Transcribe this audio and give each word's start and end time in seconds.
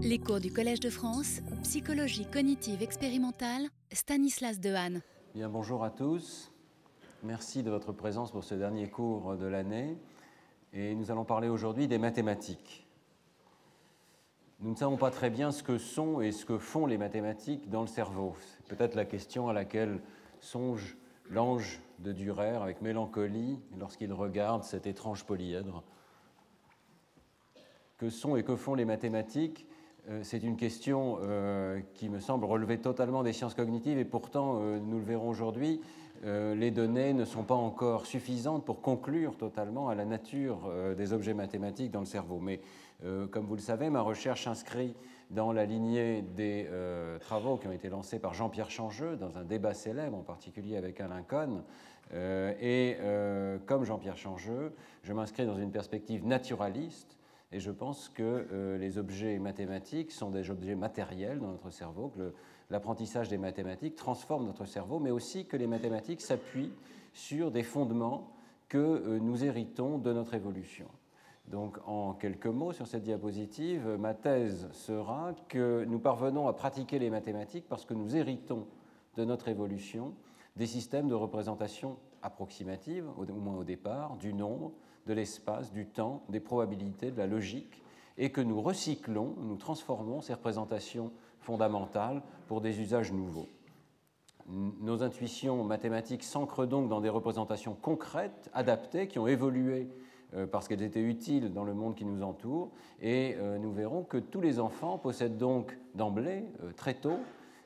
Les 0.00 0.20
cours 0.20 0.38
du 0.38 0.52
Collège 0.52 0.78
de 0.78 0.90
France, 0.90 1.40
psychologie 1.64 2.24
cognitive 2.24 2.84
expérimentale, 2.84 3.66
Stanislas 3.90 4.60
Dehaene. 4.60 5.02
Bien, 5.34 5.48
bonjour 5.48 5.82
à 5.82 5.90
tous. 5.90 6.52
Merci 7.24 7.64
de 7.64 7.70
votre 7.70 7.90
présence 7.90 8.30
pour 8.30 8.44
ce 8.44 8.54
dernier 8.54 8.88
cours 8.88 9.34
de 9.36 9.46
l'année. 9.46 9.98
Et 10.72 10.94
nous 10.94 11.10
allons 11.10 11.24
parler 11.24 11.48
aujourd'hui 11.48 11.88
des 11.88 11.98
mathématiques. 11.98 12.86
Nous 14.60 14.70
ne 14.70 14.76
savons 14.76 14.96
pas 14.96 15.10
très 15.10 15.30
bien 15.30 15.50
ce 15.50 15.64
que 15.64 15.78
sont 15.78 16.20
et 16.20 16.30
ce 16.30 16.44
que 16.46 16.58
font 16.58 16.86
les 16.86 16.96
mathématiques 16.96 17.68
dans 17.68 17.80
le 17.80 17.88
cerveau. 17.88 18.36
C'est 18.38 18.76
peut-être 18.76 18.94
la 18.94 19.04
question 19.04 19.48
à 19.48 19.52
laquelle 19.52 20.00
songe 20.38 20.96
l'ange 21.28 21.80
de 21.98 22.12
Durer 22.12 22.54
avec 22.54 22.82
mélancolie 22.82 23.58
lorsqu'il 23.80 24.12
regarde 24.12 24.62
cet 24.62 24.86
étrange 24.86 25.24
polyèdre. 25.24 25.82
Que 27.96 28.10
sont 28.10 28.36
et 28.36 28.44
que 28.44 28.54
font 28.54 28.76
les 28.76 28.84
mathématiques 28.84 29.66
c'est 30.22 30.42
une 30.42 30.56
question 30.56 31.18
euh, 31.22 31.80
qui 31.94 32.08
me 32.08 32.18
semble 32.18 32.46
relever 32.46 32.78
totalement 32.78 33.22
des 33.22 33.32
sciences 33.32 33.54
cognitives 33.54 33.98
et 33.98 34.04
pourtant, 34.04 34.60
euh, 34.60 34.78
nous 34.78 34.98
le 34.98 35.04
verrons 35.04 35.28
aujourd'hui, 35.28 35.80
les 36.24 36.72
données 36.72 37.12
ne 37.12 37.24
sont 37.24 37.44
pas 37.44 37.54
encore 37.54 38.04
suffisantes 38.04 38.64
pour 38.64 38.82
conclure 38.82 39.36
totalement 39.36 39.88
à 39.88 39.94
la 39.94 40.04
nature 40.04 40.68
des 40.96 41.12
objets 41.12 41.32
mathématiques 41.32 41.92
dans 41.92 42.00
le 42.00 42.06
cerveau. 42.06 42.40
Mais 42.40 42.60
comme 43.30 43.46
vous 43.46 43.54
le 43.54 43.60
savez, 43.60 43.88
ma 43.88 44.00
recherche 44.00 44.42
s'inscrit 44.42 44.96
dans 45.30 45.52
la 45.52 45.64
lignée 45.64 46.22
des 46.22 46.68
travaux 47.20 47.56
qui 47.56 47.68
ont 47.68 47.72
été 47.72 47.88
lancés 47.88 48.18
par 48.18 48.34
Jean-Pierre 48.34 48.72
Changeux 48.72 49.14
dans 49.14 49.38
un 49.38 49.44
débat 49.44 49.74
célèbre, 49.74 50.16
en 50.16 50.24
particulier 50.24 50.76
avec 50.76 51.00
Alain 51.00 51.22
Cohn. 51.22 51.62
et 52.12 52.96
comme 53.66 53.84
Jean-Pierre 53.84 54.18
Changeux, 54.18 54.74
je 55.04 55.12
m'inscris 55.12 55.46
dans 55.46 55.56
une 55.56 55.70
perspective 55.70 56.26
naturaliste 56.26 57.17
et 57.50 57.60
je 57.60 57.70
pense 57.70 58.08
que 58.08 58.46
euh, 58.52 58.78
les 58.78 58.98
objets 58.98 59.38
mathématiques 59.38 60.12
sont 60.12 60.30
des 60.30 60.50
objets 60.50 60.74
matériels 60.74 61.38
dans 61.38 61.48
notre 61.48 61.70
cerveau, 61.70 62.08
que 62.08 62.34
l'apprentissage 62.70 63.28
des 63.28 63.38
mathématiques 63.38 63.96
transforme 63.96 64.44
notre 64.44 64.66
cerveau, 64.66 64.98
mais 64.98 65.10
aussi 65.10 65.46
que 65.46 65.56
les 65.56 65.66
mathématiques 65.66 66.20
s'appuient 66.20 66.72
sur 67.14 67.50
des 67.50 67.62
fondements 67.62 68.32
que 68.68 68.78
euh, 68.78 69.18
nous 69.18 69.44
héritons 69.44 69.98
de 69.98 70.12
notre 70.12 70.34
évolution. 70.34 70.86
Donc, 71.46 71.78
en 71.86 72.12
quelques 72.12 72.46
mots 72.46 72.72
sur 72.72 72.86
cette 72.86 73.04
diapositive, 73.04 73.96
ma 73.98 74.12
thèse 74.12 74.68
sera 74.72 75.32
que 75.48 75.84
nous 75.88 75.98
parvenons 75.98 76.46
à 76.46 76.52
pratiquer 76.52 76.98
les 76.98 77.08
mathématiques 77.08 77.66
parce 77.66 77.86
que 77.86 77.94
nous 77.94 78.14
héritons 78.14 78.66
de 79.16 79.24
notre 79.24 79.48
évolution 79.48 80.12
des 80.56 80.66
systèmes 80.66 81.08
de 81.08 81.14
représentation 81.14 81.96
approximative, 82.20 83.06
au 83.16 83.24
moins 83.32 83.56
au 83.56 83.64
départ, 83.64 84.18
du 84.18 84.34
nombre, 84.34 84.72
de 85.08 85.14
l'espace, 85.14 85.72
du 85.72 85.86
temps, 85.86 86.22
des 86.28 86.38
probabilités, 86.38 87.10
de 87.10 87.16
la 87.18 87.26
logique, 87.26 87.82
et 88.18 88.30
que 88.30 88.40
nous 88.40 88.60
recyclons, 88.60 89.34
nous 89.40 89.56
transformons 89.56 90.20
ces 90.20 90.34
représentations 90.34 91.10
fondamentales 91.40 92.22
pour 92.46 92.60
des 92.60 92.80
usages 92.80 93.12
nouveaux. 93.12 93.48
Nos 94.46 95.02
intuitions 95.02 95.64
mathématiques 95.64 96.24
s'ancrent 96.24 96.66
donc 96.66 96.88
dans 96.88 97.00
des 97.00 97.08
représentations 97.08 97.74
concrètes, 97.74 98.50
adaptées, 98.52 99.08
qui 99.08 99.18
ont 99.18 99.26
évolué 99.26 99.88
euh, 100.34 100.46
parce 100.46 100.68
qu'elles 100.68 100.82
étaient 100.82 101.00
utiles 101.00 101.52
dans 101.52 101.64
le 101.64 101.74
monde 101.74 101.94
qui 101.94 102.04
nous 102.04 102.22
entoure, 102.22 102.70
et 103.00 103.34
euh, 103.38 103.58
nous 103.58 103.72
verrons 103.72 104.02
que 104.02 104.18
tous 104.18 104.40
les 104.40 104.60
enfants 104.60 104.98
possèdent 104.98 105.38
donc 105.38 105.78
d'emblée, 105.94 106.44
euh, 106.62 106.72
très 106.72 106.94
tôt, 106.94 107.18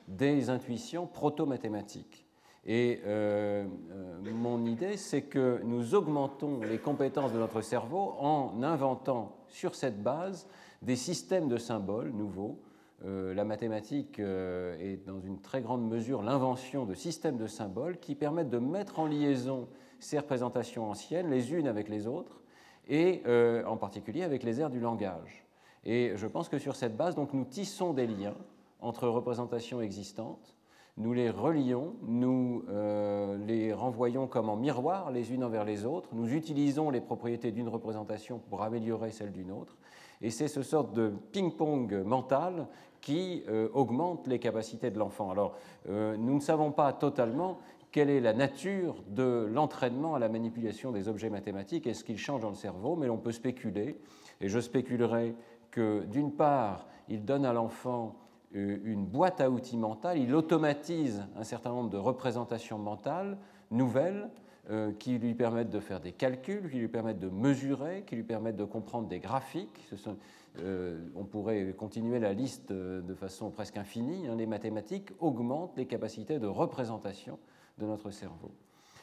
des 0.07 0.49
intuitions 0.49 1.07
proto-mathématiques. 1.07 2.22
Et 2.65 3.01
euh, 3.05 3.65
euh, 3.91 4.31
mon 4.33 4.65
idée, 4.65 4.95
c'est 4.95 5.23
que 5.23 5.59
nous 5.63 5.95
augmentons 5.95 6.61
les 6.61 6.77
compétences 6.77 7.33
de 7.33 7.37
notre 7.37 7.61
cerveau 7.61 8.15
en 8.19 8.63
inventant 8.63 9.35
sur 9.49 9.75
cette 9.75 10.01
base 10.01 10.47
des 10.81 10.95
systèmes 10.95 11.49
de 11.49 11.57
symboles 11.57 12.11
nouveaux. 12.11 12.61
Euh, 13.05 13.33
la 13.33 13.43
mathématique 13.43 14.19
est 14.19 15.05
dans 15.05 15.19
une 15.19 15.41
très 15.41 15.61
grande 15.61 15.85
mesure 15.89 16.21
l'invention 16.21 16.85
de 16.85 16.93
systèmes 16.93 17.37
de 17.37 17.47
symboles 17.47 17.97
qui 17.99 18.15
permettent 18.15 18.49
de 18.49 18.59
mettre 18.59 18.99
en 18.99 19.07
liaison 19.07 19.67
ces 19.99 20.17
représentations 20.17 20.89
anciennes 20.89 21.29
les 21.29 21.53
unes 21.53 21.67
avec 21.67 21.89
les 21.89 22.07
autres 22.07 22.41
et 22.87 23.23
en 23.65 23.77
particulier 23.77 24.23
avec 24.23 24.43
les 24.43 24.59
aires 24.59 24.69
du 24.69 24.79
langage. 24.79 25.45
Et 25.85 26.13
je 26.15 26.27
pense 26.27 26.47
que 26.47 26.59
sur 26.59 26.75
cette 26.75 26.95
base, 26.95 27.15
donc, 27.15 27.33
nous 27.33 27.45
tissons 27.45 27.93
des 27.93 28.07
liens 28.07 28.35
entre 28.79 29.07
représentations 29.07 29.81
existantes 29.81 30.55
nous 30.97 31.13
les 31.13 31.29
relions, 31.29 31.95
nous 32.03 32.63
euh, 32.69 33.37
les 33.37 33.73
renvoyons 33.73 34.27
comme 34.27 34.49
en 34.49 34.55
miroir 34.55 35.11
les 35.11 35.33
unes 35.33 35.43
envers 35.43 35.65
les 35.65 35.85
autres, 35.85 36.09
nous 36.13 36.33
utilisons 36.33 36.89
les 36.91 37.01
propriétés 37.01 37.51
d'une 37.51 37.67
représentation 37.67 38.39
pour 38.49 38.61
améliorer 38.61 39.11
celle 39.11 39.31
d'une 39.31 39.51
autre, 39.51 39.75
et 40.21 40.29
c'est 40.29 40.47
ce 40.47 40.61
sorte 40.61 40.93
de 40.93 41.11
ping-pong 41.31 42.03
mental 42.05 42.67
qui 43.01 43.43
euh, 43.49 43.69
augmente 43.73 44.27
les 44.27 44.39
capacités 44.39 44.91
de 44.91 44.99
l'enfant. 44.99 45.31
Alors, 45.31 45.55
euh, 45.89 46.15
nous 46.15 46.35
ne 46.35 46.39
savons 46.39 46.71
pas 46.71 46.93
totalement 46.93 47.59
quelle 47.91 48.09
est 48.09 48.21
la 48.21 48.33
nature 48.33 49.03
de 49.07 49.47
l'entraînement 49.51 50.15
à 50.15 50.19
la 50.19 50.29
manipulation 50.29 50.91
des 50.91 51.09
objets 51.09 51.29
mathématiques, 51.29 51.87
est-ce 51.87 52.03
qu'il 52.03 52.17
change 52.17 52.41
dans 52.41 52.49
le 52.49 52.55
cerveau, 52.55 52.95
mais 52.95 53.09
on 53.09 53.17
peut 53.17 53.31
spéculer, 53.31 53.99
et 54.41 54.47
je 54.47 54.59
spéculerai 54.59 55.35
que 55.71 56.03
d'une 56.03 56.31
part, 56.31 56.87
il 57.09 57.25
donne 57.25 57.45
à 57.45 57.53
l'enfant 57.53 58.15
une 58.53 59.05
boîte 59.05 59.41
à 59.41 59.49
outils 59.49 59.77
mentale, 59.77 60.19
il 60.19 60.33
automatise 60.35 61.25
un 61.35 61.43
certain 61.43 61.71
nombre 61.71 61.89
de 61.89 61.97
représentations 61.97 62.77
mentales 62.77 63.37
nouvelles 63.71 64.29
euh, 64.69 64.93
qui 64.93 65.17
lui 65.17 65.33
permettent 65.33 65.71
de 65.71 65.81
faire 65.81 65.99
des 65.99 66.13
calculs, 66.13 66.69
qui 66.69 66.77
lui 66.77 66.87
permettent 66.87 67.19
de 67.19 67.27
mesurer, 67.27 68.03
qui 68.07 68.15
lui 68.15 68.23
permettent 68.23 68.55
de 68.55 68.63
comprendre 68.63 69.09
des 69.09 69.19
graphiques. 69.19 69.89
Euh, 70.59 71.01
on 71.15 71.25
pourrait 71.25 71.73
continuer 71.77 72.17
la 72.19 72.31
liste 72.31 72.71
de 72.71 73.13
façon 73.13 73.49
presque 73.49 73.75
infinie. 73.75 74.27
Hein. 74.27 74.35
Les 74.35 74.45
mathématiques 74.45 75.09
augmentent 75.19 75.75
les 75.75 75.85
capacités 75.85 76.39
de 76.39 76.47
représentation 76.47 77.39
de 77.77 77.85
notre 77.85 78.09
cerveau. 78.09 78.51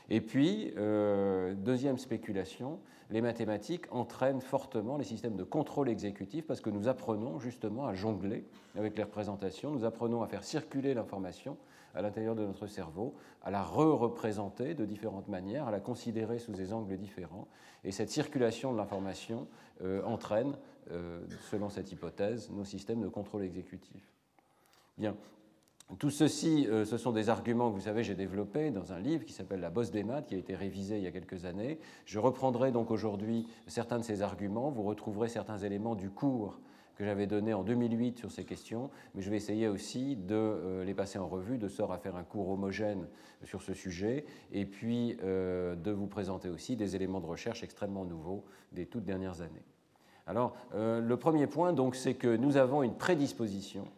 Et 0.09 0.22
puis, 0.22 0.72
euh, 0.78 1.55
deuxième 1.55 1.99
spéculation, 1.99 2.78
les 3.10 3.21
mathématiques 3.21 3.87
entraînent 3.91 4.41
fortement 4.41 4.97
les 4.97 5.04
systèmes 5.04 5.37
de 5.37 5.44
contrôle 5.44 5.88
exécutif 5.88 6.47
parce 6.47 6.60
que 6.60 6.71
nous 6.71 6.88
apprenons 6.88 7.38
justement 7.41 7.87
à 7.87 7.94
jongler 7.94 8.44
avec 8.76 8.97
les 8.97 9.03
représentations, 9.03 9.71
nous 9.71 9.84
apprenons 9.84 10.22
à 10.22 10.28
faire 10.28 10.44
circuler 10.44 10.94
l'information 10.94 11.56
à 11.94 12.03
l'intérieur 12.03 12.37
de 12.37 12.47
notre 12.47 12.69
cerveau, 12.69 13.15
à 13.43 13.50
la 13.50 13.65
re-représenter 13.65 14.75
de 14.75 14.84
différentes 14.84 15.28
manières, 15.28 15.66
à 15.66 15.70
la 15.72 15.81
considérer 15.81 16.38
sous 16.38 16.53
des 16.53 16.72
angles 16.72 16.97
différents. 16.97 17.49
Et 17.82 17.91
cette 17.91 18.10
circulation 18.10 18.72
de 18.72 18.76
l'information 18.76 19.49
euh, 19.82 20.03
entraîne, 20.04 20.56
euh, 20.93 21.20
selon 21.50 21.69
cette 21.69 21.91
hypothèse, 21.91 22.49
nos 22.50 22.65
systèmes 22.65 23.00
de 23.00 23.09
contrôle 23.09 23.43
exécutif. 23.43 24.12
Bien, 24.99 25.16
tout 25.98 26.10
ceci, 26.10 26.66
euh, 26.68 26.84
ce 26.84 26.96
sont 26.96 27.12
des 27.12 27.28
arguments 27.28 27.68
que 27.70 27.74
vous 27.74 27.82
savez, 27.82 28.04
j'ai 28.04 28.14
développés 28.14 28.70
dans 28.70 28.92
un 28.92 29.00
livre 29.00 29.24
qui 29.24 29.32
s'appelle 29.32 29.60
La 29.60 29.70
bosse 29.70 29.90
des 29.90 30.04
maths, 30.04 30.26
qui 30.26 30.34
a 30.34 30.38
été 30.38 30.54
révisé 30.54 30.98
il 30.98 31.02
y 31.02 31.06
a 31.06 31.10
quelques 31.10 31.46
années. 31.46 31.78
Je 32.04 32.18
reprendrai 32.18 32.70
donc 32.70 32.90
aujourd'hui 32.90 33.46
certains 33.66 33.98
de 33.98 34.04
ces 34.04 34.22
arguments. 34.22 34.70
Vous 34.70 34.84
retrouverez 34.84 35.28
certains 35.28 35.58
éléments 35.58 35.96
du 35.96 36.10
cours 36.10 36.60
que 36.94 37.04
j'avais 37.04 37.26
donné 37.26 37.54
en 37.54 37.64
2008 37.64 38.18
sur 38.18 38.30
ces 38.30 38.44
questions, 38.44 38.90
mais 39.14 39.22
je 39.22 39.30
vais 39.30 39.36
essayer 39.36 39.68
aussi 39.68 40.16
de 40.16 40.34
euh, 40.34 40.84
les 40.84 40.94
passer 40.94 41.18
en 41.18 41.26
revue, 41.26 41.58
de 41.58 41.68
sorte 41.68 41.90
à 41.92 41.98
faire 41.98 42.14
un 42.14 42.24
cours 42.24 42.50
homogène 42.50 43.08
sur 43.42 43.62
ce 43.62 43.74
sujet, 43.74 44.26
et 44.52 44.66
puis 44.66 45.16
euh, 45.22 45.74
de 45.74 45.90
vous 45.90 46.06
présenter 46.06 46.50
aussi 46.50 46.76
des 46.76 46.94
éléments 46.94 47.20
de 47.20 47.26
recherche 47.26 47.64
extrêmement 47.64 48.04
nouveaux 48.04 48.44
des 48.72 48.86
toutes 48.86 49.04
dernières 49.04 49.40
années. 49.40 49.64
Alors, 50.26 50.54
le 50.72 51.14
premier 51.16 51.48
point, 51.48 51.72
donc, 51.72 51.96
c'est 51.96 52.14
que 52.14 52.36
nous 52.36 52.56
avons 52.56 52.84
une 52.84 52.94
prédisposition 52.94 53.88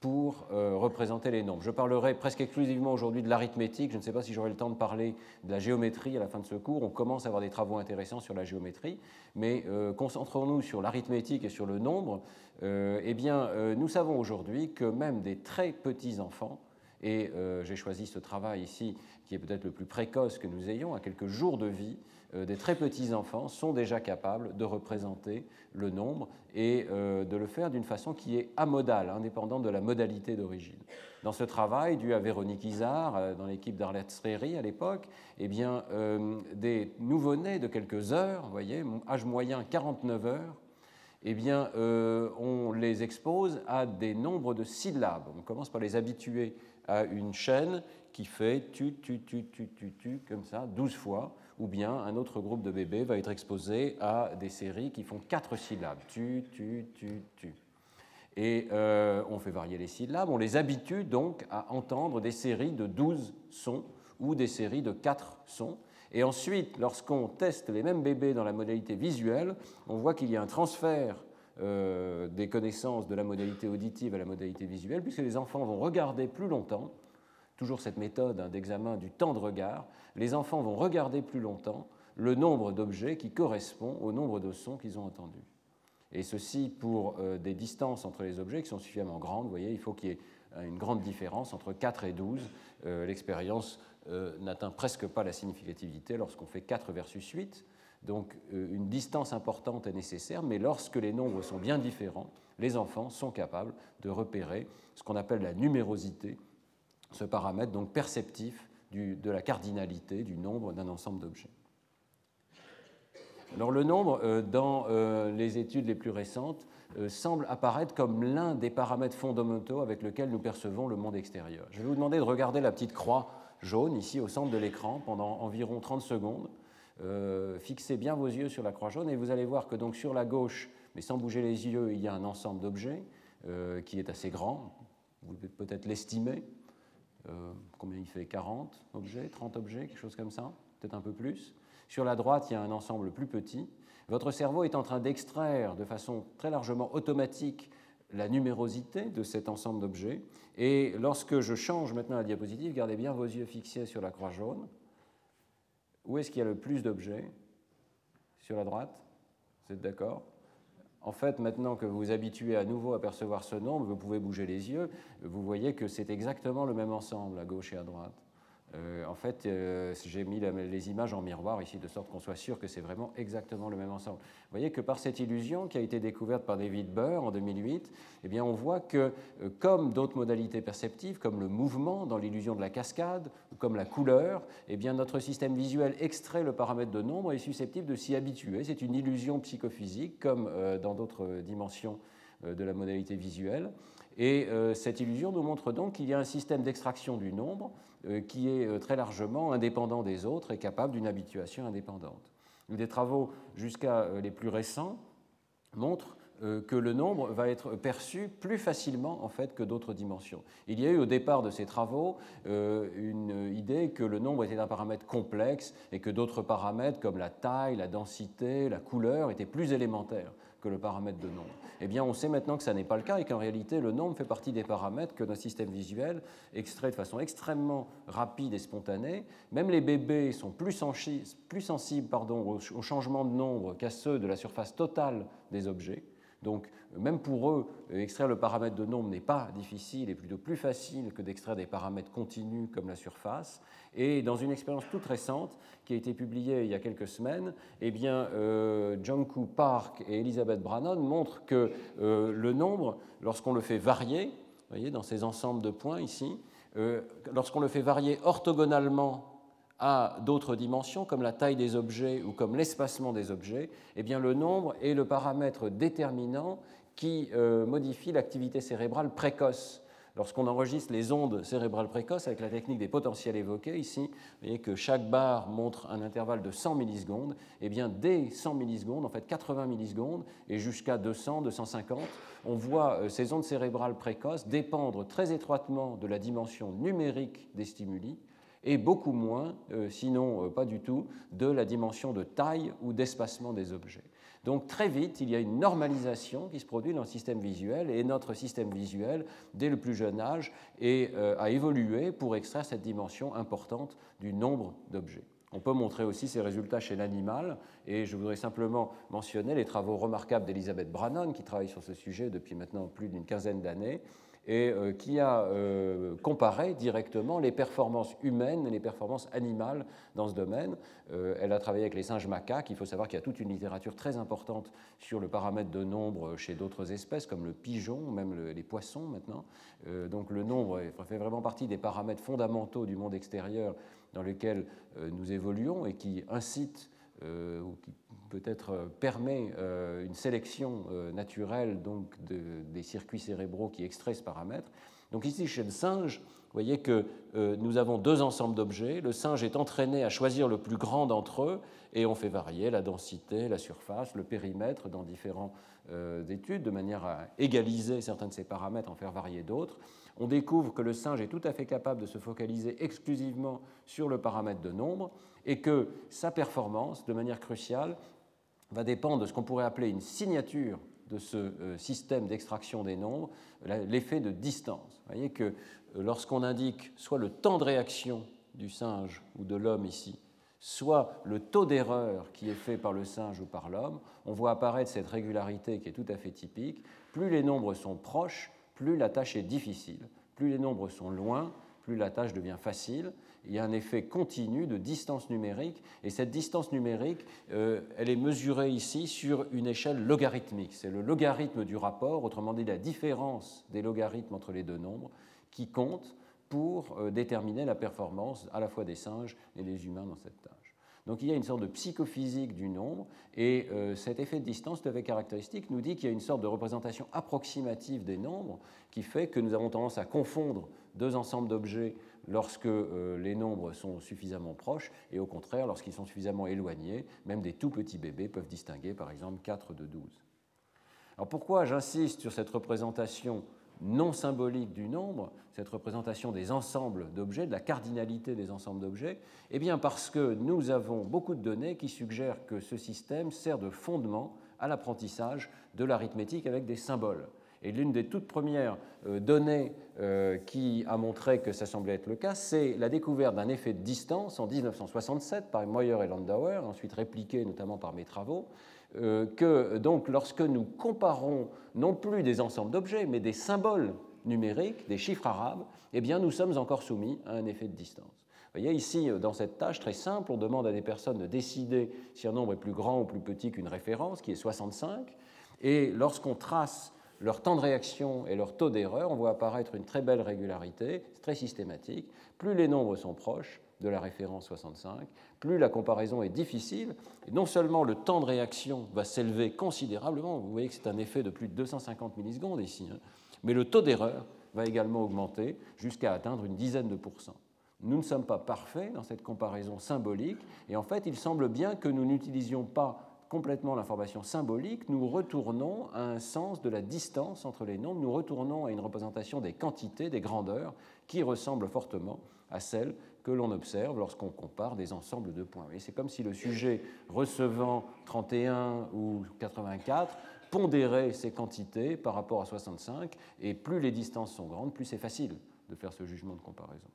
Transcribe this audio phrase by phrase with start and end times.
[0.00, 1.62] pour euh, représenter les nombres.
[1.62, 3.92] Je parlerai presque exclusivement aujourd'hui de l'arithmétique.
[3.92, 6.26] Je ne sais pas si j'aurai le temps de parler de la géométrie à la
[6.26, 6.82] fin de ce cours.
[6.82, 8.98] On commence à avoir des travaux intéressants sur la géométrie,
[9.36, 12.22] mais euh, concentrons-nous sur l'arithmétique et sur le nombre.
[12.62, 16.58] Euh, eh bien, nous savons aujourd'hui que même des très petits enfants
[17.02, 17.32] et
[17.62, 18.94] j'ai choisi ce travail ici,
[19.26, 21.96] qui est peut-être le plus précoce que nous ayons, à quelques jours de vie,
[22.34, 25.44] des très petits enfants sont déjà capables de représenter
[25.74, 29.80] le nombre et euh, de le faire d'une façon qui est amodale, indépendante de la
[29.80, 30.78] modalité d'origine.
[31.22, 35.06] Dans ce travail, dû à Véronique Isard, dans l'équipe d'Arlette Sreri à l'époque,
[35.38, 35.84] eh bien,
[36.54, 40.56] des nouveau-nés de quelques heures, voyez, âge moyen 49 heures,
[41.22, 45.28] eh bien, euh, on les expose à des nombres de syllabes.
[45.38, 46.56] On commence par les habituer
[46.88, 47.82] à une chaîne
[48.12, 52.16] qui fait tu, tu, tu, tu, tu, tu, comme ça, 12 fois, ou bien un
[52.16, 56.44] autre groupe de bébés va être exposé à des séries qui font quatre syllabes, tu,
[56.50, 57.54] tu, tu, tu.
[58.36, 62.72] Et euh, on fait varier les syllabes, on les habitue donc à entendre des séries
[62.72, 63.84] de 12 sons
[64.18, 65.76] ou des séries de 4 sons.
[66.12, 69.54] Et ensuite, lorsqu'on teste les mêmes bébés dans la modalité visuelle,
[69.86, 71.22] on voit qu'il y a un transfert
[71.60, 75.78] euh, des connaissances de la modalité auditive à la modalité visuelle, puisque les enfants vont
[75.78, 76.90] regarder plus longtemps,
[77.60, 79.86] toujours cette méthode hein, d'examen du temps de regard,
[80.16, 81.86] les enfants vont regarder plus longtemps
[82.16, 85.44] le nombre d'objets qui correspond au nombre de sons qu'ils ont entendus.
[86.12, 89.44] Et ceci pour euh, des distances entre les objets qui sont suffisamment grandes.
[89.44, 90.18] Vous voyez, il faut qu'il y ait
[90.66, 92.40] une grande différence entre 4 et 12.
[92.86, 93.78] Euh, l'expérience
[94.40, 97.64] n'atteint presque pas la significativité lorsqu'on fait 4 versus 8.
[98.02, 102.76] Donc euh, une distance importante est nécessaire, mais lorsque les nombres sont bien différents, les
[102.76, 106.38] enfants sont capables de repérer ce qu'on appelle la numérosité,
[107.12, 111.50] ce paramètre donc perceptif de la cardinalité du nombre d'un ensemble d'objets.
[113.54, 116.66] Alors le nombre, euh, dans euh, les études les plus récentes,
[117.06, 121.68] semble apparaître comme l'un des paramètres fondamentaux avec lesquels nous percevons le monde extérieur.
[121.70, 123.30] Je vais vous demander de regarder la petite croix
[123.60, 126.48] jaune ici au centre de l'écran pendant environ 30 secondes.
[127.02, 129.96] Euh, fixez bien vos yeux sur la croix jaune et vous allez voir que donc
[129.96, 133.02] sur la gauche, mais sans bouger les yeux, il y a un ensemble d'objets
[133.46, 134.74] euh, qui est assez grand.
[135.22, 136.42] Vous pouvez peut-être l'estimer.
[137.28, 138.26] Euh, combien il fait?
[138.26, 141.54] 40 objets, 30 objets, quelque chose comme ça, peut-être un peu plus.
[141.88, 143.68] Sur la droite, il y a un ensemble plus petit.
[144.08, 147.70] Votre cerveau est en train d'extraire de façon très largement automatique
[148.12, 150.22] la numérosité de cet ensemble d'objets.
[150.56, 154.30] Et lorsque je change maintenant la diapositive, gardez bien vos yeux fixés sur la croix
[154.30, 154.68] jaune.
[156.04, 157.30] Où est-ce qu'il y a le plus d'objets?
[158.40, 158.90] Sur la droite
[159.66, 160.29] Vous êtes d'accord?
[161.02, 164.18] En fait, maintenant que vous vous habituez à nouveau à percevoir ce nombre, vous pouvez
[164.18, 164.90] bouger les yeux,
[165.22, 168.29] vous voyez que c'est exactement le même ensemble à gauche et à droite.
[168.76, 172.36] Euh, en fait, euh, j'ai mis les images en miroir ici de sorte qu'on soit
[172.36, 174.18] sûr que c'est vraiment exactement le même ensemble.
[174.18, 177.90] Vous voyez que par cette illusion qui a été découverte par David Burr en 2008,
[178.22, 179.12] eh bien, on voit que,
[179.42, 183.74] euh, comme d'autres modalités perceptives, comme le mouvement dans l'illusion de la cascade, ou comme
[183.74, 187.86] la couleur, eh bien, notre système visuel extrait le paramètre de nombre et est susceptible
[187.86, 188.62] de s'y habituer.
[188.62, 190.50] C'est une illusion psychophysique, comme
[190.82, 191.98] dans d'autres dimensions
[192.44, 193.70] de la modalité visuelle.
[194.22, 197.70] Et cette illusion nous montre donc qu'il y a un système d'extraction du nombre
[198.06, 202.32] euh, qui est euh, très largement indépendant des autres et capable d'une habituation indépendante.
[202.70, 204.96] Des travaux jusqu'à euh, les plus récents
[205.76, 206.16] montrent
[206.66, 210.42] que le nombre va être perçu plus facilement en fait que d'autres dimensions.
[210.68, 214.56] Il y a eu au départ de ces travaux une idée que le nombre était
[214.56, 219.44] un paramètre complexe et que d'autres paramètres comme la taille, la densité, la couleur étaient
[219.44, 221.54] plus élémentaires que le paramètre de nombre.
[221.80, 223.92] Eh bien, on sait maintenant que ça n'est pas le cas et qu'en réalité, le
[223.92, 226.22] nombre fait partie des paramètres que notre système visuel
[226.54, 229.24] extrait de façon extrêmement rapide et spontanée.
[229.52, 234.36] Même les bébés sont plus, sensibles pardon, au changement de nombre qu'à ceux de la
[234.36, 236.04] surface totale des objets.
[236.42, 240.56] Donc, même pour eux, extraire le paramètre de nombre n'est pas difficile et plutôt plus
[240.56, 243.60] facile que d'extraire des paramètres continus comme la surface.
[243.94, 247.52] Et dans une expérience toute récente, qui a été publiée il y a quelques semaines,
[247.80, 248.96] eh bien, euh,
[249.56, 254.30] Park et Elizabeth Brannon montrent que euh, le nombre, lorsqu'on le fait varier,
[254.70, 256.38] voyez, dans ces ensembles de points ici,
[256.76, 257.02] euh,
[257.32, 259.29] lorsqu'on le fait varier orthogonalement
[259.80, 264.18] à d'autres dimensions, comme la taille des objets ou comme l'espacement des objets, eh bien,
[264.18, 266.58] le nombre est le paramètre déterminant
[266.96, 269.82] qui euh, modifie l'activité cérébrale précoce.
[270.16, 274.58] Lorsqu'on enregistre les ondes cérébrales précoces avec la technique des potentiels évoqués, ici, vous voyez
[274.58, 279.06] que chaque barre montre un intervalle de 100 millisecondes, et eh bien dès 100 millisecondes,
[279.06, 282.00] en fait 80 millisecondes, et jusqu'à 200, 250,
[282.44, 287.64] on voit euh, ces ondes cérébrales précoces dépendre très étroitement de la dimension numérique des
[287.64, 288.18] stimuli,
[288.64, 292.92] et beaucoup moins, euh, sinon euh, pas du tout, de la dimension de taille ou
[292.92, 294.04] d'espacement des objets.
[294.44, 297.90] Donc très vite, il y a une normalisation qui se produit dans le système visuel
[297.90, 300.52] et notre système visuel, dès le plus jeune âge,
[300.82, 305.24] euh, a évolué pour extraire cette dimension importante du nombre d'objets.
[305.52, 309.96] On peut montrer aussi ces résultats chez l'animal, et je voudrais simplement mentionner les travaux
[309.96, 314.00] remarquables d'Elisabeth Brannon, qui travaille sur ce sujet depuis maintenant plus d'une quinzaine d'années,
[314.46, 320.28] et euh, qui a euh, comparé directement les performances humaines et les performances animales dans
[320.28, 320.76] ce domaine.
[321.12, 322.70] Euh, elle a travaillé avec les singes macaques.
[322.70, 325.84] Il faut savoir qu'il y a toute une littérature très importante sur le paramètre de
[325.84, 329.44] nombre chez d'autres espèces, comme le pigeon, même les poissons maintenant.
[330.10, 333.74] donc le nombre fait vraiment partie des paramètres fondamentaux du monde extérieur
[334.12, 334.66] dans lequel
[334.98, 336.90] nous évoluons et qui incitent
[337.22, 337.92] ou qui
[338.30, 339.52] peut-être permet
[340.04, 344.70] une sélection naturelle donc des circuits cérébraux qui extraient ce paramètre.
[345.12, 349.00] Donc ici, chez le singe, vous voyez que nous avons deux ensembles d'objets.
[349.00, 351.60] Le singe est entraîné à choisir le plus grand d'entre eux
[351.92, 355.52] et on fait varier la densité, la surface, le périmètre dans différentes
[356.28, 359.78] études de manière à égaliser certains de ces paramètres, en faire varier d'autres
[360.20, 364.08] on découvre que le singe est tout à fait capable de se focaliser exclusivement sur
[364.08, 365.10] le paramètre de nombre
[365.46, 367.96] et que sa performance, de manière cruciale,
[368.72, 370.78] va dépendre de ce qu'on pourrait appeler une signature
[371.10, 373.30] de ce euh, système d'extraction des nombres,
[373.88, 375.02] l'effet de distance.
[375.06, 375.52] Vous voyez que euh,
[375.96, 378.22] lorsqu'on indique soit le temps de réaction
[378.54, 380.18] du singe ou de l'homme ici,
[380.60, 384.52] soit le taux d'erreur qui est fait par le singe ou par l'homme, on voit
[384.52, 386.84] apparaître cette régularité qui est tout à fait typique.
[387.12, 390.08] Plus les nombres sont proches, plus la tâche est difficile.
[390.36, 393.12] Plus les nombres sont loin, plus la tâche devient facile.
[393.46, 398.10] Il y a un effet continu de distance numérique, et cette distance numérique, euh, elle
[398.10, 400.74] est mesurée ici sur une échelle logarithmique.
[400.74, 405.10] C'est le logarithme du rapport, autrement dit la différence des logarithmes entre les deux nombres,
[405.50, 406.16] qui compte
[406.48, 410.40] pour euh, déterminer la performance à la fois des singes et des humains dans cette
[410.42, 410.76] tâche.
[411.06, 414.44] Donc il y a une sorte de psychophysique du nombre, et euh, cet effet de
[414.44, 418.04] distance tout à fait caractéristique nous dit qu'il y a une sorte de représentation approximative
[418.04, 418.58] des nombres
[418.90, 421.94] qui fait que nous avons tendance à confondre deux ensembles d'objets
[422.30, 427.42] lorsque euh, les nombres sont suffisamment proches, et au contraire, lorsqu'ils sont suffisamment éloignés, même
[427.42, 430.02] des tout petits bébés peuvent distinguer par exemple 4 de 12.
[431.18, 433.44] Alors pourquoi j'insiste sur cette représentation
[433.82, 439.18] non symbolique du nombre, cette représentation des ensembles d'objets, de la cardinalité des ensembles d'objets?
[439.50, 443.58] Eh bien parce que nous avons beaucoup de données qui suggèrent que ce système sert
[443.58, 447.26] de fondement à l'apprentissage de l'arithmétique avec des symboles.
[447.62, 452.06] Et l'une des toutes premières euh, données euh, qui a montré que ça semblait être
[452.06, 456.64] le cas, c'est la découverte d'un effet de distance en 1967 par Moyer et Landauer,
[456.64, 458.46] ensuite répliqué notamment par mes travaux,
[458.96, 463.92] euh, que donc lorsque nous comparons non plus des ensembles d'objets, mais des symboles
[464.24, 468.24] numériques, des chiffres arabes, eh bien nous sommes encore soumis à un effet de distance.
[468.54, 471.90] Vous voyez ici, dans cette tâche très simple, on demande à des personnes de décider
[472.14, 475.14] si un nombre est plus grand ou plus petit qu'une référence, qui est 65,
[475.62, 479.84] et lorsqu'on trace leur temps de réaction et leur taux d'erreur, on voit apparaître une
[479.84, 482.10] très belle régularité, très systématique.
[482.38, 485.08] Plus les nombres sont proches, de la référence 65,
[485.40, 486.94] plus la comparaison est difficile.
[487.26, 490.98] Et non seulement le temps de réaction va s'élever considérablement, vous voyez que c'est un
[490.98, 492.98] effet de plus de 250 millisecondes ici, hein,
[493.42, 497.36] mais le taux d'erreur va également augmenter jusqu'à atteindre une dizaine de pourcents.
[497.82, 501.76] Nous ne sommes pas parfaits dans cette comparaison symbolique, et en fait, il semble bien
[501.76, 507.44] que nous n'utilisions pas complètement l'information symbolique, nous retournons à un sens de la distance
[507.46, 510.74] entre les nombres, nous retournons à une représentation des quantités, des grandeurs,
[511.06, 512.18] qui ressemble fortement
[512.50, 515.68] à celle que l'on observe lorsqu'on compare des ensembles de points.
[515.78, 520.18] c'est comme si le sujet recevant 31 ou 84
[520.50, 524.98] pondérait ces quantités par rapport à 65, et plus les distances sont grandes, plus c'est
[524.98, 525.36] facile
[525.68, 526.88] de faire ce jugement de comparaison.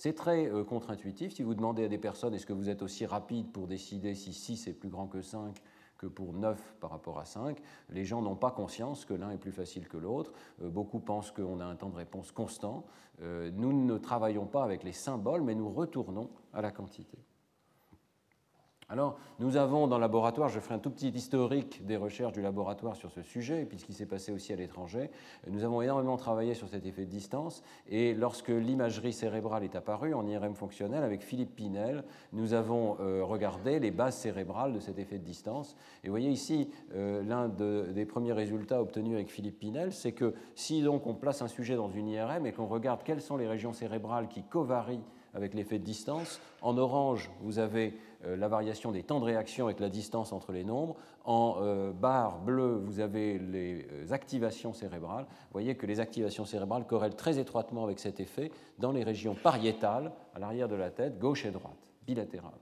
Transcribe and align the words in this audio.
C'est 0.00 0.14
très 0.14 0.46
euh, 0.46 0.64
contre-intuitif. 0.64 1.34
Si 1.34 1.42
vous 1.42 1.54
demandez 1.54 1.84
à 1.84 1.88
des 1.88 1.98
personnes 1.98 2.32
est-ce 2.32 2.46
que 2.46 2.54
vous 2.54 2.70
êtes 2.70 2.80
aussi 2.80 3.04
rapide 3.04 3.52
pour 3.52 3.66
décider 3.66 4.14
si 4.14 4.32
6 4.32 4.66
est 4.66 4.72
plus 4.72 4.88
grand 4.88 5.06
que 5.06 5.20
5 5.20 5.54
que 5.98 6.06
pour 6.06 6.32
9 6.32 6.76
par 6.80 6.88
rapport 6.88 7.18
à 7.18 7.26
5, 7.26 7.58
les 7.90 8.06
gens 8.06 8.22
n'ont 8.22 8.34
pas 8.34 8.50
conscience 8.50 9.04
que 9.04 9.12
l'un 9.12 9.30
est 9.30 9.36
plus 9.36 9.52
facile 9.52 9.86
que 9.88 9.98
l'autre. 9.98 10.32
Euh, 10.62 10.70
beaucoup 10.70 11.00
pensent 11.00 11.30
qu'on 11.30 11.60
a 11.60 11.66
un 11.66 11.76
temps 11.76 11.90
de 11.90 11.96
réponse 11.96 12.32
constant. 12.32 12.86
Euh, 13.20 13.50
nous 13.52 13.74
ne 13.74 13.98
travaillons 13.98 14.46
pas 14.46 14.64
avec 14.64 14.84
les 14.84 14.92
symboles, 14.92 15.42
mais 15.42 15.54
nous 15.54 15.68
retournons 15.68 16.30
à 16.54 16.62
la 16.62 16.70
quantité. 16.70 17.18
Alors, 18.90 19.16
nous 19.38 19.56
avons 19.56 19.86
dans 19.86 19.98
le 19.98 20.00
laboratoire, 20.00 20.48
je 20.48 20.58
ferai 20.58 20.74
un 20.74 20.80
tout 20.80 20.90
petit 20.90 21.10
historique 21.10 21.86
des 21.86 21.96
recherches 21.96 22.32
du 22.32 22.42
laboratoire 22.42 22.96
sur 22.96 23.12
ce 23.12 23.22
sujet, 23.22 23.64
puisqu'il 23.64 23.94
s'est 23.94 24.04
passé 24.04 24.32
aussi 24.32 24.52
à 24.52 24.56
l'étranger. 24.56 25.12
Nous 25.46 25.62
avons 25.62 25.80
énormément 25.80 26.16
travaillé 26.16 26.54
sur 26.54 26.68
cet 26.68 26.84
effet 26.84 27.04
de 27.04 27.10
distance, 27.10 27.62
et 27.88 28.14
lorsque 28.14 28.48
l'imagerie 28.48 29.12
cérébrale 29.12 29.62
est 29.62 29.76
apparue 29.76 30.12
en 30.12 30.26
IRM 30.26 30.56
fonctionnel, 30.56 31.04
avec 31.04 31.22
Philippe 31.22 31.54
Pinel, 31.54 32.02
nous 32.32 32.52
avons 32.52 32.96
euh, 32.98 33.22
regardé 33.22 33.78
les 33.78 33.92
bases 33.92 34.16
cérébrales 34.16 34.72
de 34.72 34.80
cet 34.80 34.98
effet 34.98 35.18
de 35.18 35.24
distance. 35.24 35.76
Et 36.02 36.08
vous 36.08 36.12
voyez 36.12 36.30
ici, 36.30 36.68
euh, 36.96 37.22
l'un 37.22 37.48
des 37.48 38.04
premiers 38.06 38.32
résultats 38.32 38.82
obtenus 38.82 39.14
avec 39.14 39.30
Philippe 39.30 39.60
Pinel, 39.60 39.92
c'est 39.92 40.12
que 40.12 40.34
si 40.56 40.82
donc 40.82 41.06
on 41.06 41.14
place 41.14 41.42
un 41.42 41.48
sujet 41.48 41.76
dans 41.76 41.90
une 41.90 42.08
IRM 42.08 42.44
et 42.44 42.52
qu'on 42.52 42.66
regarde 42.66 43.04
quelles 43.04 43.22
sont 43.22 43.36
les 43.36 43.46
régions 43.46 43.72
cérébrales 43.72 44.26
qui 44.26 44.42
covarient 44.42 45.04
avec 45.32 45.54
l'effet 45.54 45.78
de 45.78 45.84
distance, 45.84 46.40
en 46.60 46.76
orange, 46.76 47.30
vous 47.40 47.60
avez 47.60 47.96
la 48.24 48.48
variation 48.48 48.92
des 48.92 49.02
temps 49.02 49.20
de 49.20 49.24
réaction 49.24 49.66
avec 49.66 49.80
la 49.80 49.88
distance 49.88 50.32
entre 50.32 50.52
les 50.52 50.64
nombres. 50.64 50.96
En 51.24 51.56
euh, 51.60 51.92
barre 51.92 52.38
bleue, 52.38 52.76
vous 52.76 53.00
avez 53.00 53.38
les 53.38 53.86
euh, 53.92 54.12
activations 54.12 54.72
cérébrales. 54.72 55.24
Vous 55.24 55.52
voyez 55.52 55.74
que 55.74 55.86
les 55.86 56.00
activations 56.00 56.44
cérébrales 56.44 56.86
corrèlent 56.86 57.16
très 57.16 57.38
étroitement 57.38 57.84
avec 57.84 57.98
cet 57.98 58.20
effet 58.20 58.50
dans 58.78 58.92
les 58.92 59.04
régions 59.04 59.34
pariétales, 59.34 60.12
à 60.34 60.38
l'arrière 60.38 60.68
de 60.68 60.76
la 60.76 60.90
tête, 60.90 61.18
gauche 61.18 61.44
et 61.46 61.50
droite, 61.50 61.92
bilatérales. 62.06 62.52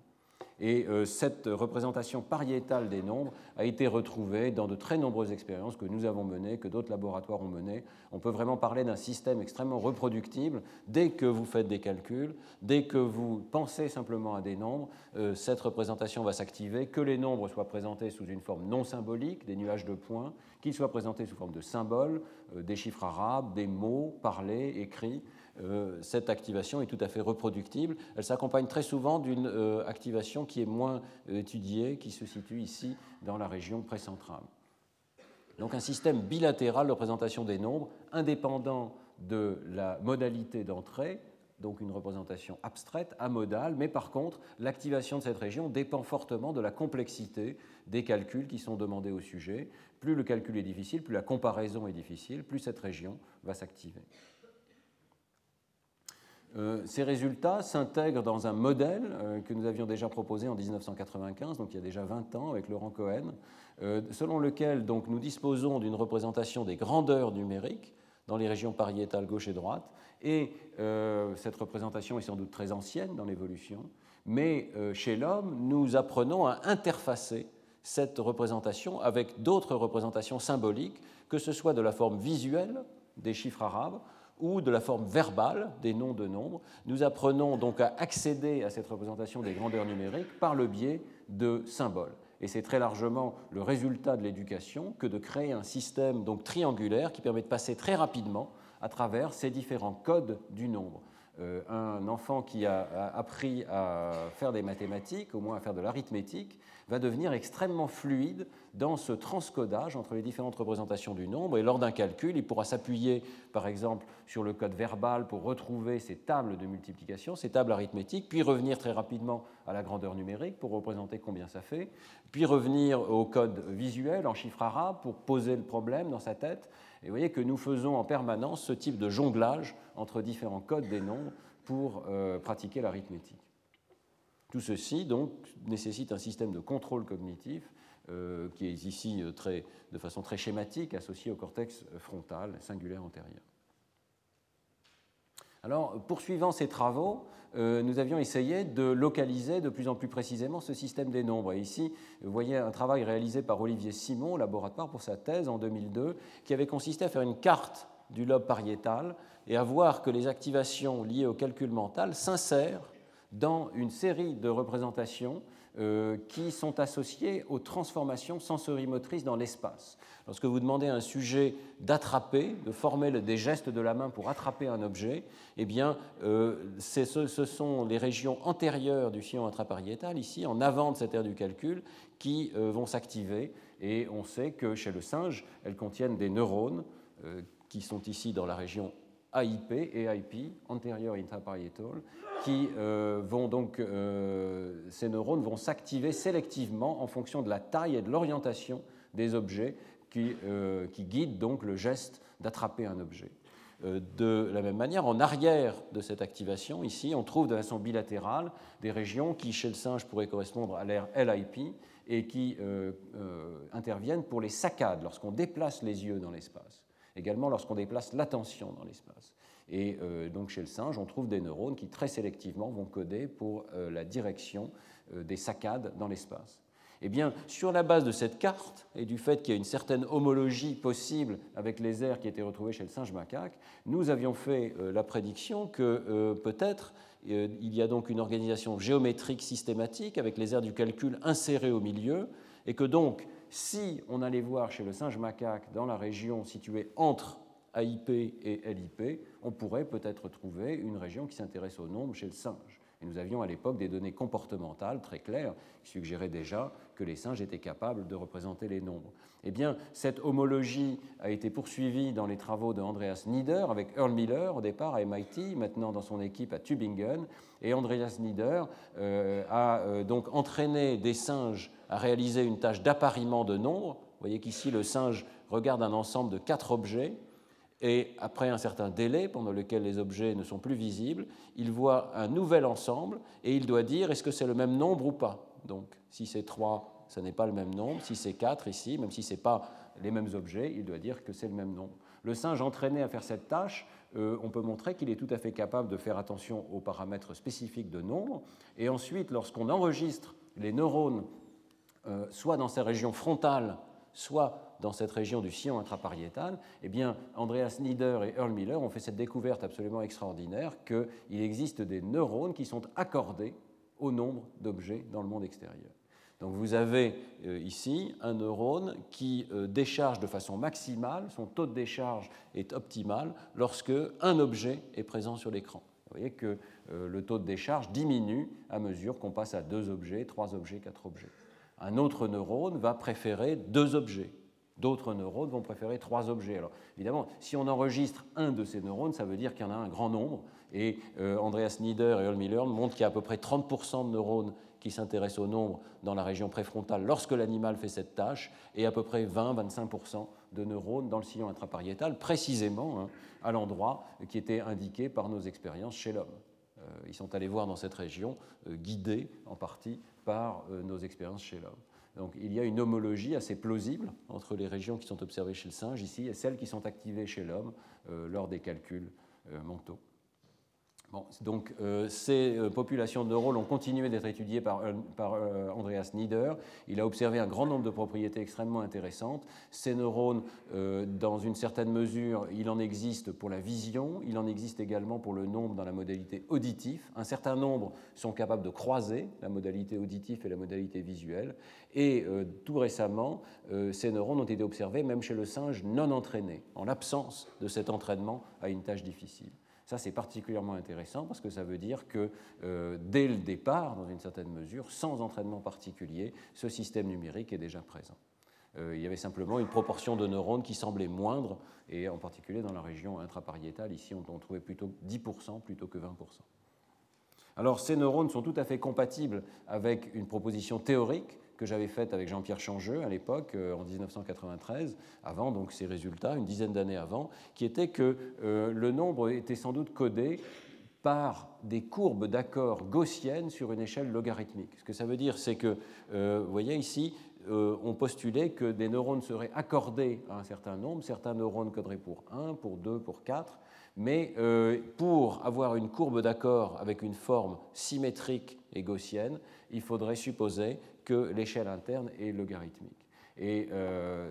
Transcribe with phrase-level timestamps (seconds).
[0.61, 5.77] Et euh, cette représentation pariétale des nombres a été retrouvée dans de très nombreuses expériences
[5.77, 7.85] que nous avons menées, que d'autres laboratoires ont menées.
[8.11, 10.63] On peut vraiment parler d'un système extrêmement reproductible.
[10.89, 15.35] Dès que vous faites des calculs, dès que vous pensez simplement à des nombres, euh,
[15.35, 19.57] cette représentation va s'activer, que les nombres soient présentés sous une forme non symbolique, des
[19.57, 22.23] nuages de points, qu'ils soient présentés sous forme de symboles,
[22.57, 25.23] euh, des chiffres arabes, des mots parlés, écrits.
[25.61, 27.97] Euh, cette activation est tout à fait reproductible.
[28.17, 32.97] Elle s'accompagne très souvent d'une euh, activation qui est moins étudiée, qui se situe ici
[33.23, 34.43] dans la région précentrale.
[35.59, 41.21] Donc un système bilatéral de représentation des nombres, indépendant de la modalité d'entrée,
[41.61, 46.61] donc une représentation abstraite, amodale, mais par contre, l'activation de cette région dépend fortement de
[46.61, 47.57] la complexité
[47.89, 49.69] des calculs qui sont demandés au sujet.
[49.99, 54.03] Plus le calcul est difficile, plus la comparaison est difficile, plus cette région va s'activer.
[56.59, 61.57] Euh, ces résultats s'intègrent dans un modèle euh, que nous avions déjà proposé en 1995,
[61.57, 63.35] donc il y a déjà 20 ans, avec Laurent Cohen,
[63.83, 67.95] euh, selon lequel donc, nous disposons d'une représentation des grandeurs numériques
[68.27, 69.89] dans les régions pariétales gauche et droite,
[70.21, 70.53] et
[71.37, 73.89] cette représentation est sans doute très ancienne dans l'évolution,
[74.27, 77.47] mais chez l'homme, nous apprenons à interfacer
[77.83, 81.01] cette représentation avec d'autres représentations symboliques,
[81.31, 82.85] que ce soit de la forme visuelle
[83.17, 84.01] des chiffres arabes
[84.41, 86.61] ou de la forme verbale des noms de nombres.
[86.87, 91.63] Nous apprenons donc à accéder à cette représentation des grandeurs numériques par le biais de
[91.67, 92.15] symboles.
[92.41, 97.13] Et c'est très largement le résultat de l'éducation que de créer un système donc triangulaire
[97.13, 101.03] qui permet de passer très rapidement à travers ces différents codes du nombre.
[101.41, 105.81] Euh, un enfant qui a, appris à faire des mathématiques, au moins à faire de
[105.81, 111.59] l'arithmétique, va devenir extrêmement fluide dans ce transcodage entre les différentes représentations du nombre.
[111.59, 116.01] Et lors d'un calcul, il pourra s'appuyer, par exemple, sur le code verbal pour retrouver
[116.01, 120.59] ces tables de multiplication, ces tables arithmétiques, puis revenir très rapidement à la grandeur numérique
[120.59, 121.91] pour représenter combien ça fait,
[122.33, 126.69] puis revenir au code visuel en chiffres arabes pour poser le problème dans sa tête.
[127.03, 130.89] Et vous voyez que nous faisons en permanence ce type de jonglage entre différents codes
[130.89, 131.33] des nombres
[131.65, 133.45] pour euh, pratiquer l'arithmétique.
[134.51, 135.31] Tout ceci donc
[135.67, 137.71] nécessite un système de contrôle cognitif
[138.09, 139.61] euh, qui est ici euh,
[139.93, 143.43] de façon très schématique associé au cortex frontal singulaire antérieur.
[145.65, 147.25] Alors, poursuivant ces travaux,
[147.57, 151.53] euh, nous avions essayé de localiser de plus en plus précisément ce système des nombres.
[151.53, 155.49] Et ici, vous voyez un travail réalisé par Olivier Simon, au laboratoire, pour sa thèse
[155.49, 159.17] en 2002, qui avait consisté à faire une carte du lobe pariétal
[159.49, 162.93] et à voir que les activations liées au calcul mental s'insèrent
[163.33, 165.43] dans une série de représentations
[166.29, 169.97] qui sont associées aux transformations sensorimotrices dans l'espace.
[170.29, 174.29] Lorsque vous demandez à un sujet d'attraper, de former des gestes de la main pour
[174.29, 175.25] attraper un objet,
[175.57, 180.93] eh bien, euh, ce, ce, sont les régions antérieures du sillon intrapariétal, ici, en avant
[180.93, 181.83] de cette aire du calcul,
[182.19, 183.55] qui euh, vont s'activer.
[183.81, 186.85] Et on sait que chez le singe, elles contiennent des neurones
[187.69, 188.93] qui sont ici dans la région
[189.35, 192.03] AIP et IP, Anterior Intraparietal,
[192.45, 197.97] qui euh, vont donc, euh, ces neurones vont s'activer sélectivement en fonction de la taille
[197.97, 198.83] et de l'orientation
[199.15, 199.77] des objets
[200.11, 203.31] qui, euh, qui, guident donc le geste d'attraper un objet.
[203.81, 208.51] De la même manière, en arrière de cette activation, ici, on trouve de façon bilatérale
[208.81, 211.77] des régions qui, chez le singe, pourraient correspondre à l'aire LIP
[212.09, 212.57] et qui
[213.73, 216.83] interviennent pour les saccades, lorsqu'on déplace les yeux dans l'espace
[217.19, 219.35] également lorsqu'on déplace l'attention dans l'espace.
[219.71, 223.27] Et euh, donc chez le singe, on trouve des neurones qui très sélectivement vont coder
[223.27, 224.71] pour euh, la direction
[225.15, 226.61] euh, des saccades dans l'espace.
[227.01, 229.63] Eh bien, sur la base de cette carte et du fait qu'il y a une
[229.63, 234.35] certaine homologie possible avec les aires qui étaient retrouvées chez le singe macaque, nous avions
[234.35, 236.93] fait la prédiction que peut-être
[237.25, 241.79] il y a donc une organisation géométrique systématique avec les aires du calcul insérées au
[241.79, 242.29] milieu,
[242.67, 246.91] et que donc si on allait voir chez le singe macaque dans la région située
[246.97, 247.39] entre
[247.75, 252.33] AIP et LIP, on pourrait peut-être trouver une région qui s'intéresse au nombre chez le
[252.33, 252.81] singe.
[253.01, 257.15] Et nous avions à l'époque des données comportementales très claires qui suggéraient déjà que les
[257.15, 259.13] singes étaient capables de représenter les nombres.
[259.45, 264.13] Eh bien, cette homologie a été poursuivie dans les travaux de Andreas Nieder avec Earl
[264.13, 267.25] Miller au départ à MIT, maintenant dans son équipe à Tübingen.
[267.63, 268.65] Et Andreas Nieder
[268.99, 273.95] euh, a euh, donc entraîné des singes à réaliser une tâche d'appariement de nombres.
[273.95, 277.15] Vous voyez qu'ici, le singe regarde un ensemble de quatre objets
[277.81, 282.11] et après un certain délai pendant lequel les objets ne sont plus visibles, il voit
[282.17, 285.47] un nouvel ensemble et il doit dire est-ce que c'est le même nombre ou pas?
[285.65, 288.03] Donc si c'est 3, ce n'est pas le même nombre.
[288.03, 289.71] Si c'est 4 ici, même si ce n'est pas
[290.03, 291.97] les mêmes objets, il doit dire que c'est le même nombre.
[292.23, 295.39] Le singe entraîné à faire cette tâche, euh, on peut montrer qu'il est tout à
[295.39, 298.43] fait capable de faire attention aux paramètres spécifiques de nombre.
[298.77, 301.25] Et ensuite, lorsqu'on enregistre les neurones,
[302.09, 303.77] euh, soit dans ces régions frontales,
[304.15, 308.89] soit dans cette région du sillon intrapariétal, eh bien, Andreas Nieder et Earl Miller ont
[308.89, 313.55] fait cette découverte absolument extraordinaire qu'il existe des neurones qui sont accordés
[313.99, 315.91] au nombre d'objets dans le monde extérieur.
[316.41, 321.67] Donc vous avez euh, ici un neurone qui euh, décharge de façon maximale, son taux
[321.67, 323.93] de décharge est optimal lorsque
[324.23, 325.83] un objet est présent sur l'écran.
[326.07, 326.57] Vous voyez que
[326.91, 331.05] le taux de décharge diminue à mesure qu'on passe à deux objets, trois objets, quatre
[331.05, 331.29] objets.
[331.81, 334.33] Un autre neurone va préférer deux objets,
[334.79, 336.57] D'autres neurones vont préférer trois objets.
[336.57, 339.73] Alors évidemment, si on enregistre un de ces neurones, ça veut dire qu'il y en
[339.73, 340.45] a un grand nombre.
[340.73, 344.07] Et euh, Andreas Nieder et Earl Miller montrent qu'il y a à peu près 30%
[344.07, 348.53] de neurones qui s'intéressent au nombre dans la région préfrontale lorsque l'animal fait cette tâche,
[348.77, 353.09] et à peu près 20-25% de neurones dans le sillon intrapariétal, précisément hein,
[353.43, 356.27] à l'endroit qui était indiqué par nos expériences chez l'homme.
[356.79, 358.37] Euh, ils sont allés voir dans cette région,
[358.69, 361.81] euh, guidés en partie par nos expériences chez l'homme.
[362.19, 365.69] Donc il y a une homologie assez plausible entre les régions qui sont observées chez
[365.69, 367.73] le singe ici et celles qui sont activées chez l'homme
[368.11, 369.11] euh, lors des calculs
[369.53, 369.63] euh,
[371.41, 376.53] donc, euh, ces euh, populations de neurones ont continué d'être étudiées par, euh, Andreas Nieder.
[376.87, 379.47] Il a observé un grand nombre de propriétés extrêmement intéressantes.
[379.71, 380.43] Ces neurones,
[380.73, 385.33] dans une certaine mesure, il en existe pour la vision, il en existe également pour
[385.33, 387.01] le nombre dans la modalité auditive.
[387.17, 391.57] Un certain nombre sont capables de croiser la modalité auditive et la modalité visuelle.
[391.95, 392.25] Et
[392.65, 393.43] tout récemment,
[393.93, 397.91] ces neurones ont été observés même chez le singe non entraîné, en l'absence de cet
[397.91, 399.51] entraînement à une tâche difficile.
[399.89, 402.31] Ça, c'est particulièrement intéressant parce que ça veut dire que
[402.63, 407.59] euh, dès le départ, dans une certaine mesure, sans entraînement particulier, ce système numérique est
[407.59, 408.19] déjà présent.
[408.77, 411.57] Euh, il y avait simplement une proportion de neurones qui semblait moindre,
[411.89, 415.97] et en particulier dans la région intrapariétale, ici on, on trouvait plutôt 10% plutôt que
[415.97, 416.11] 20%.
[417.57, 422.15] Alors ces neurones sont tout à fait compatibles avec une proposition théorique que j'avais faite
[422.15, 426.97] avec Jean-Pierre Changeux à l'époque, euh, en 1993, avant donc ces résultats, une dizaine d'années
[426.97, 430.41] avant, qui était que euh, le nombre était sans doute codé
[431.03, 434.71] par des courbes d'accord gaussiennes sur une échelle logarithmique.
[434.79, 435.77] Ce que ça veut dire, c'est que,
[436.15, 437.15] euh, vous voyez ici,
[437.51, 442.25] on postulait que des neurones seraient accordés à un certain nombre, certains neurones coderaient pour
[442.31, 443.59] 1, pour 2, pour 4,
[443.97, 444.35] mais
[444.99, 449.41] pour avoir une courbe d'accord avec une forme symétrique et gaussienne,
[449.71, 453.07] il faudrait supposer que l'échelle interne est logarithmique.
[453.39, 454.31] Et euh,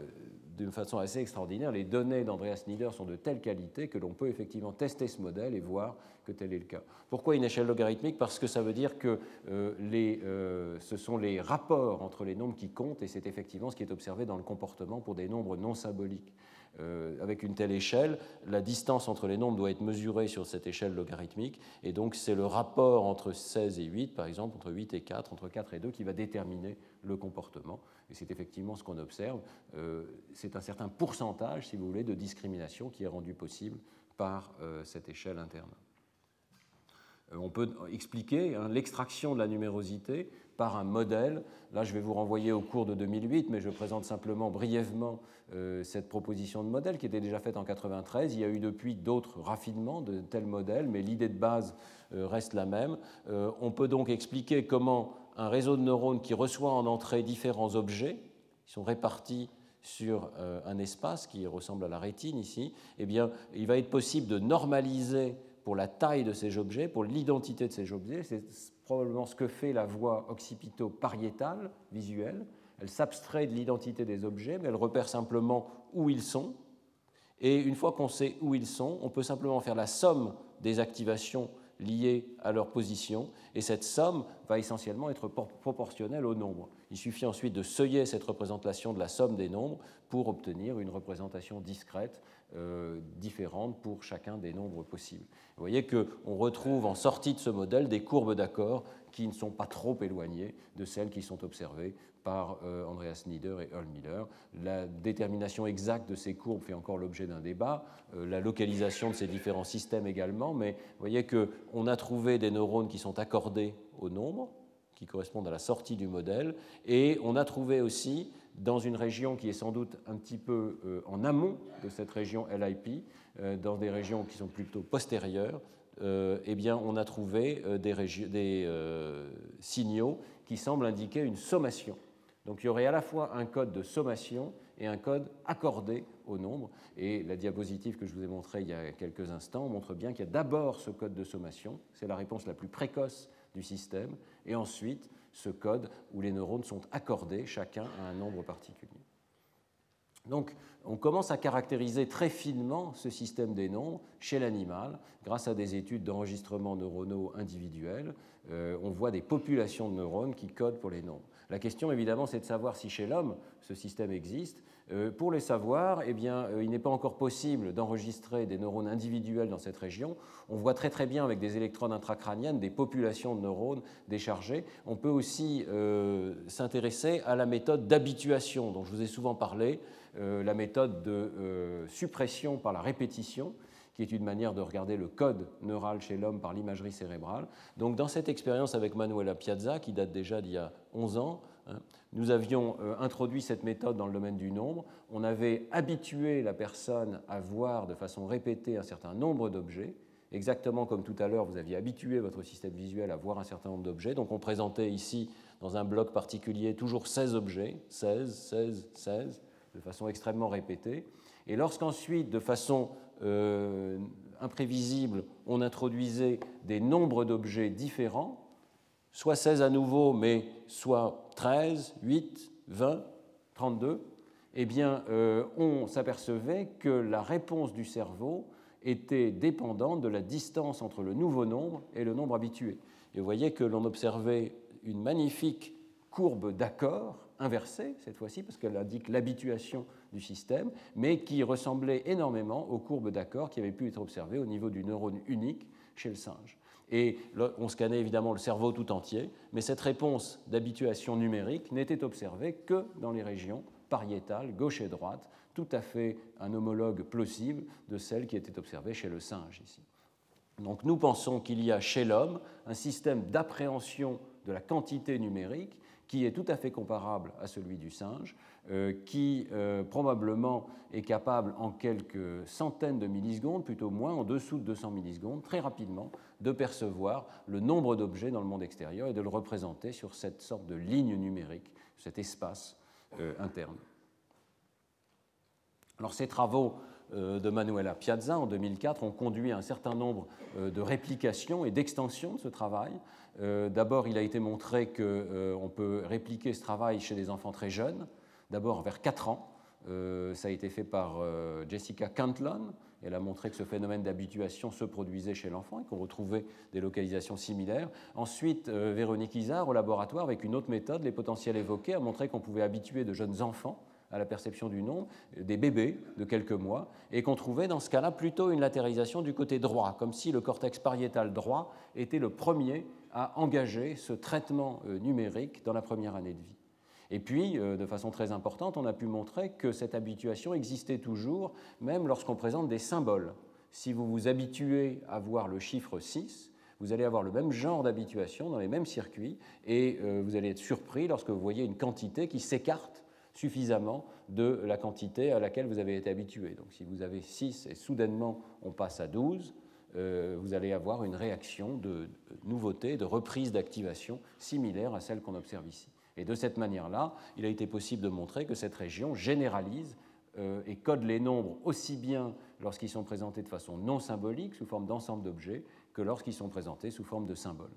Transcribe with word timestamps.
d'une 0.55 0.71
façon 0.71 0.99
assez 0.99 1.19
extraordinaire, 1.19 1.71
les 1.71 1.83
données 1.83 2.23
d'Andreas 2.23 2.65
Nieder 2.67 2.89
sont 2.91 3.05
de 3.05 3.15
telle 3.15 3.41
qualité 3.41 3.87
que 3.87 3.97
l'on 3.97 4.13
peut 4.13 4.27
effectivement 4.27 4.71
tester 4.71 5.07
ce 5.07 5.19
modèle 5.19 5.55
et 5.55 5.59
voir 5.59 5.97
que 6.23 6.31
tel 6.31 6.53
est 6.53 6.59
le 6.59 6.65
cas. 6.65 6.83
Pourquoi 7.09 7.35
une 7.35 7.43
échelle 7.43 7.65
logarithmique? 7.65 8.19
Parce 8.19 8.37
que 8.37 8.45
ça 8.45 8.61
veut 8.61 8.73
dire 8.73 8.99
que 8.99 9.19
euh, 9.49 9.73
les, 9.79 10.19
euh, 10.23 10.77
ce 10.79 10.97
sont 10.97 11.17
les 11.17 11.41
rapports 11.41 12.03
entre 12.03 12.23
les 12.23 12.35
nombres 12.35 12.55
qui 12.55 12.69
comptent 12.69 13.01
et 13.01 13.07
c'est 13.07 13.25
effectivement 13.25 13.71
ce 13.71 13.75
qui 13.75 13.81
est 13.81 13.91
observé 13.91 14.27
dans 14.27 14.37
le 14.37 14.43
comportement 14.43 15.01
pour 15.01 15.15
des 15.15 15.27
nombres 15.27 15.57
non 15.57 15.73
symboliques. 15.73 16.31
Euh, 16.79 17.21
avec 17.23 17.41
une 17.41 17.55
telle 17.55 17.71
échelle, 17.71 18.19
la 18.45 18.61
distance 18.61 19.07
entre 19.07 19.27
les 19.27 19.37
nombres 19.37 19.57
doit 19.57 19.71
être 19.71 19.81
mesurée 19.81 20.27
sur 20.27 20.45
cette 20.45 20.67
échelle 20.67 20.93
logarithmique, 20.93 21.59
et 21.83 21.91
donc 21.91 22.13
c'est 22.13 22.35
le 22.35 22.45
rapport 22.45 23.05
entre 23.05 23.31
16 23.31 23.79
et 23.79 23.85
8, 23.85 24.13
par 24.13 24.27
exemple, 24.27 24.55
entre 24.55 24.71
8 24.71 24.93
et 24.93 25.01
4, 25.01 25.33
entre 25.33 25.49
4 25.49 25.73
et 25.73 25.79
2, 25.79 25.89
qui 25.89 26.03
va 26.03 26.13
déterminer 26.13 26.77
le 27.03 27.17
comportement. 27.17 27.79
Et 28.11 28.13
c'est 28.13 28.29
effectivement 28.29 28.75
ce 28.75 28.83
qu'on 28.83 28.99
observe. 28.99 29.41
Euh, 29.75 30.03
c'est 30.33 30.55
un 30.55 30.61
certain 30.61 30.87
pourcentage, 30.87 31.67
si 31.67 31.77
vous 31.77 31.87
voulez, 31.87 32.03
de 32.03 32.13
discrimination 32.13 32.89
qui 32.89 33.03
est 33.03 33.07
rendu 33.07 33.33
possible 33.33 33.79
par 34.15 34.53
euh, 34.61 34.83
cette 34.83 35.09
échelle 35.09 35.39
interne. 35.39 35.71
On 37.33 37.49
peut 37.49 37.75
expliquer 37.91 38.55
hein, 38.55 38.69
l'extraction 38.69 39.33
de 39.33 39.39
la 39.39 39.47
numérosité 39.47 40.29
par 40.57 40.75
un 40.75 40.83
modèle. 40.83 41.43
Là, 41.73 41.83
je 41.83 41.93
vais 41.93 41.99
vous 41.99 42.13
renvoyer 42.13 42.51
au 42.51 42.61
cours 42.61 42.85
de 42.85 42.95
2008, 42.95 43.49
mais 43.49 43.61
je 43.61 43.69
présente 43.69 44.03
simplement 44.03 44.49
brièvement 44.49 45.19
euh, 45.53 45.83
cette 45.83 46.09
proposition 46.09 46.63
de 46.63 46.69
modèle 46.69 46.97
qui 46.97 47.05
était 47.05 47.21
déjà 47.21 47.39
faite 47.39 47.55
en 47.55 47.63
93. 47.63 48.33
Il 48.33 48.39
y 48.39 48.43
a 48.43 48.49
eu 48.49 48.59
depuis 48.59 48.95
d'autres 48.95 49.39
raffinements 49.39 50.01
de 50.01 50.19
tels 50.19 50.45
modèles, 50.45 50.87
mais 50.87 51.01
l'idée 51.01 51.29
de 51.29 51.37
base 51.37 51.75
euh, 52.13 52.27
reste 52.27 52.53
la 52.53 52.65
même. 52.65 52.97
Euh, 53.29 53.51
on 53.61 53.71
peut 53.71 53.87
donc 53.87 54.09
expliquer 54.09 54.65
comment 54.65 55.13
un 55.37 55.49
réseau 55.49 55.77
de 55.77 55.83
neurones 55.83 56.21
qui 56.21 56.33
reçoit 56.33 56.71
en 56.71 56.85
entrée 56.85 57.21
différents 57.21 57.75
objets, 57.75 58.19
qui 58.65 58.73
sont 58.73 58.83
répartis 58.83 59.49
sur 59.83 60.31
un 60.65 60.79
espace 60.79 61.27
qui 61.27 61.47
ressemble 61.47 61.85
à 61.85 61.87
la 61.87 61.99
rétine 61.99 62.37
ici, 62.37 62.73
eh 62.97 63.05
bien, 63.05 63.29
il 63.55 63.67
va 63.67 63.77
être 63.77 63.89
possible 63.89 64.27
de 64.27 64.37
normaliser 64.37 65.37
pour 65.63 65.77
la 65.77 65.87
taille 65.87 66.25
de 66.25 66.33
ces 66.33 66.57
objets, 66.57 66.89
pour 66.89 67.05
l'identité 67.05 67.67
de 67.67 67.71
ces 67.71 67.93
objets. 67.93 68.23
Probablement 68.87 69.25
ce 69.25 69.35
que 69.35 69.49
fait 69.49 69.73
la 69.73 69.85
voie 69.85 70.25
occipito-pariétale 70.29 71.71
visuelle. 71.91 72.45
Elle 72.79 72.87
s'abstrait 72.87 73.45
de 73.45 73.51
l'identité 73.51 74.05
des 74.05 74.23
objets, 74.23 74.59
mais 74.59 74.69
elle 74.69 74.77
repère 74.77 75.09
simplement 75.09 75.67
où 75.93 76.09
ils 76.09 76.21
sont. 76.21 76.53
Et 77.41 77.57
une 77.57 77.75
fois 77.75 77.91
qu'on 77.91 78.07
sait 78.07 78.37
où 78.39 78.55
ils 78.55 78.65
sont, 78.65 78.97
on 79.01 79.09
peut 79.09 79.23
simplement 79.23 79.59
faire 79.59 79.75
la 79.75 79.87
somme 79.87 80.35
des 80.61 80.79
activations 80.79 81.49
liées 81.81 82.29
à 82.39 82.53
leur 82.53 82.71
position, 82.71 83.29
et 83.55 83.61
cette 83.61 83.83
somme 83.83 84.23
va 84.47 84.57
essentiellement 84.57 85.09
être 85.09 85.27
proportionnelle 85.27 86.25
au 86.25 86.33
nombre. 86.33 86.69
Il 86.89 86.95
suffit 86.95 87.25
ensuite 87.25 87.53
de 87.53 87.63
seuiller 87.63 88.05
cette 88.05 88.23
représentation 88.23 88.93
de 88.93 88.99
la 88.99 89.09
somme 89.09 89.35
des 89.35 89.49
nombres 89.49 89.79
pour 90.07 90.29
obtenir 90.29 90.79
une 90.79 90.89
représentation 90.89 91.59
discrète 91.59 92.21
euh, 92.55 93.01
différente 93.17 93.81
pour 93.81 94.03
chacun 94.03 94.37
des 94.37 94.53
nombres 94.53 94.83
possibles. 94.83 95.25
Vous 95.57 95.63
voyez 95.63 95.85
qu'on 95.85 96.37
retrouve 96.37 96.85
en 96.85 96.95
sortie 96.95 97.33
de 97.33 97.39
ce 97.39 97.49
modèle 97.49 97.89
des 97.89 98.03
courbes 98.03 98.35
d'accord 98.35 98.85
qui 99.11 99.27
ne 99.27 99.33
sont 99.33 99.51
pas 99.51 99.65
trop 99.65 99.97
éloignées 100.01 100.55
de 100.77 100.85
celles 100.85 101.09
qui 101.09 101.21
sont 101.21 101.43
observées 101.43 101.93
par 102.23 102.59
euh, 102.63 102.85
Andreas 102.85 103.23
Nieder 103.25 103.57
et 103.61 103.73
Earl 103.73 103.85
Miller. 103.85 104.27
La 104.61 104.85
détermination 104.85 105.65
exacte 105.67 106.09
de 106.09 106.15
ces 106.15 106.35
courbes 106.35 106.63
fait 106.63 106.73
encore 106.73 106.97
l'objet 106.97 107.27
d'un 107.27 107.41
débat, 107.41 107.85
euh, 108.15 108.25
la 108.25 108.39
localisation 108.39 109.09
de 109.09 109.15
ces 109.15 109.27
différents 109.27 109.63
systèmes 109.63 110.07
également, 110.07 110.53
mais 110.53 110.71
vous 110.71 110.99
voyez 110.99 111.25
qu'on 111.25 111.87
a 111.87 111.95
trouvé 111.95 112.37
des 112.37 112.51
neurones 112.51 112.87
qui 112.87 112.97
sont 112.97 113.19
accordés 113.19 113.75
au 113.99 114.09
nombre, 114.09 114.49
qui 114.95 115.05
correspondent 115.05 115.47
à 115.47 115.51
la 115.51 115.59
sortie 115.59 115.95
du 115.95 116.07
modèle, 116.07 116.55
et 116.85 117.19
on 117.23 117.35
a 117.35 117.45
trouvé 117.45 117.81
aussi 117.81 118.31
dans 118.57 118.79
une 118.79 118.95
région 118.95 119.35
qui 119.35 119.49
est 119.49 119.53
sans 119.53 119.71
doute 119.71 119.97
un 120.07 120.15
petit 120.15 120.37
peu 120.37 120.79
euh, 120.85 121.01
en 121.05 121.23
amont 121.23 121.57
de 121.83 121.89
cette 121.89 122.11
région 122.11 122.47
LIP, 122.47 123.03
euh, 123.39 123.55
dans 123.55 123.77
des 123.77 123.89
régions 123.89 124.23
qui 124.23 124.35
sont 124.35 124.47
plutôt 124.47 124.81
postérieures, 124.81 125.61
euh, 126.01 126.39
eh 126.45 126.55
bien, 126.55 126.77
on 126.77 126.95
a 126.95 127.05
trouvé 127.05 127.63
des, 127.79 127.93
des 128.27 128.69
signaux 129.59 130.19
qui 130.45 130.57
semblent 130.57 130.85
indiquer 130.85 131.21
une 131.21 131.35
sommation. 131.35 131.97
Donc 132.45 132.63
il 132.63 132.67
y 132.67 132.69
aurait 132.69 132.85
à 132.85 132.91
la 132.91 133.01
fois 133.01 133.35
un 133.35 133.45
code 133.45 133.73
de 133.73 133.83
sommation 133.83 134.53
et 134.79 134.87
un 134.87 134.97
code 134.97 135.29
accordé 135.45 136.05
au 136.25 136.37
nombre. 136.37 136.69
Et 136.97 137.23
la 137.23 137.35
diapositive 137.35 137.97
que 137.97 138.05
je 138.05 138.13
vous 138.13 138.23
ai 138.23 138.27
montrée 138.27 138.61
il 138.61 138.69
y 138.69 138.73
a 138.73 138.91
quelques 138.91 139.31
instants 139.31 139.67
montre 139.67 139.93
bien 139.93 140.13
qu'il 140.13 140.25
y 140.25 140.27
a 140.27 140.31
d'abord 140.31 140.79
ce 140.79 140.91
code 140.91 141.13
de 141.13 141.23
sommation, 141.23 141.79
c'est 141.93 142.07
la 142.07 142.15
réponse 142.15 142.45
la 142.45 142.53
plus 142.53 142.67
précoce 142.67 143.29
du 143.55 143.63
système, 143.63 144.15
et 144.45 144.55
ensuite 144.55 145.09
ce 145.37 145.49
code 145.49 145.91
où 146.13 146.21
les 146.21 146.31
neurones 146.31 146.63
sont 146.63 146.81
accordés 146.91 147.45
chacun 147.45 147.85
à 147.99 148.07
un 148.09 148.13
nombre 148.13 148.41
particulier. 148.41 148.89
Donc, 150.25 150.55
on 150.83 150.97
commence 150.97 151.29
à 151.29 151.37
caractériser 151.37 152.07
très 152.07 152.29
finement 152.29 152.93
ce 152.95 153.11
système 153.11 153.53
des 153.53 153.69
nombres 153.69 154.01
chez 154.19 154.39
l'animal 154.39 154.97
grâce 155.23 155.47
à 155.47 155.53
des 155.53 155.75
études 155.75 156.03
d'enregistrement 156.03 156.75
neuronaux 156.75 157.33
individuels. 157.35 158.15
Euh, 158.49 158.79
on 158.81 158.89
voit 158.89 159.11
des 159.11 159.21
populations 159.21 159.89
de 159.89 159.95
neurones 159.95 160.33
qui 160.33 160.47
codent 160.47 160.79
pour 160.79 160.89
les 160.89 161.03
nombres. 161.03 161.29
La 161.51 161.59
question, 161.59 161.91
évidemment, 161.91 162.25
c'est 162.25 162.39
de 162.39 162.45
savoir 162.45 162.75
si 162.75 162.89
chez 162.89 163.05
l'homme 163.05 163.37
ce 163.61 163.75
système 163.75 164.11
existe. 164.11 164.63
Euh, 164.91 165.11
pour 165.11 165.31
les 165.31 165.41
savoir, 165.41 166.01
eh 166.05 166.13
bien, 166.13 166.45
euh, 166.45 166.63
il 166.63 166.69
n'est 166.69 166.79
pas 166.79 166.89
encore 166.89 167.17
possible 167.17 167.73
d'enregistrer 167.73 168.45
des 168.45 168.57
neurones 168.57 168.87
individuels 168.87 169.49
dans 169.49 169.59
cette 169.59 169.77
région. 169.77 170.15
On 170.47 170.55
voit 170.55 170.73
très 170.73 170.89
très 170.89 171.05
bien 171.05 171.25
avec 171.25 171.39
des 171.39 171.57
électrodes 171.57 171.91
intracrâniennes 171.91 172.59
des 172.59 172.69
populations 172.69 173.35
de 173.35 173.41
neurones 173.41 173.81
déchargés. 174.07 174.63
On 174.85 174.95
peut 174.95 175.09
aussi 175.09 175.65
euh, 175.67 176.35
s'intéresser 176.47 177.21
à 177.25 177.35
la 177.35 177.45
méthode 177.45 177.87
d'habituation 177.87 178.71
dont 178.71 178.85
je 178.85 178.91
vous 178.91 179.01
ai 179.01 179.07
souvent 179.07 179.35
parlé, 179.35 179.79
la 180.19 180.55
méthode 180.55 181.03
de 181.03 181.85
suppression 181.87 182.57
par 182.57 182.73
la 182.73 182.81
répétition 182.81 183.53
qui 183.97 184.03
est 184.03 184.11
une 184.11 184.23
manière 184.23 184.53
de 184.53 184.61
regarder 184.61 184.95
le 184.95 185.07
code 185.07 185.47
neural 185.63 186.01
chez 186.01 186.17
l'homme 186.17 186.39
par 186.39 186.53
l'imagerie 186.53 186.91
cérébrale. 186.91 187.47
Donc 187.77 187.95
dans 187.95 188.07
cette 188.07 188.29
expérience 188.29 188.75
avec 188.75 188.95
Manuela 188.95 189.33
Piazza, 189.33 189.79
qui 189.79 189.91
date 189.91 190.11
déjà 190.11 190.39
d'il 190.39 190.53
y 190.53 190.57
a 190.57 190.71
11 190.93 191.17
ans. 191.17 191.41
Nous 192.13 192.31
avions 192.31 192.77
euh, 192.81 192.95
introduit 192.99 193.41
cette 193.41 193.63
méthode 193.63 193.97
dans 193.97 194.07
le 194.07 194.13
domaine 194.13 194.37
du 194.37 194.51
nombre. 194.51 194.85
On 195.11 195.23
avait 195.23 195.67
habitué 195.71 196.41
la 196.41 196.53
personne 196.53 197.21
à 197.27 197.39
voir 197.39 197.87
de 197.87 197.95
façon 197.95 198.25
répétée 198.25 198.77
un 198.77 198.83
certain 198.83 199.13
nombre 199.13 199.49
d'objets, 199.49 199.95
exactement 200.31 200.85
comme 200.85 201.03
tout 201.03 201.15
à 201.19 201.27
l'heure, 201.27 201.45
vous 201.45 201.57
aviez 201.57 201.75
habitué 201.75 202.19
votre 202.19 202.41
système 202.43 202.73
visuel 202.73 203.11
à 203.11 203.15
voir 203.15 203.39
un 203.39 203.43
certain 203.43 203.69
nombre 203.69 203.83
d'objets. 203.83 204.15
Donc 204.15 204.31
on 204.31 204.39
présentait 204.39 204.89
ici, 204.89 205.29
dans 205.61 205.77
un 205.77 205.83
bloc 205.83 206.11
particulier, 206.11 206.75
toujours 206.75 207.07
16 207.07 207.35
objets, 207.35 207.77
16, 207.89 208.33
16, 208.33 208.89
16, 208.93 209.41
de 209.75 209.79
façon 209.79 210.07
extrêmement 210.07 210.49
répétée. 210.49 211.05
Et 211.47 211.55
lorsqu'ensuite, 211.55 212.29
de 212.29 212.39
façon 212.39 212.89
euh, 213.23 213.99
imprévisible, 214.41 215.23
on 215.45 215.61
introduisait 215.61 216.39
des 216.65 216.79
nombres 216.79 217.25
d'objets 217.25 217.69
différents, 217.69 218.46
soit 219.11 219.35
16 219.35 219.61
à 219.61 219.69
nouveau, 219.69 220.13
mais 220.13 220.45
soit 220.67 221.29
13, 221.35 221.95
8, 222.03 222.51
20, 222.67 223.03
32, 223.53 224.05
eh 224.53 224.65
bien, 224.65 225.03
euh, 225.09 225.45
on 225.57 225.87
s'apercevait 225.87 226.69
que 226.79 226.89
la 226.89 227.21
réponse 227.21 227.73
du 227.73 227.85
cerveau 227.85 228.47
était 228.83 229.31
dépendante 229.31 230.01
de 230.01 230.07
la 230.07 230.21
distance 230.21 230.81
entre 230.81 231.03
le 231.03 231.13
nouveau 231.13 231.45
nombre 231.45 231.83
et 231.93 232.03
le 232.03 232.13
nombre 232.13 232.35
habitué. 232.35 232.79
Et 233.13 233.19
vous 233.19 233.25
voyez 233.25 233.51
que 233.51 233.63
l'on 233.63 233.85
observait 233.85 234.55
une 234.83 235.01
magnifique 235.01 235.75
courbe 236.09 236.55
d'accord 236.55 237.27
inversée, 237.39 237.95
cette 237.99 238.17
fois-ci, 238.17 238.43
parce 238.43 238.57
qu'elle 238.57 238.77
indique 238.77 239.09
l'habituation 239.09 239.85
du 240.13 240.21
système, 240.21 240.71
mais 240.95 241.19
qui 241.19 241.43
ressemblait 241.43 242.03
énormément 242.05 242.67
aux 242.69 242.79
courbes 242.79 243.11
d'accord 243.11 243.49
qui 243.49 243.59
avaient 243.59 243.71
pu 243.71 243.87
être 243.87 244.01
observées 244.01 244.39
au 244.39 244.45
niveau 244.45 244.69
du 244.69 244.83
neurone 244.83 245.21
unique 245.27 245.67
chez 245.95 246.09
le 246.09 246.15
singe. 246.15 246.57
Et 246.89 247.17
on 247.57 247.67
scannait 247.67 247.99
évidemment 247.99 248.31
le 248.31 248.39
cerveau 248.39 248.71
tout 248.71 248.91
entier, 248.91 249.29
mais 249.51 249.61
cette 249.61 249.81
réponse 249.81 250.39
d'habituation 250.47 251.17
numérique 251.17 251.71
n'était 251.71 252.03
observée 252.03 252.53
que 252.53 252.85
dans 253.01 253.11
les 253.11 253.23
régions 253.23 253.63
pariétales, 253.89 254.55
gauche 254.55 254.81
et 254.81 254.87
droite, 254.87 255.29
tout 255.53 255.67
à 255.71 255.81
fait 255.81 256.17
un 256.39 256.53
homologue 256.53 257.03
plausible 257.03 257.63
de 257.89 257.97
celle 257.97 258.27
qui 258.27 258.37
était 258.37 258.57
observée 258.57 258.93
chez 258.93 259.09
le 259.09 259.19
singe 259.19 259.61
ici. 259.65 259.81
Donc 260.59 260.83
nous 260.83 260.97
pensons 260.97 261.39
qu'il 261.39 261.63
y 261.63 261.71
a 261.71 261.79
chez 261.79 262.05
l'homme 262.05 262.39
un 262.65 262.73
système 262.73 263.29
d'appréhension 263.31 264.19
de 264.45 264.53
la 264.53 264.61
quantité 264.61 265.19
numérique 265.19 265.77
qui 266.07 266.25
est 266.25 266.31
tout 266.31 266.45
à 266.47 266.55
fait 266.55 266.71
comparable 266.71 267.33
à 267.41 267.47
celui 267.47 267.77
du 267.77 267.91
singe, 267.91 268.35
euh, 268.69 268.93
qui 269.05 269.47
euh, 269.51 269.83
probablement 269.83 270.67
est 270.93 271.01
capable 271.01 271.53
en 271.57 271.71
quelques 271.71 272.47
centaines 272.47 272.99
de 272.99 273.07
millisecondes, 273.07 273.65
plutôt 273.65 273.89
moins, 273.89 274.13
en 274.13 274.23
dessous 274.23 274.57
de 274.57 274.63
200 274.63 274.91
millisecondes, 274.91 275.43
très 275.43 275.59
rapidement, 275.59 276.11
de 276.39 276.51
percevoir 276.51 277.27
le 277.45 277.59
nombre 277.59 277.95
d'objets 277.95 278.31
dans 278.31 278.41
le 278.41 278.47
monde 278.47 278.63
extérieur 278.63 279.07
et 279.07 279.13
de 279.13 279.21
le 279.21 279.29
représenter 279.29 279.91
sur 279.91 280.15
cette 280.15 280.41
sorte 280.41 280.65
de 280.65 280.75
ligne 280.75 281.15
numérique, 281.15 281.71
cet 281.97 282.17
espace 282.19 282.77
euh, 283.19 283.33
interne. 283.39 283.77
Alors 285.99 286.13
ces 286.13 286.27
travaux 286.27 286.75
de 287.13 287.49
Manuela 287.49 287.95
Piazza 287.95 288.37
en 288.37 288.47
2004 288.47 289.03
ont 289.03 289.11
conduit 289.11 289.51
à 289.51 289.57
un 289.57 289.61
certain 289.61 289.95
nombre 289.95 290.27
de 290.57 290.81
réplications 290.81 291.65
et 291.65 291.71
d'extensions 291.71 292.35
de 292.35 292.39
ce 292.39 292.47
travail. 292.47 292.91
D'abord, 293.39 294.07
il 294.07 294.17
a 294.17 294.21
été 294.21 294.39
montré 294.39 294.87
qu'on 294.87 295.71
peut 295.73 296.03
répliquer 296.05 296.53
ce 296.53 296.61
travail 296.61 296.99
chez 296.99 297.15
des 297.15 297.29
enfants 297.29 297.51
très 297.51 297.69
jeunes, 297.69 298.07
d'abord 298.49 298.81
vers 298.81 299.01
4 299.01 299.29
ans. 299.29 299.57
Euh, 299.89 300.33
ça 300.33 300.47
a 300.49 300.51
été 300.51 300.69
fait 300.69 300.83
par 300.83 301.17
euh, 301.19 301.63
Jessica 301.67 302.09
Cantlon. 302.09 302.73
Elle 303.03 303.13
a 303.13 303.19
montré 303.19 303.49
que 303.49 303.55
ce 303.55 303.63
phénomène 303.63 304.03
d'habituation 304.03 304.71
se 304.71 304.83
produisait 304.83 305.35
chez 305.35 305.49
l'enfant 305.49 305.79
et 305.79 305.83
qu'on 305.83 305.97
retrouvait 305.97 306.45
des 306.73 306.81
localisations 306.81 307.37
similaires. 307.37 307.89
Ensuite, 308.15 308.69
euh, 308.69 308.93
Véronique 308.95 309.35
Isard, 309.35 309.69
au 309.69 309.73
laboratoire, 309.73 310.23
avec 310.23 310.43
une 310.43 310.55
autre 310.55 310.69
méthode, 310.69 311.03
les 311.03 311.11
potentiels 311.11 311.57
évoqués, 311.57 311.93
a 311.93 311.99
montré 311.99 312.27
qu'on 312.27 312.39
pouvait 312.39 312.63
habituer 312.63 313.05
de 313.05 313.13
jeunes 313.13 313.41
enfants 313.41 313.79
à 314.11 314.17
la 314.17 314.25
perception 314.25 314.69
du 314.69 314.81
nombre, 314.81 315.07
des 315.37 315.57
bébés 315.57 315.99
de 316.17 316.23
quelques 316.23 316.51
mois, 316.51 316.89
et 317.11 317.23
qu'on 317.23 317.35
trouvait 317.35 317.67
dans 317.67 317.79
ce 317.79 317.89
cas-là 317.89 318.11
plutôt 318.11 318.51
une 318.51 318.59
latéralisation 318.59 319.21
du 319.21 319.33
côté 319.33 319.59
droit, 319.59 319.95
comme 319.99 320.13
si 320.13 320.31
le 320.31 320.41
cortex 320.41 320.79
pariétal 320.79 321.33
droit 321.33 321.73
était 321.95 322.19
le 322.19 322.29
premier 322.29 322.85
à 323.11 323.39
engager 323.39 323.95
ce 323.95 324.13
traitement 324.13 324.81
numérique 324.85 325.63
dans 325.65 325.73
la 325.73 325.81
première 325.81 326.15
année 326.15 326.33
de 326.33 326.39
vie. 326.39 326.57
Et 327.09 327.19
puis, 327.19 327.57
euh, 327.57 327.77
de 327.77 327.85
façon 327.85 328.11
très 328.11 328.31
importante, 328.31 328.77
on 328.77 328.85
a 328.85 328.93
pu 328.93 329.05
montrer 329.05 329.51
que 329.51 329.71
cette 329.71 329.95
habituation 329.95 330.53
existait 330.53 330.97
toujours, 330.97 331.53
même 331.79 332.07
lorsqu'on 332.07 332.35
présente 332.35 332.67
des 332.67 332.79
symboles. 332.79 333.33
Si 333.71 333.93
vous 333.93 334.07
vous 334.07 334.27
habituez 334.27 335.01
à 335.07 335.19
voir 335.19 335.47
le 335.47 335.59
chiffre 335.59 335.99
6, 335.99 336.51
vous 336.79 336.93
allez 336.93 337.03
avoir 337.03 337.23
le 337.23 337.31
même 337.31 337.51
genre 337.51 337.83
d'habituation 337.83 338.49
dans 338.49 338.59
les 338.59 338.67
mêmes 338.67 338.85
circuits 338.85 339.37
et 339.65 339.97
euh, 340.01 340.21
vous 340.23 340.35
allez 340.35 340.49
être 340.49 340.57
surpris 340.57 341.07
lorsque 341.07 341.29
vous 341.29 341.39
voyez 341.39 341.63
une 341.63 341.77
quantité 341.77 342.27
qui 342.27 342.39
s'écarte 342.39 343.03
suffisamment 343.37 344.05
de 344.29 344.61
la 344.65 344.77
quantité 344.77 345.31
à 345.31 345.39
laquelle 345.39 345.67
vous 345.67 345.77
avez 345.77 345.95
été 345.95 346.09
habitué. 346.09 346.55
Donc 346.55 346.67
si 346.71 346.83
vous 346.83 347.03
avez 347.03 347.21
6 347.21 347.67
et 347.67 347.75
soudainement 347.75 348.41
on 348.63 348.71
passe 348.71 348.99
à 348.99 349.07
12, 349.07 349.53
euh, 349.95 350.37
vous 350.39 350.53
allez 350.53 350.73
avoir 350.73 351.03
une 351.03 351.15
réaction 351.15 351.77
de 351.77 352.09
nouveauté, 352.43 352.97
de 352.97 353.05
reprise 353.05 353.51
d'activation 353.51 354.19
similaire 354.39 354.95
à 354.95 355.01
celle 355.01 355.21
qu'on 355.21 355.35
observe 355.35 355.67
ici. 355.67 355.87
Et 356.17 356.25
de 356.25 356.33
cette 356.33 356.57
manière-là, 356.57 357.13
il 357.37 357.45
a 357.45 357.47
été 357.47 357.67
possible 357.67 358.01
de 358.01 358.09
montrer 358.09 358.45
que 358.45 358.55
cette 358.55 358.73
région 358.73 359.13
généralise 359.13 359.95
euh, 360.39 360.63
et 360.65 360.75
code 360.75 361.03
les 361.03 361.19
nombres 361.19 361.57
aussi 361.63 361.95
bien 361.95 362.33
lorsqu'ils 362.59 362.89
sont 362.89 363.03
présentés 363.03 363.43
de 363.43 363.47
façon 363.47 363.77
non 363.77 363.99
symbolique, 363.99 364.55
sous 364.55 364.65
forme 364.65 364.87
d'ensemble 364.87 365.21
d'objets, 365.23 365.63
que 365.93 366.01
lorsqu'ils 366.01 366.33
sont 366.33 366.49
présentés 366.49 366.89
sous 366.89 367.03
forme 367.03 367.27
de 367.27 367.35
symboles. 367.35 367.69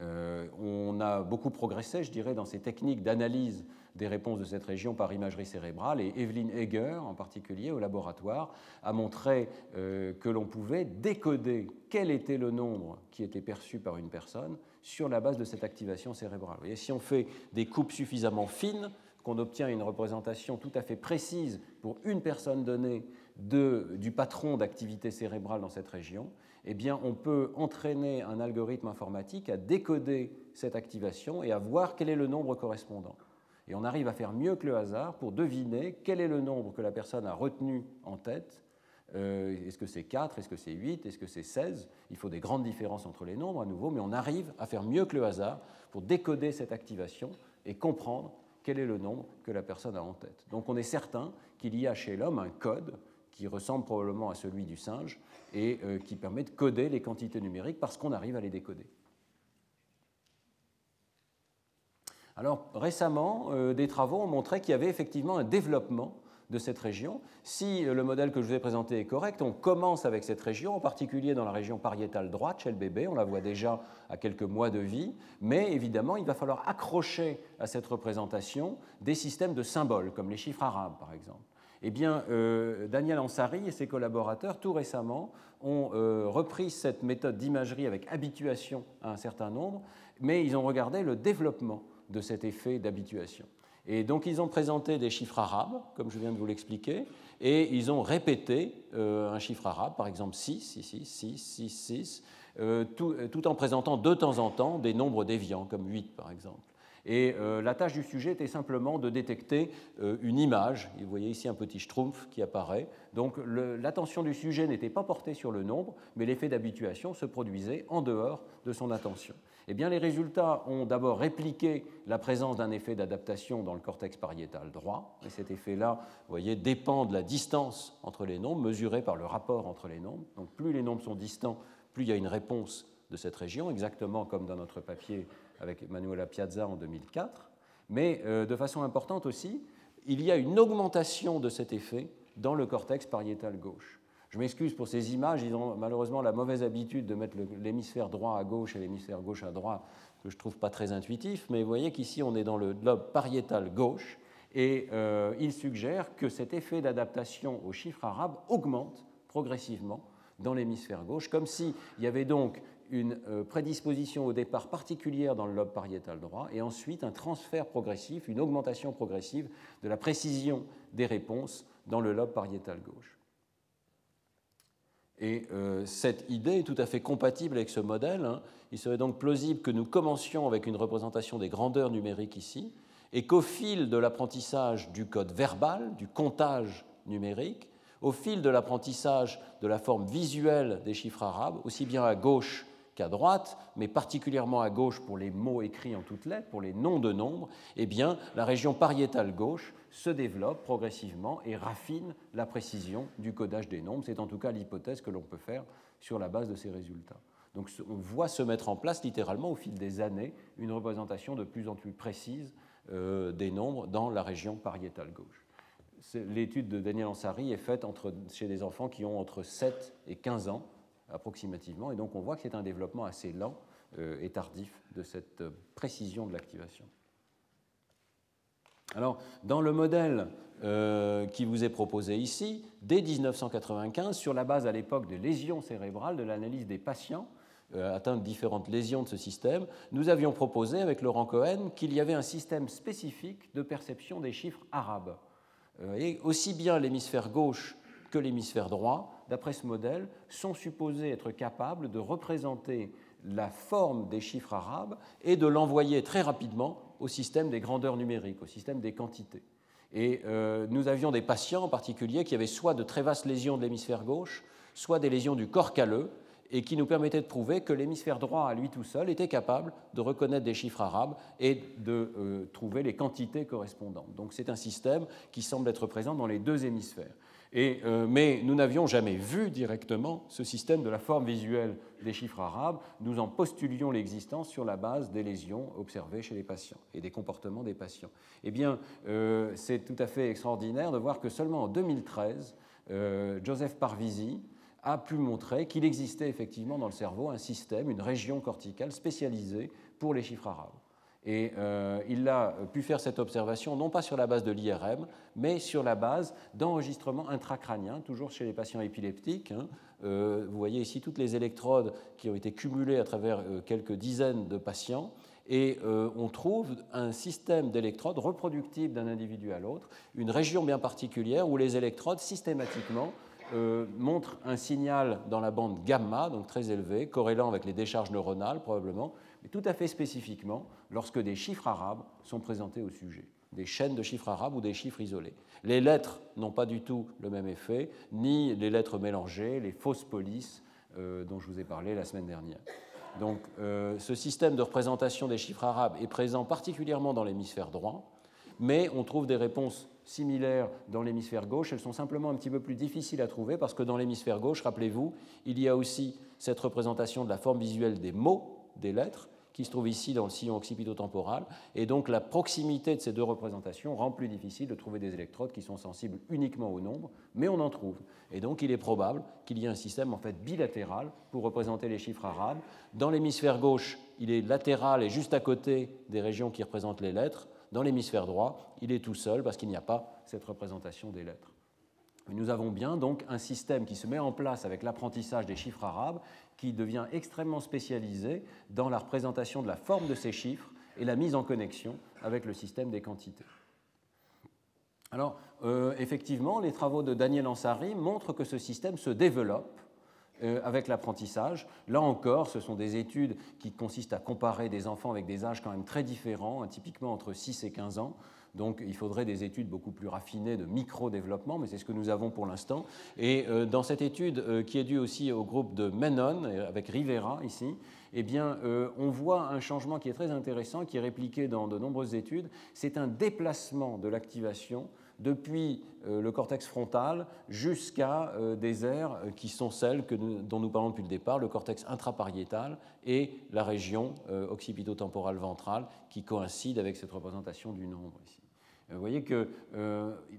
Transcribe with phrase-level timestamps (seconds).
[0.00, 4.64] Euh, on a beaucoup progressé, je dirais, dans ces techniques d'analyse des réponses de cette
[4.64, 10.28] région par imagerie cérébrale, et Evelyn Eger, en particulier, au laboratoire, a montré euh, que
[10.28, 15.20] l'on pouvait décoder quel était le nombre qui était perçu par une personne sur la
[15.20, 16.58] base de cette activation cérébrale.
[16.64, 18.90] Et si on fait des coupes suffisamment fines,
[19.22, 23.04] qu'on obtient une représentation tout à fait précise pour une personne donnée
[23.36, 26.30] du patron d'activité cérébrale dans cette région,
[26.64, 31.96] eh bien, on peut entraîner un algorithme informatique à décoder cette activation et à voir
[31.96, 33.16] quel est le nombre correspondant.
[33.70, 36.72] Et on arrive à faire mieux que le hasard pour deviner quel est le nombre
[36.72, 38.64] que la personne a retenu en tête
[39.14, 42.28] euh, est-ce que c'est 4 Est-ce que c'est 8 Est-ce que c'est 16 Il faut
[42.28, 45.16] des grandes différences entre les nombres à nouveau, mais on arrive à faire mieux que
[45.16, 47.30] le hasard pour décoder cette activation
[47.66, 50.44] et comprendre quel est le nombre que la personne a en tête.
[50.50, 52.98] Donc on est certain qu'il y a chez l'homme un code
[53.32, 55.18] qui ressemble probablement à celui du singe
[55.54, 58.86] et euh, qui permet de coder les quantités numériques parce qu'on arrive à les décoder.
[62.40, 66.14] Alors récemment, euh, des travaux ont montré qu'il y avait effectivement un développement
[66.48, 67.20] de cette région.
[67.42, 70.74] Si le modèle que je vous ai présenté est correct, on commence avec cette région,
[70.74, 74.16] en particulier dans la région pariétale droite chez le bébé, on la voit déjà à
[74.16, 79.52] quelques mois de vie, mais évidemment, il va falloir accrocher à cette représentation des systèmes
[79.52, 81.44] de symboles, comme les chiffres arabes par exemple.
[81.82, 87.36] Eh bien, euh, Daniel Ansari et ses collaborateurs, tout récemment, ont euh, repris cette méthode
[87.36, 89.82] d'imagerie avec habituation à un certain nombre,
[90.20, 93.46] mais ils ont regardé le développement de cet effet d'habituation.
[93.86, 97.04] Et donc ils ont présenté des chiffres arabes, comme je viens de vous l'expliquer,
[97.40, 102.22] et ils ont répété un chiffre arabe, par exemple 6, ici, 6, 6, 6,
[102.96, 106.60] tout, en présentant de temps en temps des nombres déviants, comme 8 par exemple.
[107.06, 109.70] Et euh, la tâche du sujet était simplement de détecter
[110.00, 110.90] euh, une image.
[110.98, 112.88] Vous voyez ici un petit schtroumpf qui apparaît.
[113.14, 117.84] Donc l'attention du sujet n'était pas portée sur le nombre, mais l'effet d'habituation se produisait
[117.88, 119.34] en dehors de son attention.
[119.68, 124.16] Eh bien, les résultats ont d'abord répliqué la présence d'un effet d'adaptation dans le cortex
[124.16, 125.18] pariétal droit.
[125.24, 129.26] Et cet effet-là, vous voyez, dépend de la distance entre les nombres, mesurée par le
[129.26, 130.24] rapport entre les nombres.
[130.36, 131.58] Donc plus les nombres sont distants,
[131.92, 135.26] plus il y a une réponse de cette région, exactement comme dans notre papier
[135.60, 137.50] avec Manuela Piazza en 2004,
[137.90, 139.62] mais euh, de façon importante aussi,
[140.06, 143.99] il y a une augmentation de cet effet dans le cortex pariétal gauche.
[144.30, 148.38] Je m'excuse pour ces images, ils ont malheureusement la mauvaise habitude de mettre l'hémisphère droit
[148.38, 149.82] à gauche et l'hémisphère gauche à droite,
[150.22, 153.10] que je trouve pas très intuitif, mais vous voyez qu'ici on est dans le lobe
[153.12, 154.18] pariétal gauche,
[154.54, 160.00] et euh, il suggère que cet effet d'adaptation aux chiffres arabes augmente progressivement
[160.38, 165.46] dans l'hémisphère gauche, comme s'il y avait donc une euh, prédisposition au départ particulière dans
[165.46, 169.48] le lobe pariétal droit et ensuite un transfert progressif, une augmentation progressive
[169.82, 173.19] de la précision des réponses dans le lobe pariétal gauche.
[175.20, 178.24] Et euh, cette idée est tout à fait compatible avec ce modèle.
[178.24, 178.40] Hein.
[178.72, 182.72] Il serait donc plausible que nous commencions avec une représentation des grandeurs numériques ici,
[183.12, 187.68] et qu'au fil de l'apprentissage du code verbal, du comptage numérique,
[188.00, 192.66] au fil de l'apprentissage de la forme visuelle des chiffres arabes, aussi bien à gauche
[193.02, 196.72] à droite, mais particulièrement à gauche pour les mots écrits en toutes lettres, pour les
[196.72, 202.46] noms de nombres, eh bien, la région pariétale gauche se développe progressivement et raffine la
[202.46, 204.04] précision du codage des nombres.
[204.04, 205.64] C'est en tout cas l'hypothèse que l'on peut faire
[206.00, 207.20] sur la base de ces résultats.
[207.54, 211.44] Donc on voit se mettre en place littéralement au fil des années une représentation de
[211.44, 212.54] plus en plus précise
[212.92, 215.46] euh, des nombres dans la région pariétale gauche.
[216.14, 217.84] L'étude de Daniel Ansari est faite
[218.32, 220.66] chez des enfants qui ont entre 7 et 15 ans
[221.12, 221.92] approximativement.
[221.92, 223.54] Et donc on voit que c'est un développement assez lent
[223.98, 226.84] euh, et tardif de cette euh, précision de l'activation.
[228.94, 230.28] Alors, dans le modèle
[230.62, 235.60] euh, qui vous est proposé ici, dès 1995, sur la base à l'époque de lésions
[235.60, 237.26] cérébrales, de l'analyse des patients
[237.72, 242.00] atteints de différentes lésions de ce système, nous avions proposé avec Laurent Cohen qu'il y
[242.00, 245.16] avait un système spécifique de perception des chiffres arabes.
[245.96, 247.76] et aussi bien l'hémisphère gauche
[248.10, 252.92] que l'hémisphère droit d'après ce modèle, sont supposés être capables de représenter
[253.24, 258.42] la forme des chiffres arabes et de l'envoyer très rapidement au système des grandeurs numériques,
[258.42, 259.42] au système des quantités.
[259.92, 263.56] Et euh, nous avions des patients en particulier qui avaient soit de très vastes lésions
[263.56, 266.10] de l'hémisphère gauche, soit des lésions du corps calleux,
[266.52, 269.72] et qui nous permettaient de prouver que l'hémisphère droit, à lui tout seul, était capable
[269.94, 274.14] de reconnaître des chiffres arabes et de euh, trouver les quantités correspondantes.
[274.16, 277.14] Donc c'est un système qui semble être présent dans les deux hémisphères.
[277.56, 282.40] Euh, mais nous n'avions jamais vu directement ce système de la forme visuelle des chiffres
[282.40, 282.78] arabes.
[283.00, 287.10] Nous en postulions l'existence sur la base des lésions observées chez les patients et des
[287.10, 288.10] comportements des patients.
[288.44, 292.54] Eh bien, euh, c'est tout à fait extraordinaire de voir que seulement en 2013,
[292.90, 294.40] euh, Joseph Parvisi
[294.82, 299.70] a pu montrer qu'il existait effectivement dans le cerveau un système, une région corticale spécialisée
[299.98, 300.70] pour les chiffres arabes.
[301.26, 305.06] Et euh, il a pu faire cette observation non pas sur la base de l'IRM,
[305.36, 309.52] mais sur la base d'enregistrements intracrâniens, toujours chez les patients épileptiques.
[309.52, 309.68] Hein.
[310.02, 313.92] Euh, vous voyez ici toutes les électrodes qui ont été cumulées à travers euh, quelques
[313.92, 315.12] dizaines de patients.
[315.52, 321.48] Et on trouve un système d'électrodes reproductible d'un individu à l'autre, une région bien particulière
[321.48, 323.12] où les électrodes systématiquement
[323.98, 328.62] montrent un signal dans la bande gamma, donc très élevé, corrélant avec les décharges neuronales
[328.62, 329.12] probablement,
[329.48, 334.02] tout à fait spécifiquement lorsque des chiffres arabes sont présentés au sujet, des chaînes de
[334.02, 335.34] chiffres arabes ou des chiffres isolés.
[335.64, 340.04] Les lettres n'ont pas du tout le même effet, ni les lettres mélangées, les fausses
[340.04, 340.62] polices
[340.98, 342.60] euh, dont je vous ai parlé la semaine dernière.
[343.18, 348.10] Donc euh, ce système de représentation des chiffres arabes est présent particulièrement dans l'hémisphère droit,
[348.60, 351.72] mais on trouve des réponses similaires dans l'hémisphère gauche.
[351.72, 354.62] Elles sont simplement un petit peu plus difficiles à trouver parce que dans l'hémisphère gauche,
[354.62, 355.14] rappelez-vous,
[355.46, 359.64] il y a aussi cette représentation de la forme visuelle des mots des lettres, qui
[359.64, 361.44] se trouve ici dans le sillon occipito-temporal.
[361.74, 365.52] Et donc la proximité de ces deux représentations rend plus difficile de trouver des électrodes
[365.52, 368.00] qui sont sensibles uniquement au nombre, mais on en trouve.
[368.32, 371.88] Et donc il est probable qu'il y ait un système en fait bilatéral pour représenter
[371.88, 372.58] les chiffres arabes.
[372.94, 377.12] Dans l'hémisphère gauche, il est latéral et juste à côté des régions qui représentent les
[377.12, 377.48] lettres.
[377.72, 381.24] Dans l'hémisphère droit, il est tout seul parce qu'il n'y a pas cette représentation des
[381.24, 381.52] lettres.
[382.28, 385.84] Nous avons bien donc un système qui se met en place avec l'apprentissage des chiffres
[385.84, 386.20] arabes
[386.56, 391.16] qui devient extrêmement spécialisé dans la représentation de la forme de ces chiffres et la
[391.16, 393.44] mise en connexion avec le système des quantités.
[395.10, 395.40] Alors,
[395.98, 399.80] effectivement, les travaux de Daniel Ansari montrent que ce système se développe
[400.40, 401.66] avec l'apprentissage.
[401.88, 405.62] Là encore, ce sont des études qui consistent à comparer des enfants avec des âges
[405.62, 408.16] quand même très différents, hein, typiquement entre 6 et 15 ans.
[408.54, 412.08] Donc il faudrait des études beaucoup plus raffinées de micro-développement, mais c'est ce que nous
[412.08, 412.86] avons pour l'instant.
[413.16, 416.68] Et euh, dans cette étude, euh, qui est due aussi au groupe de Menon, euh,
[416.68, 417.74] avec Rivera ici,
[418.12, 418.58] eh bien,
[418.98, 422.50] on voit un changement qui est très intéressant, qui est répliqué dans de nombreuses études.
[422.74, 424.88] C'est un déplacement de l'activation
[425.20, 430.70] depuis euh, le cortex frontal jusqu'à euh, des aires euh, qui sont celles dont nous
[430.70, 434.14] parlons depuis le départ, le cortex intrapariétal et la région
[434.50, 438.42] occipitotemporale ventrale qui coïncide avec cette représentation du nombre ici.
[438.90, 439.48] Vous voyez que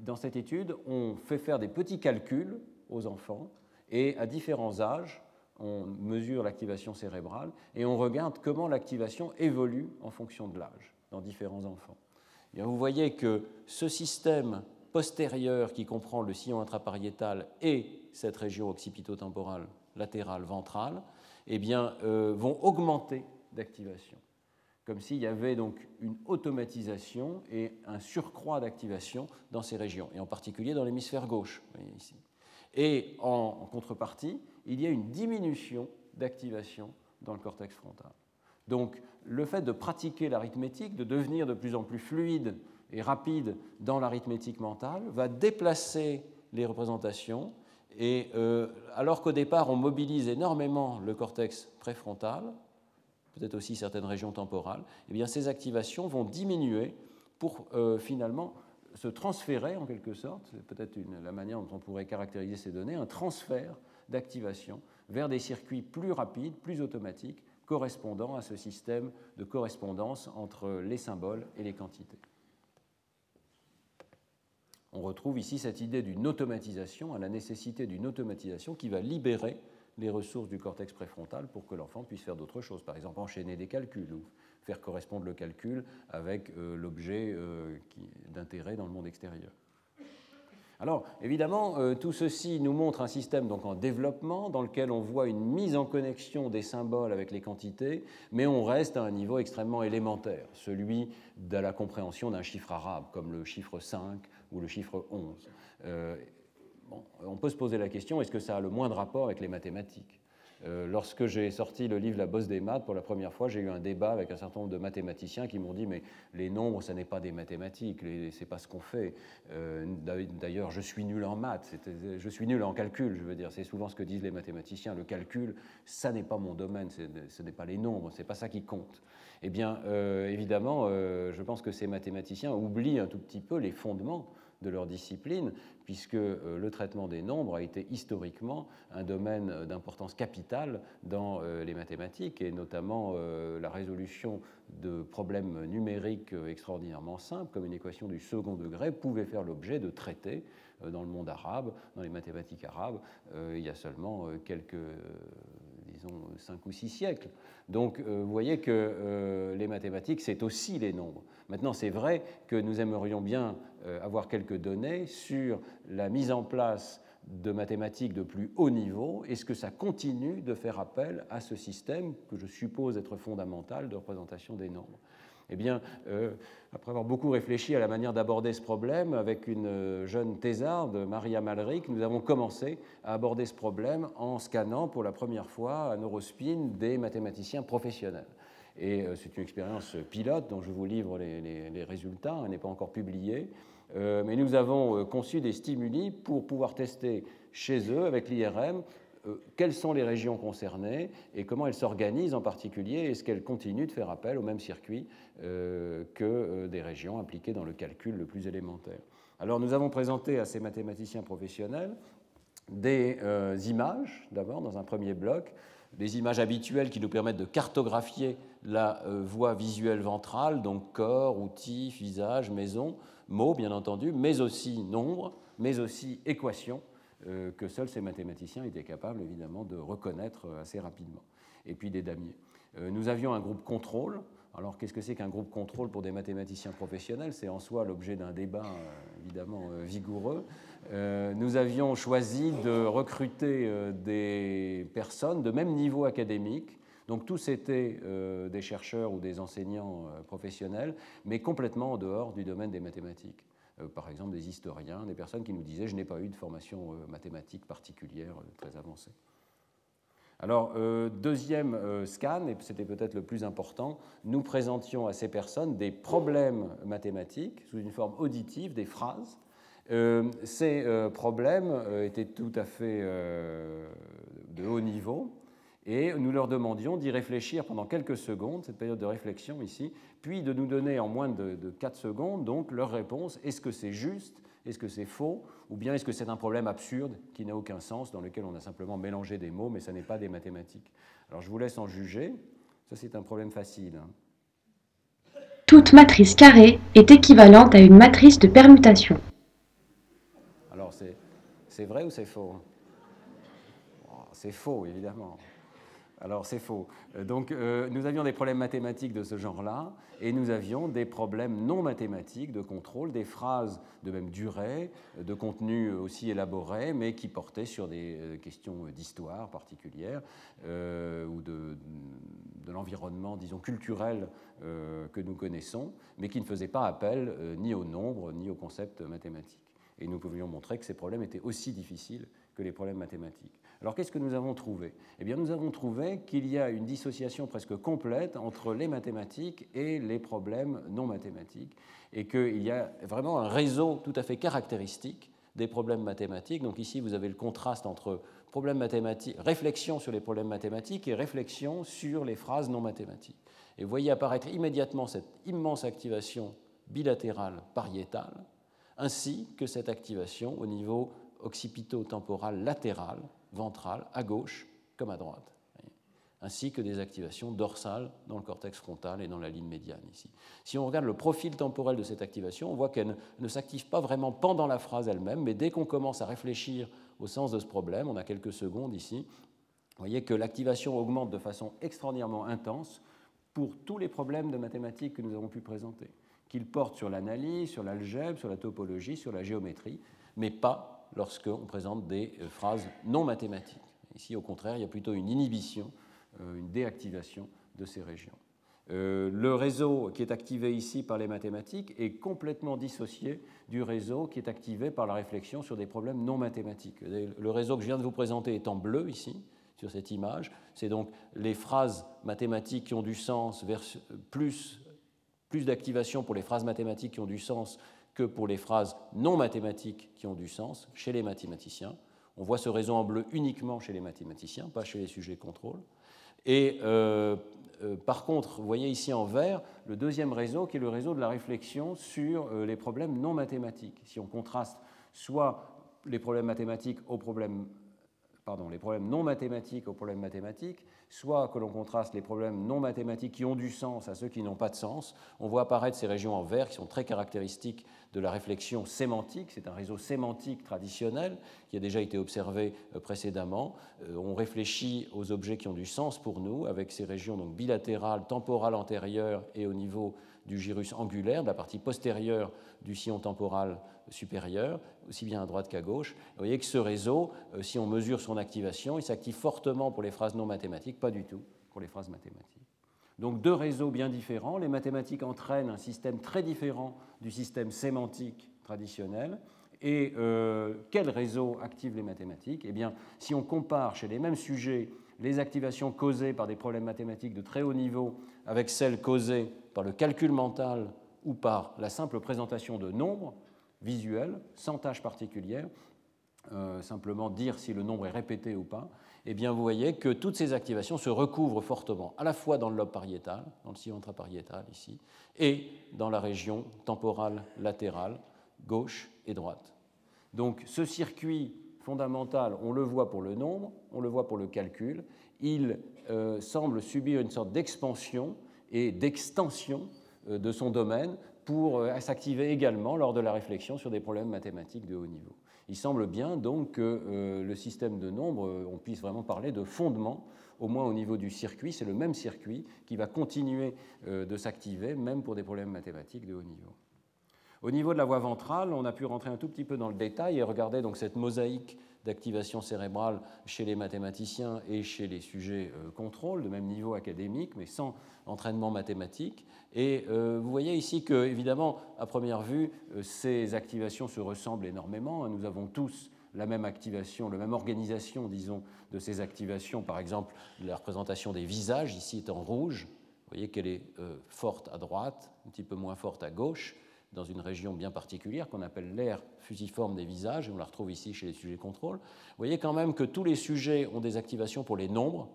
[0.01, 2.59] dans cette étude, on fait faire des petits calculs
[2.89, 3.49] aux enfants
[3.89, 5.23] et à différents âges,
[5.59, 11.21] on mesure l'activation cérébrale et on regarde comment l'activation évolue en fonction de l'âge dans
[11.21, 11.97] différents enfants
[12.53, 19.67] vous voyez que ce système postérieur qui comprend le sillon intrapariétal et cette région occipitotemporale
[19.95, 21.01] latérale ventrale
[21.47, 23.23] eh bien, euh, vont augmenter
[23.53, 24.17] d'activation,
[24.85, 30.19] comme s'il y avait donc une automatisation et un surcroît d'activation dans ces régions, et
[30.19, 31.61] en particulier dans l'hémisphère gauche.
[31.95, 32.15] ici.
[32.73, 38.11] Et en contrepartie, il y a une diminution d'activation dans le cortex frontal.
[38.67, 42.55] Donc le fait de pratiquer l'arithmétique, de devenir de plus en plus fluide
[42.91, 47.53] et rapide dans l'arithmétique mentale, va déplacer les représentations.
[47.97, 52.43] Et euh, alors qu'au départ, on mobilise énormément le cortex préfrontal,
[53.33, 56.95] peut-être aussi certaines régions temporales, eh bien, ces activations vont diminuer
[57.39, 58.53] pour euh, finalement
[58.95, 62.95] se transférer en quelque sorte, c'est peut-être la manière dont on pourrait caractériser ces données,
[62.95, 63.77] un transfert
[64.09, 67.41] d'activation vers des circuits plus rapides, plus automatiques,
[67.71, 72.19] correspondant à ce système de correspondance entre les symboles et les quantités.
[74.91, 79.57] On retrouve ici cette idée d'une automatisation, à la nécessité d'une automatisation qui va libérer
[79.99, 83.55] les ressources du cortex préfrontal pour que l'enfant puisse faire d'autres choses, par exemple enchaîner
[83.55, 84.25] des calculs ou
[84.63, 87.77] faire correspondre le calcul avec euh, l'objet euh,
[88.33, 89.53] d'intérêt dans le monde extérieur.
[90.81, 94.99] Alors, évidemment, euh, tout ceci nous montre un système donc en développement dans lequel on
[94.99, 99.11] voit une mise en connexion des symboles avec les quantités, mais on reste à un
[99.11, 104.19] niveau extrêmement élémentaire, celui de la compréhension d'un chiffre arabe, comme le chiffre 5
[104.51, 105.49] ou le chiffre 11.
[105.85, 106.15] Euh,
[107.23, 109.47] on peut se poser la question, est-ce que ça a le moindre rapport avec les
[109.47, 110.20] mathématiques?
[110.65, 113.69] Lorsque j'ai sorti le livre La bosse des maths, pour la première fois, j'ai eu
[113.69, 116.03] un débat avec un certain nombre de mathématiciens qui m'ont dit Mais
[116.33, 118.01] les nombres, ce n'est pas des mathématiques,
[118.31, 119.13] c'est pas ce qu'on fait.
[119.51, 119.85] Euh,
[120.39, 121.75] d'ailleurs, je suis nul en maths,
[122.17, 123.51] je suis nul en calcul, je veux dire.
[123.51, 124.93] C'est souvent ce que disent les mathématiciens.
[124.93, 125.55] Le calcul,
[125.85, 129.01] ça n'est pas mon domaine, ce n'est pas les nombres, c'est pas ça qui compte.
[129.43, 133.71] Eh bien, euh, évidemment, je pense que ces mathématiciens oublient un tout petit peu les
[133.71, 134.27] fondements
[134.61, 135.51] de leur discipline,
[135.91, 141.65] puisque euh, le traitement des nombres a été historiquement un domaine d'importance capitale dans euh,
[141.65, 144.39] les mathématiques, et notamment euh, la résolution
[144.81, 149.89] de problèmes numériques extraordinairement simples, comme une équation du second degré, pouvait faire l'objet de
[149.89, 150.45] traités
[150.87, 153.01] dans le monde arabe, dans les mathématiques arabes,
[153.35, 154.77] il y a seulement quelques
[156.01, 157.29] disons, cinq ou six siècles.
[157.69, 161.23] Donc vous voyez que les mathématiques, c'est aussi les nombres.
[161.51, 166.43] Maintenant, c'est vrai que nous aimerions bien euh, avoir quelques données sur la mise en
[166.43, 169.25] place de mathématiques de plus haut niveau.
[169.25, 173.89] Est-ce que ça continue de faire appel à ce système que je suppose être fondamental
[173.89, 174.97] de représentation des nombres
[175.51, 176.31] eh bien, euh,
[176.73, 180.95] après avoir beaucoup réfléchi à la manière d'aborder ce problème, avec une euh, jeune thésarde,
[180.95, 185.91] Maria Malric, nous avons commencé à aborder ce problème en scannant pour la première fois
[185.91, 188.27] à Neurospin des mathématiciens professionnels.
[188.79, 192.69] Et euh, c'est une expérience pilote dont je vous livre les, résultats, elle n'est pas
[192.69, 193.49] encore publiée.
[193.93, 198.83] Mais nous avons conçu des stimuli pour pouvoir tester chez eux, avec l'IRM,
[199.55, 203.91] quelles sont les régions concernées et comment elles s'organisent en particulier, est-ce qu'elles continuent de
[203.91, 205.07] faire appel au même circuit
[205.41, 208.99] que des régions impliquées dans le calcul le plus élémentaire.
[209.39, 211.95] Alors nous avons présenté à ces mathématiciens professionnels
[212.69, 213.17] des
[213.67, 215.53] images, d'abord dans un premier bloc,
[215.93, 221.39] des images habituelles qui nous permettent de cartographier la euh, voie visuelle ventrale, donc corps,
[221.39, 222.95] outils, visage, maison,
[223.27, 226.90] mots bien entendu, mais aussi nombre, mais aussi équations, euh,
[227.57, 231.23] que seuls ces mathématiciens étaient capables évidemment de reconnaître assez rapidement.
[231.65, 232.35] Et puis des damiers.
[232.77, 234.21] Euh, nous avions un groupe contrôle.
[234.53, 237.33] Alors qu'est-ce que c'est qu'un groupe contrôle pour des mathématiciens professionnels?
[237.33, 238.65] C'est en soi l'objet d'un débat
[239.23, 240.45] évidemment vigoureux.
[240.91, 243.71] nous avions choisi de recruter
[244.03, 250.05] des personnes de même niveau académique donc tous étaient euh, des chercheurs ou des enseignants
[250.07, 250.95] euh, professionnels,
[251.25, 253.43] mais complètement en dehors du domaine des mathématiques.
[253.95, 256.93] Par exemple des historiens, des personnes qui nous disaient je n'ai pas eu de formation
[257.07, 259.11] mathématique particulière très avancée.
[260.39, 260.73] Alors,
[261.11, 266.69] deuxième scan, et c'était peut-être le plus important, nous présentions à ces personnes des problèmes
[266.83, 269.37] mathématiques sous une forme auditive, des phrases,
[269.91, 275.31] euh, ces euh, problèmes euh, étaient tout à fait de haut niveau
[275.85, 280.43] et nous leur demandions d'y réfléchir pendant quelques secondes, cette période de réflexion ici, puis
[280.43, 283.39] de nous donner en moins de, de 4 secondes donc leur réponse.
[283.43, 286.67] Est-ce que c'est juste Est-ce que c'est faux Ou bien est-ce que c'est un problème
[286.67, 289.91] absurde qui n'a aucun sens, dans lequel on a simplement mélangé des mots, mais ça
[289.91, 290.91] n'est pas des mathématiques
[291.29, 292.33] Alors je vous laisse en juger.
[292.89, 293.99] Ça, c'est un problème facile.
[294.01, 295.41] Hein.
[295.65, 299.19] Toute matrice carrée est équivalente à une matrice de permutation.
[301.71, 302.61] C'est vrai ou c'est faux?
[304.09, 305.37] Oh, C'est faux, évidemment.
[306.21, 306.87] Alors c'est faux.
[307.15, 311.05] Euh, donc euh, nous avions des problèmes mathématiques de ce genre-là et nous avions des
[311.05, 317.15] problèmes non mathématiques de contrôle, des phrases de même durée, de contenu aussi élaboré, mais
[317.15, 320.21] qui portaient sur des euh, questions d'histoire particulière
[320.63, 321.77] ou de,
[322.65, 324.27] de l'environnement, disons, culturel
[324.61, 329.01] que nous connaissons, mais qui ne faisaient pas appel ni au nombre ni au concept
[329.01, 333.60] mathématique et nous pouvions montrer que ces problèmes étaient aussi difficiles que les problèmes mathématiques.
[333.81, 334.93] Alors qu'est-ce que nous avons trouvé?
[335.19, 339.67] Eh bien nous avons trouvé qu'il y a une dissociation presque complète entre les mathématiques
[339.73, 341.75] et les problèmes non mathématiques,
[342.13, 346.61] et qu'il y a vraiment un réseau tout à fait caractéristique des problèmes mathématiques.
[346.61, 348.21] Donc ici vous avez le contraste entre
[348.51, 353.41] problèmes mathématiques, réflexion sur les problèmes mathématiques et réflexion sur les phrases non mathématiques.
[353.77, 356.53] Et vous voyez apparaître immédiatement cette immense activation
[356.87, 358.45] bilatérale pariétale
[358.97, 363.17] ainsi que cette activation au niveau occipito-temporal latéral,
[363.51, 365.51] ventral, à gauche comme à droite,
[366.41, 370.29] ainsi que des activations dorsales dans le cortex frontal et dans la ligne médiane ici.
[370.63, 373.99] Si on regarde le profil temporel de cette activation, on voit qu'elle ne s'active pas
[373.99, 376.89] vraiment pendant la phrase elle-même, mais dès qu'on commence à réfléchir
[377.19, 379.25] au sens de ce problème, on a quelques secondes ici,
[379.97, 383.01] vous voyez que l'activation augmente de façon extraordinairement intense
[383.53, 386.09] pour tous les problèmes de mathématiques que nous avons pu présenter
[386.51, 390.01] qu'il porte sur l'analyse, sur l'algèbre, sur la topologie, sur la géométrie,
[390.35, 393.81] mais pas lorsqu'on présente des euh, phrases non mathématiques.
[394.15, 395.91] Ici, au contraire, il y a plutôt une inhibition,
[396.39, 397.47] euh, une déactivation
[397.77, 398.33] de ces régions.
[398.89, 404.27] Euh, le réseau qui est activé ici par les mathématiques est complètement dissocié du réseau
[404.27, 406.99] qui est activé par la réflexion sur des problèmes non mathématiques.
[407.01, 409.41] Le réseau que je viens de vous présenter est en bleu ici,
[409.77, 410.51] sur cette image.
[410.75, 413.65] C'est donc les phrases mathématiques qui ont du sens
[414.29, 414.81] plus
[415.51, 417.77] plus d'activation pour les phrases mathématiques qui ont du sens
[418.13, 421.95] que pour les phrases non mathématiques qui ont du sens chez les mathématiciens.
[422.37, 425.79] On voit ce réseau en bleu uniquement chez les mathématiciens, pas chez les sujets contrôle.
[426.45, 427.35] Et euh,
[427.83, 431.13] euh, par contre, vous voyez ici en vert le deuxième réseau qui est le réseau
[431.13, 434.01] de la réflexion sur euh, les problèmes non mathématiques.
[434.05, 434.77] Si on contraste
[435.13, 435.67] soit
[436.05, 437.67] les problèmes mathématiques aux problèmes
[438.45, 442.79] pardon, les problèmes non mathématiques aux problèmes mathématiques, soit que l'on contraste les problèmes non
[442.79, 445.13] mathématiques qui ont du sens à ceux qui n'ont pas de sens.
[445.41, 449.51] On voit apparaître ces régions en vert qui sont très caractéristiques de la réflexion sémantique.
[449.51, 451.37] C'est un réseau sémantique traditionnel
[451.69, 453.75] qui a déjà été observé euh, précédemment.
[454.03, 457.55] Euh, on réfléchit aux objets qui ont du sens pour nous avec ces régions donc
[457.55, 462.51] bilatérales, temporales antérieures et au niveau du gyrus angulaire, de la partie postérieure
[462.83, 463.79] du sillon temporal
[464.11, 466.13] supérieur, aussi bien à droite qu'à gauche.
[466.13, 470.03] Vous voyez que ce réseau, euh, si on mesure son activation, il s'active fortement pour
[470.03, 471.41] les phrases non mathématiques, pas du tout
[471.71, 472.61] pour les phrases mathématiques.
[473.17, 474.57] Donc deux réseaux bien différents.
[474.57, 479.39] Les mathématiques entraînent un système très différent du système sémantique traditionnel.
[479.81, 482.65] Et euh, quel réseau active les mathématiques?
[482.65, 484.89] Eh bien, si on compare chez les mêmes sujets
[485.19, 489.83] les activations causées par des problèmes mathématiques de très haut niveau avec celles causées par
[489.83, 490.91] le calcul mental
[491.23, 493.35] ou par la simple présentation de nombres
[493.81, 495.67] visuels, sans tâche particulière,
[496.51, 498.89] euh, simplement dire si le nombre est répété ou pas,
[499.25, 502.69] eh bien vous voyez que toutes ces activations se recouvrent fortement, à la fois dans
[502.69, 504.97] le lobe pariétal, dans le sillon intrapariétal ici,
[505.37, 508.19] et dans la région temporale latérale,
[508.65, 509.73] gauche et droite.
[510.33, 514.47] Donc ce circuit fondamental, on le voit pour le nombre, on le voit pour le
[514.47, 515.03] calcul,
[515.41, 515.79] il
[516.09, 518.35] euh, semble subir une sorte d'expansion
[518.71, 519.89] et d'extension
[520.29, 521.17] euh, de son domaine
[521.51, 525.35] pour euh, s'activer également lors de la réflexion sur des problèmes mathématiques de haut niveau.
[525.67, 530.25] Il semble bien donc que le système de nombres, on puisse vraiment parler de fondement,
[530.59, 531.71] au moins au niveau du circuit.
[531.71, 533.73] C'est le même circuit qui va continuer
[534.05, 536.75] de s'activer, même pour des problèmes mathématiques de haut niveau.
[537.61, 539.87] Au niveau de la voie ventrale, on a pu rentrer un tout petit peu dans
[539.87, 545.21] le détail et regarder donc cette mosaïque d'activation cérébrale chez les mathématiciens et chez les
[545.21, 547.95] sujets euh, contrôle, de même niveau académique, mais sans
[548.25, 549.45] entraînement mathématique.
[549.73, 554.65] Et euh, vous voyez ici que, évidemment, à première vue, euh, ces activations se ressemblent
[554.65, 555.27] énormément.
[555.27, 559.83] Nous avons tous la même activation, la même organisation, disons, de ces activations.
[559.83, 560.33] Par exemple,
[560.63, 562.87] la représentation des visages, ici est en rouge.
[562.87, 563.81] Vous voyez qu'elle est
[564.27, 566.75] forte à droite, un petit peu moins forte à gauche
[567.13, 570.91] dans une région bien particulière qu'on appelle l'aire fusiforme des visages, et on la retrouve
[570.91, 571.97] ici chez les sujets contrôle.
[571.97, 575.27] Vous voyez quand même que tous les sujets ont des activations pour les nombres.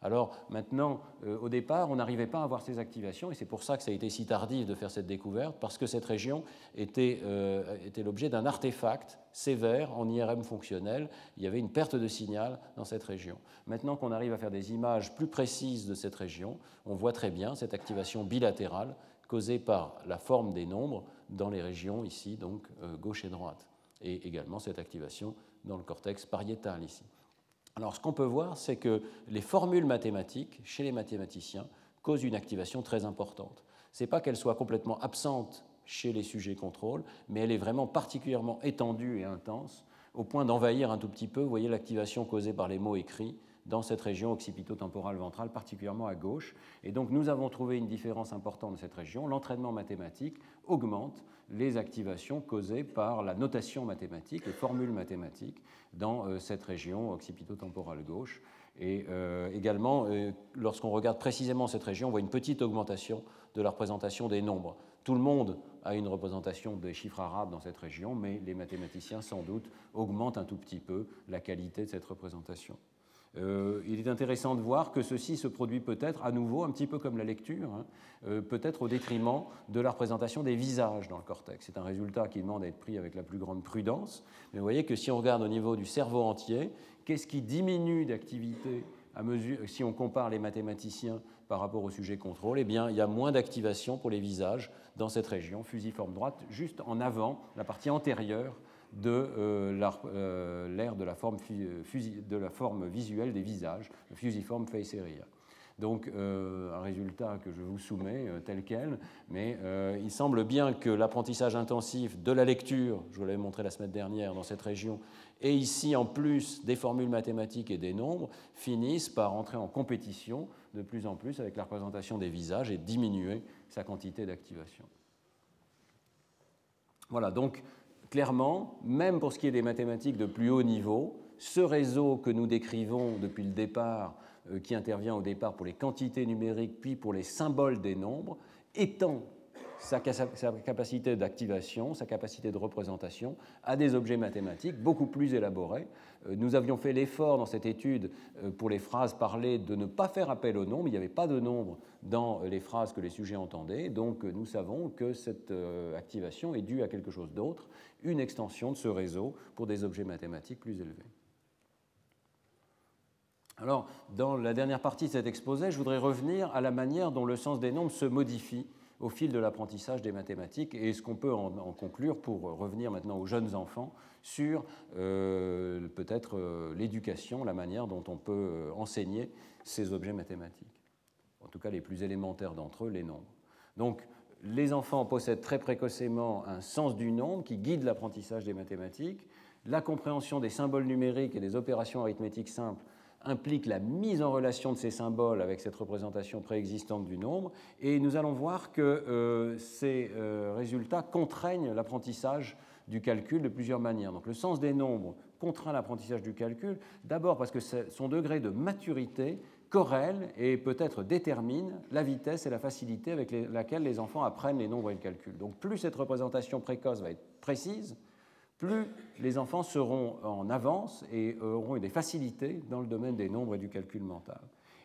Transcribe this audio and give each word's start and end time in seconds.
Alors 0.00 0.36
maintenant, 0.48 1.00
euh, 1.26 1.38
au 1.40 1.48
départ, 1.48 1.90
on 1.90 1.96
n'arrivait 1.96 2.28
pas 2.28 2.40
à 2.40 2.44
avoir 2.44 2.62
ces 2.62 2.78
activations, 2.78 3.30
et 3.30 3.34
c'est 3.34 3.44
pour 3.44 3.62
ça 3.62 3.76
que 3.76 3.82
ça 3.82 3.90
a 3.90 3.94
été 3.94 4.08
si 4.08 4.26
tardif 4.26 4.64
de 4.64 4.74
faire 4.74 4.90
cette 4.90 5.06
découverte, 5.06 5.56
parce 5.60 5.76
que 5.76 5.86
cette 5.86 6.04
région 6.04 6.44
était, 6.74 7.20
euh, 7.24 7.76
était 7.84 8.04
l'objet 8.04 8.30
d'un 8.30 8.46
artefact 8.46 9.18
sévère 9.32 9.98
en 9.98 10.08
IRM 10.08 10.44
fonctionnel. 10.44 11.10
Il 11.36 11.42
y 11.42 11.46
avait 11.46 11.58
une 11.58 11.70
perte 11.70 11.96
de 11.96 12.08
signal 12.08 12.58
dans 12.76 12.84
cette 12.84 13.02
région. 13.02 13.38
Maintenant 13.66 13.96
qu'on 13.96 14.12
arrive 14.12 14.32
à 14.32 14.38
faire 14.38 14.52
des 14.52 14.72
images 14.72 15.14
plus 15.14 15.26
précises 15.26 15.86
de 15.86 15.94
cette 15.94 16.14
région, 16.14 16.58
on 16.86 16.94
voit 16.94 17.12
très 17.12 17.30
bien 17.30 17.54
cette 17.54 17.74
activation 17.74 18.24
bilatérale 18.24 18.94
causée 19.26 19.58
par 19.58 19.96
la 20.06 20.16
forme 20.16 20.54
des 20.54 20.64
nombres 20.64 21.04
dans 21.28 21.50
les 21.50 21.62
régions 21.62 22.04
ici, 22.04 22.36
donc 22.36 22.66
euh, 22.82 22.96
gauche 22.96 23.24
et 23.24 23.28
droite, 23.28 23.66
et 24.00 24.26
également 24.26 24.58
cette 24.58 24.78
activation 24.78 25.34
dans 25.64 25.76
le 25.76 25.82
cortex 25.82 26.26
pariétal 26.26 26.82
ici. 26.82 27.04
Alors 27.76 27.94
ce 27.94 28.00
qu'on 28.00 28.12
peut 28.12 28.24
voir, 28.24 28.56
c'est 28.56 28.76
que 28.76 29.02
les 29.28 29.40
formules 29.40 29.84
mathématiques 29.84 30.60
chez 30.64 30.82
les 30.82 30.92
mathématiciens 30.92 31.66
causent 32.02 32.24
une 32.24 32.34
activation 32.34 32.82
très 32.82 33.04
importante. 33.04 33.62
Ce 33.92 34.02
n'est 34.02 34.08
pas 34.08 34.20
qu'elle 34.20 34.36
soit 34.36 34.54
complètement 34.54 34.98
absente 35.00 35.64
chez 35.84 36.12
les 36.12 36.22
sujets 36.22 36.54
contrôle, 36.54 37.04
mais 37.28 37.40
elle 37.40 37.52
est 37.52 37.58
vraiment 37.58 37.86
particulièrement 37.86 38.58
étendue 38.62 39.20
et 39.20 39.24
intense, 39.24 39.84
au 40.14 40.24
point 40.24 40.44
d'envahir 40.44 40.90
un 40.90 40.98
tout 40.98 41.08
petit 41.08 41.28
peu, 41.28 41.40
vous 41.40 41.48
voyez 41.48 41.68
l'activation 41.68 42.24
causée 42.24 42.52
par 42.52 42.68
les 42.68 42.78
mots 42.78 42.96
écrits, 42.96 43.36
dans 43.68 43.82
cette 43.82 44.00
région 44.00 44.32
occipito-temporale 44.32 45.16
ventrale, 45.16 45.52
particulièrement 45.52 46.06
à 46.06 46.14
gauche. 46.14 46.54
Et 46.82 46.90
donc 46.90 47.10
nous 47.10 47.28
avons 47.28 47.48
trouvé 47.48 47.76
une 47.76 47.86
différence 47.86 48.32
importante 48.32 48.72
dans 48.72 48.78
cette 48.78 48.94
région. 48.94 49.26
L'entraînement 49.26 49.72
mathématique 49.72 50.38
augmente 50.66 51.22
les 51.50 51.76
activations 51.76 52.40
causées 52.40 52.84
par 52.84 53.22
la 53.22 53.34
notation 53.34 53.84
mathématique, 53.84 54.46
les 54.46 54.52
formules 54.52 54.92
mathématiques 54.92 55.62
dans 55.94 56.26
euh, 56.26 56.38
cette 56.38 56.62
région 56.62 57.12
occipito-temporale 57.12 58.04
gauche. 58.04 58.42
Et 58.80 59.06
euh, 59.08 59.50
également, 59.52 60.06
euh, 60.06 60.30
lorsqu'on 60.54 60.90
regarde 60.90 61.18
précisément 61.18 61.66
cette 61.66 61.82
région, 61.82 62.08
on 62.08 62.10
voit 62.10 62.20
une 62.20 62.28
petite 62.28 62.62
augmentation 62.62 63.24
de 63.54 63.62
la 63.62 63.70
représentation 63.70 64.28
des 64.28 64.42
nombres. 64.42 64.76
Tout 65.04 65.14
le 65.14 65.20
monde 65.20 65.58
a 65.84 65.94
une 65.94 66.06
représentation 66.06 66.76
des 66.76 66.92
chiffres 66.92 67.20
arabes 67.20 67.50
dans 67.50 67.60
cette 67.60 67.78
région, 67.78 68.14
mais 68.14 68.40
les 68.44 68.54
mathématiciens, 68.54 69.22
sans 69.22 69.42
doute, 69.42 69.70
augmentent 69.94 70.38
un 70.38 70.44
tout 70.44 70.56
petit 70.56 70.80
peu 70.80 71.06
la 71.28 71.40
qualité 71.40 71.86
de 71.86 71.90
cette 71.90 72.04
représentation. 72.04 72.76
Euh, 73.36 73.82
il 73.86 74.00
est 74.00 74.08
intéressant 74.08 74.54
de 74.54 74.60
voir 74.60 74.90
que 74.90 75.02
ceci 75.02 75.36
se 75.36 75.48
produit 75.48 75.80
peut-être 75.80 76.24
à 76.24 76.32
nouveau, 76.32 76.64
un 76.64 76.70
petit 76.70 76.86
peu 76.86 76.98
comme 76.98 77.18
la 77.18 77.24
lecture, 77.24 77.70
hein, 77.74 77.84
euh, 78.26 78.40
peut-être 78.40 78.82
au 78.82 78.88
détriment 78.88 79.44
de 79.68 79.80
la 79.80 79.90
représentation 79.90 80.42
des 80.42 80.56
visages 80.56 81.08
dans 81.08 81.18
le 81.18 81.22
cortex. 81.22 81.66
C'est 81.66 81.78
un 81.78 81.82
résultat 81.82 82.28
qui 82.28 82.40
demande 82.40 82.64
à 82.64 82.68
être 82.68 82.78
pris 82.78 82.96
avec 82.98 83.14
la 83.14 83.22
plus 83.22 83.38
grande 83.38 83.62
prudence. 83.62 84.24
Mais 84.52 84.60
vous 84.60 84.64
voyez 84.64 84.84
que 84.84 84.96
si 84.96 85.10
on 85.10 85.18
regarde 85.18 85.42
au 85.42 85.48
niveau 85.48 85.76
du 85.76 85.84
cerveau 85.84 86.22
entier, 86.22 86.72
qu'est-ce 87.04 87.26
qui 87.26 87.42
diminue 87.42 88.06
d'activité 88.06 88.84
à 89.14 89.22
mesure, 89.22 89.58
si 89.66 89.82
on 89.82 89.92
compare 89.92 90.30
les 90.30 90.38
mathématiciens 90.38 91.20
par 91.48 91.58
rapport 91.58 91.82
au 91.82 91.90
sujet 91.90 92.18
contrôle, 92.18 92.58
eh 92.60 92.64
bien, 92.64 92.88
il 92.88 92.94
y 92.94 93.00
a 93.00 93.06
moins 93.06 93.32
d'activation 93.32 93.98
pour 93.98 94.10
les 94.10 94.20
visages 94.20 94.70
dans 94.96 95.08
cette 95.08 95.26
région, 95.26 95.64
fusiforme 95.64 96.12
droite, 96.12 96.44
juste 96.50 96.82
en 96.86 97.00
avant, 97.00 97.40
la 97.56 97.64
partie 97.64 97.90
antérieure 97.90 98.54
de 98.92 99.10
euh, 99.10 99.90
euh, 100.06 100.68
l'ère 100.68 100.96
de, 100.96 101.04
la 101.04 101.14
forme 101.14 101.36
de 101.36 102.36
la 102.36 102.50
forme 102.50 102.86
visuelle 102.88 103.32
des 103.32 103.42
visages, 103.42 103.90
le 104.10 104.16
fusiforme 104.16 104.66
face 104.66 104.94
area. 104.94 105.24
Donc 105.78 106.08
euh, 106.08 106.74
un 106.74 106.80
résultat 106.80 107.38
que 107.44 107.52
je 107.52 107.62
vous 107.62 107.78
soumets 107.78 108.26
tel 108.44 108.64
quel, 108.64 108.98
mais 109.28 109.56
il 110.02 110.10
semble 110.10 110.42
bien 110.42 110.72
que 110.72 110.90
l'apprentissage 110.90 111.54
intensif 111.54 112.20
de 112.20 112.32
la 112.32 112.44
lecture, 112.44 113.04
je 113.12 113.18
vous 113.18 113.24
l'avais 113.24 113.36
montré 113.36 113.62
la 113.62 113.70
semaine 113.70 113.92
dernière 113.92 114.34
dans 114.34 114.42
cette 114.42 114.62
région, 114.62 114.98
et 115.40 115.54
ici 115.54 115.94
en 115.94 116.04
plus 116.04 116.64
des 116.64 116.74
formules 116.74 117.08
mathématiques 117.08 117.70
et 117.70 117.78
des 117.78 117.94
nombres, 117.94 118.28
finissent 118.54 119.08
par 119.08 119.34
entrer 119.34 119.56
en 119.56 119.68
compétition 119.68 120.48
de 120.74 120.82
plus 120.82 121.06
en 121.06 121.14
plus 121.14 121.38
avec 121.38 121.56
la 121.56 121.62
représentation 121.62 122.18
des 122.18 122.28
visages 122.28 122.72
et 122.72 122.78
diminuer 122.78 123.44
sa 123.68 123.84
quantité 123.84 124.26
d'activation. 124.26 124.84
Voilà, 127.10 127.30
donc 127.30 127.62
clairement, 128.10 128.78
même 128.84 129.20
pour 129.20 129.32
ce 129.32 129.38
qui 129.38 129.46
est 129.46 129.52
des 129.52 129.62
mathématiques 129.62 130.16
de 130.16 130.26
plus 130.26 130.50
haut 130.50 130.62
niveau, 130.62 131.16
ce 131.38 131.60
réseau 131.60 132.16
que 132.16 132.30
nous 132.30 132.46
décrivons 132.46 133.18
depuis 133.18 133.44
le 133.44 133.52
départ, 133.52 134.16
euh, 134.50 134.58
qui 134.58 134.74
intervient 134.74 135.14
au 135.14 135.22
départ 135.22 135.54
pour 135.54 135.66
les 135.66 135.74
quantités 135.74 136.26
numériques, 136.26 136.80
puis 136.80 136.96
pour 136.96 137.12
les 137.12 137.22
symboles 137.22 137.80
des 137.80 137.94
nombres, 137.94 138.38
étend 138.74 139.22
sa, 139.78 140.00
capacité 140.00 141.16
d'activation, 141.16 141.94
sa 141.94 142.06
capacité 142.06 142.50
de 142.52 142.58
représentation 142.58 143.36
à 143.64 143.76
des 143.76 143.94
objets 143.94 144.16
mathématiques 144.16 144.76
beaucoup 144.76 145.06
plus 145.06 145.34
élaborés. 145.34 145.88
Euh, 146.26 146.34
nous 146.36 146.54
avions 146.54 146.76
fait 146.76 146.92
l'effort 146.92 147.38
dans 147.38 147.46
cette 147.46 147.66
étude 147.66 148.10
euh, 148.42 148.50
pour 148.50 148.70
les 148.70 148.78
phrases 148.78 149.14
parlées 149.14 149.58
de 149.58 149.76
ne 149.76 149.86
pas 149.86 150.08
faire 150.08 150.30
appel 150.30 150.56
au 150.56 150.64
nombre. 150.64 150.88
Il 150.88 150.92
n'y 150.92 150.96
avait 150.96 151.08
pas 151.08 151.26
de 151.26 151.40
nombre 151.40 151.78
dans 152.02 152.42
les 152.42 152.60
phrases 152.60 152.92
que 152.92 153.00
les 153.00 153.10
sujets 153.10 153.36
entendaient. 153.36 153.88
Donc 153.88 154.24
nous 154.24 154.46
savons 154.46 154.88
que 154.88 155.12
cette 155.12 155.52
activation 155.96 156.54
est 156.54 156.62
due 156.62 156.82
à 156.82 156.88
quelque 156.88 157.10
chose 157.10 157.32
d'autre 157.32 157.68
une 158.02 158.20
extension 158.20 158.72
de 158.72 158.76
ce 158.76 158.88
réseau 158.88 159.34
pour 159.54 159.66
des 159.66 159.84
objets 159.84 160.04
mathématiques 160.04 160.60
plus 160.60 160.80
élevés. 160.80 161.06
Alors, 163.60 163.88
dans 164.14 164.36
la 164.36 164.54
dernière 164.54 164.80
partie 164.80 165.06
de 165.06 165.12
cet 165.12 165.26
exposé, 165.26 165.72
je 165.72 165.78
voudrais 165.78 165.98
revenir 165.98 166.54
à 166.54 166.60
la 166.60 166.70
manière 166.70 167.10
dont 167.10 167.24
le 167.24 167.36
sens 167.36 167.58
des 167.58 167.72
nombres 167.72 167.90
se 167.90 168.04
modifie 168.04 168.66
au 169.00 169.08
fil 169.08 169.32
de 169.32 169.38
l'apprentissage 169.38 170.02
des 170.02 170.12
mathématiques 170.12 170.74
et 170.74 170.92
ce 170.92 171.02
qu'on 171.02 171.14
peut 171.14 171.32
en, 171.32 171.50
conclure 171.72 172.20
pour 172.20 172.42
revenir 172.42 172.90
maintenant 172.90 173.18
aux 173.18 173.26
jeunes 173.26 173.54
enfants 173.54 173.94
sur 174.22 174.64
euh, 174.96 175.88
peut-être 175.88 176.36
euh, 176.36 176.74
l'éducation, 176.74 177.44
la 177.44 177.54
manière 177.54 177.86
dont 177.86 178.02
on 178.08 178.16
peut 178.16 178.32
euh, 178.52 178.72
enseigner 178.72 179.30
ces 179.64 179.92
objets 179.92 180.12
mathématiques. 180.12 180.82
En 181.40 181.48
tout 181.48 181.60
cas, 181.60 181.70
les 181.70 181.80
plus 181.80 182.02
élémentaires 182.02 182.54
d'entre 182.54 182.86
eux, 182.86 182.90
les 182.90 183.04
nombres. 183.04 183.32
Donc, 183.76 184.02
les 184.42 184.72
enfants 184.72 185.04
possèdent 185.04 185.40
très 185.40 185.58
précocement 185.58 186.46
un 186.46 186.60
sens 186.60 186.96
du 186.96 187.12
nombre 187.12 187.44
qui 187.44 187.58
guide 187.58 187.84
l'apprentissage 187.84 188.44
des 188.44 188.54
mathématiques. 188.54 189.24
La 189.66 189.80
compréhension 189.80 190.40
des 190.40 190.50
symboles 190.50 190.84
numériques 190.84 191.34
et 191.36 191.40
des 191.40 191.56
opérations 191.56 192.02
arithmétiques 192.02 192.48
simples 192.48 192.82
implique 193.24 193.66
la 193.66 193.78
mise 193.78 194.22
en 194.22 194.30
relation 194.30 194.72
de 194.72 194.78
ces 194.78 194.90
symboles 194.90 195.42
avec 195.42 195.60
cette 195.60 195.74
représentation 195.74 196.40
préexistante 196.40 197.04
du 197.04 197.18
nombre. 197.18 197.52
Et 197.80 197.98
nous 198.00 198.16
allons 198.16 198.32
voir 198.32 198.72
que 198.72 198.80
euh, 198.80 199.58
ces 199.58 200.10
euh, 200.14 200.54
résultats 200.56 201.02
contraignent 201.02 201.72
l'apprentissage 201.72 202.56
du 202.86 203.00
calcul 203.00 203.42
de 203.42 203.48
plusieurs 203.48 203.80
manières. 203.80 204.12
Donc 204.12 204.26
le 204.26 204.34
sens 204.34 204.60
des 204.60 204.72
nombres 204.72 205.14
contraint 205.38 205.72
l'apprentissage 205.72 206.22
du 206.22 206.34
calcul, 206.34 206.78
d'abord 207.04 207.36
parce 207.36 207.50
que 207.50 207.60
son 207.60 208.08
degré 208.08 208.40
de 208.40 208.48
maturité 208.48 209.38
corrèle 209.70 210.30
et 210.36 210.56
peut-être 210.56 211.02
détermine 211.02 211.80
la 211.90 212.02
vitesse 212.02 212.46
et 212.46 212.50
la 212.50 212.58
facilité 212.58 213.12
avec 213.12 213.30
laquelle 213.30 213.82
les 213.82 214.00
enfants 214.00 214.24
apprennent 214.24 214.58
les 214.58 214.68
nombres 214.68 214.90
et 214.90 214.94
le 214.94 215.00
calcul. 215.00 215.36
Donc 215.36 215.56
plus 215.56 215.78
cette 215.78 215.94
représentation 215.94 216.60
précoce 216.60 217.00
va 217.00 217.10
être 217.10 217.22
précise, 217.40 217.96
plus 218.58 218.86
les 219.18 219.38
enfants 219.38 219.62
seront 219.62 220.16
en 220.22 220.50
avance 220.50 221.04
et 221.12 221.38
auront 221.40 221.78
des 221.78 221.88
facilités 221.88 222.60
dans 222.68 222.80
le 222.80 222.86
domaine 222.86 223.16
des 223.16 223.28
nombres 223.28 223.54
et 223.54 223.58
du 223.58 223.68
calcul 223.68 224.02
mental. 224.02 224.40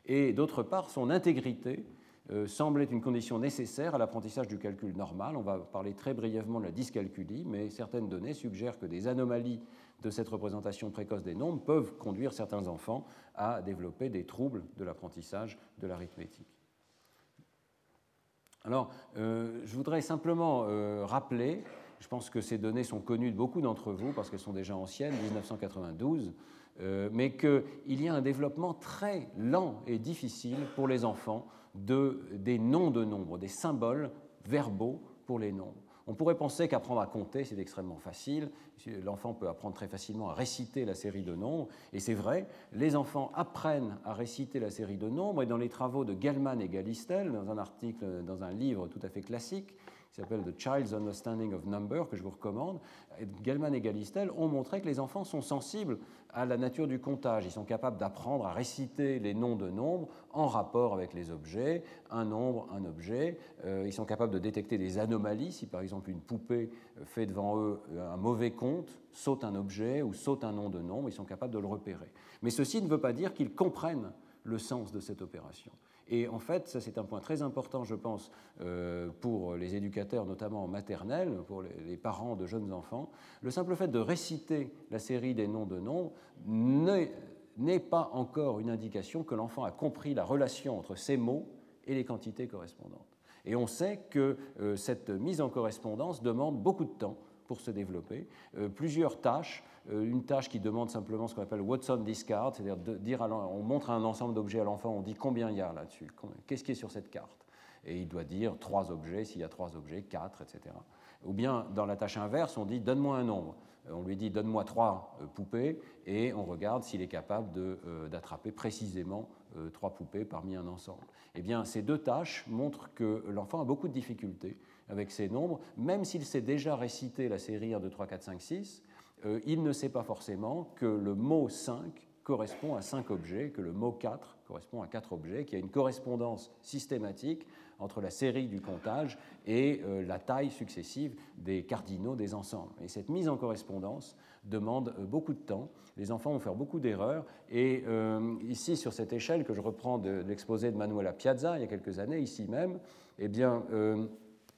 Et 0.06 0.34
d'autre 0.34 0.64
part, 0.64 0.90
son 0.90 1.10
intégrité 1.10 1.86
euh, 2.32 2.48
semble 2.48 2.82
être 2.82 2.92
une 2.92 3.02
condition 3.02 3.38
nécessaire 3.38 3.96
à 3.96 3.98
l'apprentissage 3.98 4.48
du 4.48 4.58
calcul 4.58 4.96
normal. 4.96 5.36
On 5.36 5.42
va 5.42 5.58
parler 5.60 5.94
très 5.94 6.14
brièvement 6.14 6.60
de 6.60 6.66
la 6.66 6.72
dyscalculie, 6.72 7.44
mais 7.46 7.70
certaines 7.70 8.08
données 8.08 8.34
suggèrent 8.34 8.80
que 8.80 8.86
des 8.86 9.08
anomalies 9.08 9.60
de 10.02 10.10
cette 10.10 10.30
représentation 10.30 10.90
précoce 10.90 11.24
des 11.24 11.36
nombres 11.36 11.62
peuvent 11.64 11.98
conduire 11.98 12.32
certains 12.32 12.68
enfants 12.68 13.06
à 13.36 13.62
développer 13.62 14.10
des 14.10 14.26
troubles 14.26 14.64
de 14.78 14.84
l'apprentissage 14.84 15.58
de 15.80 15.88
l'arithmétique. 15.88 16.48
Alors, 18.66 18.90
euh, 19.18 19.62
je 19.66 19.76
voudrais 19.76 20.02
simplement 20.02 20.64
euh, 20.68 21.06
rappeler, 21.06 21.64
je 22.04 22.10
pense 22.10 22.30
que 22.30 22.42
ces 22.42 22.58
données 22.58 22.84
sont 22.84 23.00
connues 23.00 23.32
de 23.32 23.38
beaucoup 23.38 23.62
d'entre 23.62 23.94
vous 23.94 24.12
parce 24.12 24.30
qu'elles 24.30 24.38
sont 24.38 24.52
déjà 24.52 24.76
anciennes, 24.76 25.16
1992, 25.24 26.34
euh, 26.82 27.10
mais 27.14 27.38
qu'il 27.38 27.64
y 27.88 28.10
a 28.10 28.14
un 28.14 28.22
développement 28.22 28.74
très 28.74 29.30
lent 29.38 29.82
et 29.88 30.00
difficile 30.00 30.58
pour 30.76 30.90
les 30.90 31.06
enfants 31.06 31.48
de, 31.76 32.20
des 32.34 32.60
noms 32.60 32.92
de 32.92 33.06
nombres, 33.06 33.38
des 33.38 33.48
symboles 33.48 34.12
verbaux 34.46 35.02
pour 35.26 35.40
les 35.40 35.54
nombres. 35.54 35.82
On 36.06 36.14
pourrait 36.14 36.36
penser 36.36 36.68
qu'apprendre 36.68 37.00
à 37.00 37.08
compter, 37.08 37.46
c'est 37.46 37.58
extrêmement 37.58 38.00
facile. 38.00 38.52
L'enfant 39.06 39.34
peut 39.34 39.48
apprendre 39.48 39.74
très 39.74 39.88
facilement 39.88 40.30
à 40.30 40.34
réciter 40.34 40.84
la 40.84 40.96
série 40.96 41.24
de 41.24 41.34
nombres. 41.34 41.70
Et 41.94 42.02
c'est 42.02 42.14
vrai, 42.14 42.50
les 42.74 42.98
enfants 42.98 43.32
apprennent 43.34 43.98
à 44.04 44.14
réciter 44.14 44.60
la 44.60 44.72
série 44.72 44.98
de 44.98 45.08
nombres. 45.08 45.44
Et 45.44 45.46
dans 45.46 45.56
les 45.56 45.70
travaux 45.70 46.04
de 46.04 46.22
Gellman 46.22 46.60
et 46.60 46.68
Galistel, 46.68 47.32
dans 47.32 47.50
un 47.50 47.58
article, 47.58 48.24
dans 48.26 48.44
un 48.44 48.52
livre 48.52 48.90
tout 48.90 49.00
à 49.02 49.08
fait 49.08 49.22
classique, 49.22 49.74
qui 50.14 50.22
s'appelle 50.22 50.44
The 50.44 50.60
Child's 50.60 50.94
Understanding 50.94 51.54
of 51.54 51.66
Number, 51.66 52.08
que 52.08 52.16
je 52.16 52.22
vous 52.22 52.30
recommande, 52.30 52.80
Gellman 53.44 53.74
et 53.74 53.82
Galistel 53.82 54.30
ont 54.38 54.48
montré 54.48 54.80
que 54.80 54.86
les 54.86 55.00
enfants 55.00 55.24
sont 55.24 55.42
sensibles 55.42 55.98
à 56.30 56.46
la 56.46 56.56
nature 56.56 56.88
du 56.88 57.00
comptage. 57.00 57.46
Ils 57.46 57.52
sont 57.52 57.64
capables 57.64 57.98
d'apprendre 57.98 58.46
à 58.46 58.54
réciter 58.54 59.18
les 59.18 59.34
noms 59.34 59.56
de 59.56 59.72
nombres 59.72 60.10
en 60.32 60.46
rapport 60.46 60.94
avec 60.94 61.16
les 61.16 61.32
objets, 61.32 61.84
un 62.12 62.26
nombre, 62.26 62.68
un 62.72 62.86
objet. 62.86 63.40
Euh, 63.66 63.86
ils 63.88 63.94
sont 63.94 64.06
capables 64.06 64.32
de 64.32 64.38
détecter 64.38 64.78
des 64.78 65.00
anomalies. 65.00 65.52
Si 65.52 65.66
par 65.66 65.82
exemple 65.82 66.12
une 66.12 66.22
poupée 66.22 66.70
fait 67.06 67.26
devant 67.26 67.58
eux 67.58 67.80
un 67.98 68.18
mauvais 68.18 68.52
compte, 68.52 69.00
saute 69.12 69.44
un 69.44 69.56
objet 69.56 70.04
ou 70.04 70.14
saute 70.14 70.44
un 70.44 70.52
nom 70.52 70.70
de 70.70 70.80
nombre, 70.80 71.10
ils 71.10 71.14
sont 71.14 71.26
capables 71.26 71.54
de 71.54 71.60
le 71.60 71.68
repérer. 71.68 72.12
Mais 72.44 72.52
ceci 72.52 72.84
ne 72.84 72.88
veut 72.88 73.02
pas 73.02 73.14
dire 73.14 73.34
qu'ils 73.34 73.56
comprennent 73.56 74.12
le 74.44 74.60
sens 74.60 74.92
de 74.92 75.00
cette 75.00 75.24
opération. 75.24 75.72
Et 76.14 76.28
en 76.28 76.38
fait, 76.38 76.68
ça 76.68 76.80
c'est 76.80 77.00
un 77.00 77.06
point 77.06 77.20
très 77.20 77.42
important, 77.42 77.84
je 77.84 77.96
pense, 77.96 78.30
euh, 78.62 79.10
pour 79.20 79.56
les 79.56 79.76
éducateurs, 79.76 80.28
notamment 80.28 80.64
en 80.64 80.68
maternelle, 80.68 81.40
pour 81.48 81.64
les 81.64 81.98
parents 81.98 82.36
de 82.36 82.46
jeunes 82.46 82.72
enfants. 82.72 83.10
Le 83.42 83.50
simple 83.50 83.76
fait 83.76 83.88
de 83.88 83.98
réciter 83.98 84.72
la 84.92 85.00
série 85.00 85.34
des 85.34 85.48
noms 85.48 85.66
de 85.66 85.80
nombres 85.80 86.12
n'est 86.46 87.80
pas 87.80 88.12
encore 88.14 88.60
une 88.60 88.70
indication 88.70 89.24
que 89.24 89.34
l'enfant 89.34 89.64
a 89.64 89.72
compris 89.72 90.14
la 90.14 90.24
relation 90.24 90.78
entre 90.78 90.94
ces 90.94 91.18
mots 91.18 91.48
et 91.88 91.96
les 91.96 92.06
quantités 92.06 92.48
correspondantes. 92.48 93.18
Et 93.44 93.56
on 93.56 93.66
sait 93.66 94.06
que 94.12 94.38
euh, 94.60 94.76
cette 94.76 95.10
mise 95.10 95.42
en 95.42 95.50
correspondance 95.50 96.22
demande 96.22 96.62
beaucoup 96.62 96.86
de 96.86 96.94
temps 96.94 97.18
pour 97.44 97.62
se 97.62 97.72
développer. 97.72 98.28
Euh, 98.58 98.70
plusieurs 98.70 99.22
tâches, 99.22 99.64
euh, 99.90 100.04
une 100.04 100.24
tâche 100.24 100.50
qui 100.50 100.60
demande 100.60 100.90
simplement 100.90 101.28
ce 101.28 101.36
qu'on 101.36 101.42
appelle 101.42 101.62
Watson 101.62 101.98
discard, 101.98 102.56
c'est-à-dire 102.56 102.78
dire 102.78 103.22
on 103.22 103.62
montre 103.64 103.90
un 103.90 104.04
ensemble 104.04 104.34
d'objets 104.34 104.60
à 104.60 104.64
l'enfant, 104.64 104.92
on 104.92 105.02
dit 105.02 105.14
combien 105.14 105.50
il 105.50 105.58
y 105.58 105.62
a 105.62 105.72
là-dessus, 105.74 106.12
qu'est-ce 106.48 106.64
qui 106.64 106.72
est 106.72 106.76
sur 106.76 106.92
cette 106.92 107.10
carte 107.10 107.46
et 107.86 108.00
il 108.00 108.08
doit 108.08 108.24
dire 108.24 108.56
trois 108.60 108.92
objets, 108.92 109.26
s'il 109.26 109.42
y 109.42 109.44
a 109.44 109.50
trois 109.50 109.76
objets, 109.76 110.04
quatre, 110.04 110.42
etc. 110.42 110.74
Ou 111.26 111.34
bien, 111.34 111.66
dans 111.76 111.86
la 111.86 111.98
tâche 111.98 112.16
inverse, 112.16 112.58
on 112.58 112.64
dit 112.64 112.80
donne-moi 112.80 113.18
un 113.18 113.26
nombre. 113.26 113.58
Euh, 113.90 113.94
on 113.94 114.04
lui 114.04 114.16
dit 114.16 114.30
donne-moi 114.30 114.64
trois 114.64 115.18
poupées 115.34 115.82
et 116.06 116.34
on 116.34 116.46
regarde 116.46 116.84
s'il 116.84 117.02
est 117.02 117.10
capable 117.10 117.50
d'attraper 118.10 118.54
précisément 118.54 119.28
trois 119.74 119.94
poupées 119.94 120.24
parmi 120.24 120.56
un 120.56 120.66
ensemble. 120.68 121.06
Eh 121.36 121.42
bien, 121.42 121.66
ces 121.66 121.82
deux 121.82 121.98
tâches 121.98 122.46
montrent 122.48 122.94
que 122.94 123.24
l'enfant 123.28 123.62
a 123.62 123.66
beaucoup 123.66 123.88
de 123.88 123.94
difficultés 123.94 124.58
avec 124.94 125.12
ces 125.12 125.28
nombres, 125.28 125.60
même 125.76 126.06
s'il 126.06 126.24
sait 126.24 126.42
déjà 126.42 126.76
réciter 126.76 127.28
la 127.28 127.40
série 127.40 127.74
1, 127.74 127.80
2, 127.80 127.90
3, 127.90 128.08
4, 128.08 128.24
5, 128.24 128.42
6, 128.42 128.84
il 129.46 129.64
ne 129.64 129.72
sait 129.72 129.90
pas 129.90 130.04
forcément 130.04 130.70
que 130.76 130.86
le 130.86 131.16
mot 131.16 131.48
5 131.48 132.08
correspond 132.24 132.76
à 132.76 132.82
5 132.82 133.10
objets, 133.12 133.50
que 133.50 133.62
le 133.62 133.72
mot 133.72 133.92
4 133.92 134.38
correspond 134.48 134.82
à 134.82 134.88
4 134.88 135.14
objets, 135.14 135.46
qu'il 135.46 135.58
y 135.58 135.62
a 135.62 135.64
une 135.64 135.72
correspondance 135.72 136.52
systématique 136.62 137.46
entre 137.80 138.02
la 138.02 138.10
série 138.10 138.48
du 138.48 138.62
comptage 138.62 139.18
et 139.46 139.82
euh, 139.84 140.06
la 140.06 140.20
taille 140.20 140.52
successive 140.52 141.16
des 141.38 141.64
cardinaux 141.64 142.16
des 142.16 142.34
ensembles. 142.34 142.74
Et 142.82 142.88
cette 142.88 143.10
mise 143.10 143.28
en 143.28 143.36
correspondance 143.36 144.16
demande 144.46 144.94
euh, 144.98 145.06
beaucoup 145.06 145.34
de 145.34 145.40
temps. 145.40 145.70
Les 145.98 146.12
enfants 146.12 146.32
vont 146.32 146.40
faire 146.40 146.56
beaucoup 146.56 146.80
d'erreurs. 146.80 147.26
Et 147.50 147.84
euh, 147.88 148.36
ici, 148.44 148.78
sur 148.78 148.94
cette 148.94 149.12
échelle 149.12 149.44
que 149.44 149.54
je 149.54 149.62
reprends 149.62 149.98
de, 149.98 150.24
l'exposé 150.26 150.72
de 150.72 150.78
Manuela 150.78 151.14
Piazza 151.14 151.58
il 151.58 151.62
y 151.62 151.66
a 151.66 151.68
quelques 151.68 152.00
années, 152.00 152.20
ici 152.20 152.46
même, 152.46 152.80
eh 153.20 153.28
bien, 153.28 153.64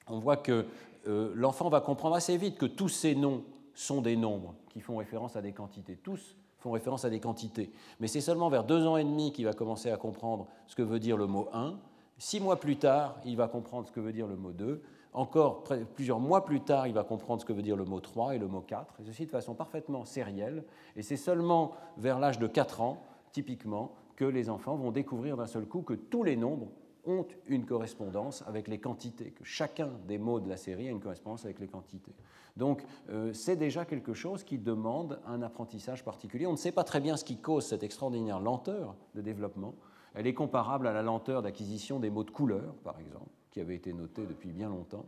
on 0.07 0.19
voit 0.19 0.37
que 0.37 0.65
euh, 1.07 1.31
l'enfant 1.35 1.69
va 1.69 1.81
comprendre 1.81 2.15
assez 2.15 2.37
vite 2.37 2.57
que 2.57 2.65
tous 2.65 2.89
ces 2.89 3.15
noms 3.15 3.43
sont 3.73 4.01
des 4.01 4.15
nombres 4.15 4.55
qui 4.69 4.81
font 4.81 4.97
référence 4.97 5.35
à 5.35 5.41
des 5.41 5.51
quantités. 5.51 5.97
Tous 5.97 6.35
font 6.59 6.71
référence 6.71 7.05
à 7.05 7.09
des 7.09 7.19
quantités. 7.19 7.71
Mais 7.99 8.07
c'est 8.07 8.21
seulement 8.21 8.49
vers 8.49 8.63
deux 8.63 8.85
ans 8.87 8.97
et 8.97 9.03
demi 9.03 9.31
qu'il 9.31 9.45
va 9.45 9.53
commencer 9.53 9.91
à 9.91 9.97
comprendre 9.97 10.47
ce 10.67 10.75
que 10.75 10.81
veut 10.81 10.99
dire 10.99 11.17
le 11.17 11.27
mot 11.27 11.47
1. 11.53 11.75
Six 12.17 12.39
mois 12.39 12.59
plus 12.59 12.77
tard, 12.77 13.19
il 13.25 13.35
va 13.35 13.47
comprendre 13.47 13.87
ce 13.87 13.91
que 13.91 13.99
veut 13.99 14.13
dire 14.13 14.27
le 14.27 14.35
mot 14.35 14.51
2. 14.51 14.81
Encore 15.13 15.63
plusieurs 15.95 16.19
mois 16.19 16.43
plus 16.43 16.61
tard, 16.61 16.87
il 16.87 16.93
va 16.93 17.03
comprendre 17.03 17.41
ce 17.41 17.45
que 17.45 17.53
veut 17.53 17.61
dire 17.61 17.77
le 17.77 17.85
mot 17.85 17.99
3 17.99 18.35
et 18.35 18.37
le 18.37 18.47
mot 18.47 18.61
4, 18.61 18.99
et 18.99 19.05
ceci 19.05 19.25
de 19.25 19.31
façon 19.31 19.53
parfaitement 19.53 20.03
sérielle. 20.03 20.65
Et 20.97 21.03
c'est 21.03 21.15
seulement 21.15 21.71
vers 21.97 22.19
l'âge 22.19 22.37
de 22.37 22.47
4 22.47 22.81
ans, 22.81 23.01
typiquement, 23.31 23.93
que 24.17 24.25
les 24.25 24.49
enfants 24.49 24.75
vont 24.75 24.91
découvrir 24.91 25.37
d'un 25.37 25.47
seul 25.47 25.65
coup 25.65 25.83
que 25.83 25.93
tous 25.93 26.23
les 26.23 26.35
nombres 26.35 26.67
ont 27.05 27.25
une 27.47 27.65
correspondance 27.65 28.43
avec 28.47 28.67
les 28.67 28.79
quantités, 28.79 29.31
que 29.31 29.43
chacun 29.43 29.89
des 30.07 30.17
mots 30.17 30.39
de 30.39 30.49
la 30.49 30.57
série 30.57 30.87
a 30.87 30.91
une 30.91 30.99
correspondance 30.99 31.45
avec 31.45 31.59
les 31.59 31.67
quantités. 31.67 32.13
Donc 32.57 32.83
euh, 33.09 33.33
c'est 33.33 33.55
déjà 33.55 33.85
quelque 33.85 34.13
chose 34.13 34.43
qui 34.43 34.57
demande 34.57 35.19
un 35.27 35.41
apprentissage 35.41 36.03
particulier. 36.03 36.47
On 36.47 36.53
ne 36.53 36.57
sait 36.57 36.71
pas 36.71 36.83
très 36.83 37.01
bien 37.01 37.17
ce 37.17 37.25
qui 37.25 37.37
cause 37.37 37.65
cette 37.65 37.83
extraordinaire 37.83 38.39
lenteur 38.39 38.95
de 39.13 39.21
développement. 39.21 39.75
Elle 40.13 40.27
est 40.27 40.33
comparable 40.33 40.87
à 40.87 40.93
la 40.93 41.01
lenteur 41.01 41.41
d'acquisition 41.41 41.99
des 41.99 42.09
mots 42.09 42.23
de 42.23 42.31
couleur, 42.31 42.73
par 42.83 42.99
exemple, 42.99 43.29
qui 43.51 43.59
avait 43.59 43.75
été 43.75 43.91
notée 43.91 44.25
depuis 44.25 44.51
bien 44.51 44.69
longtemps. 44.69 45.05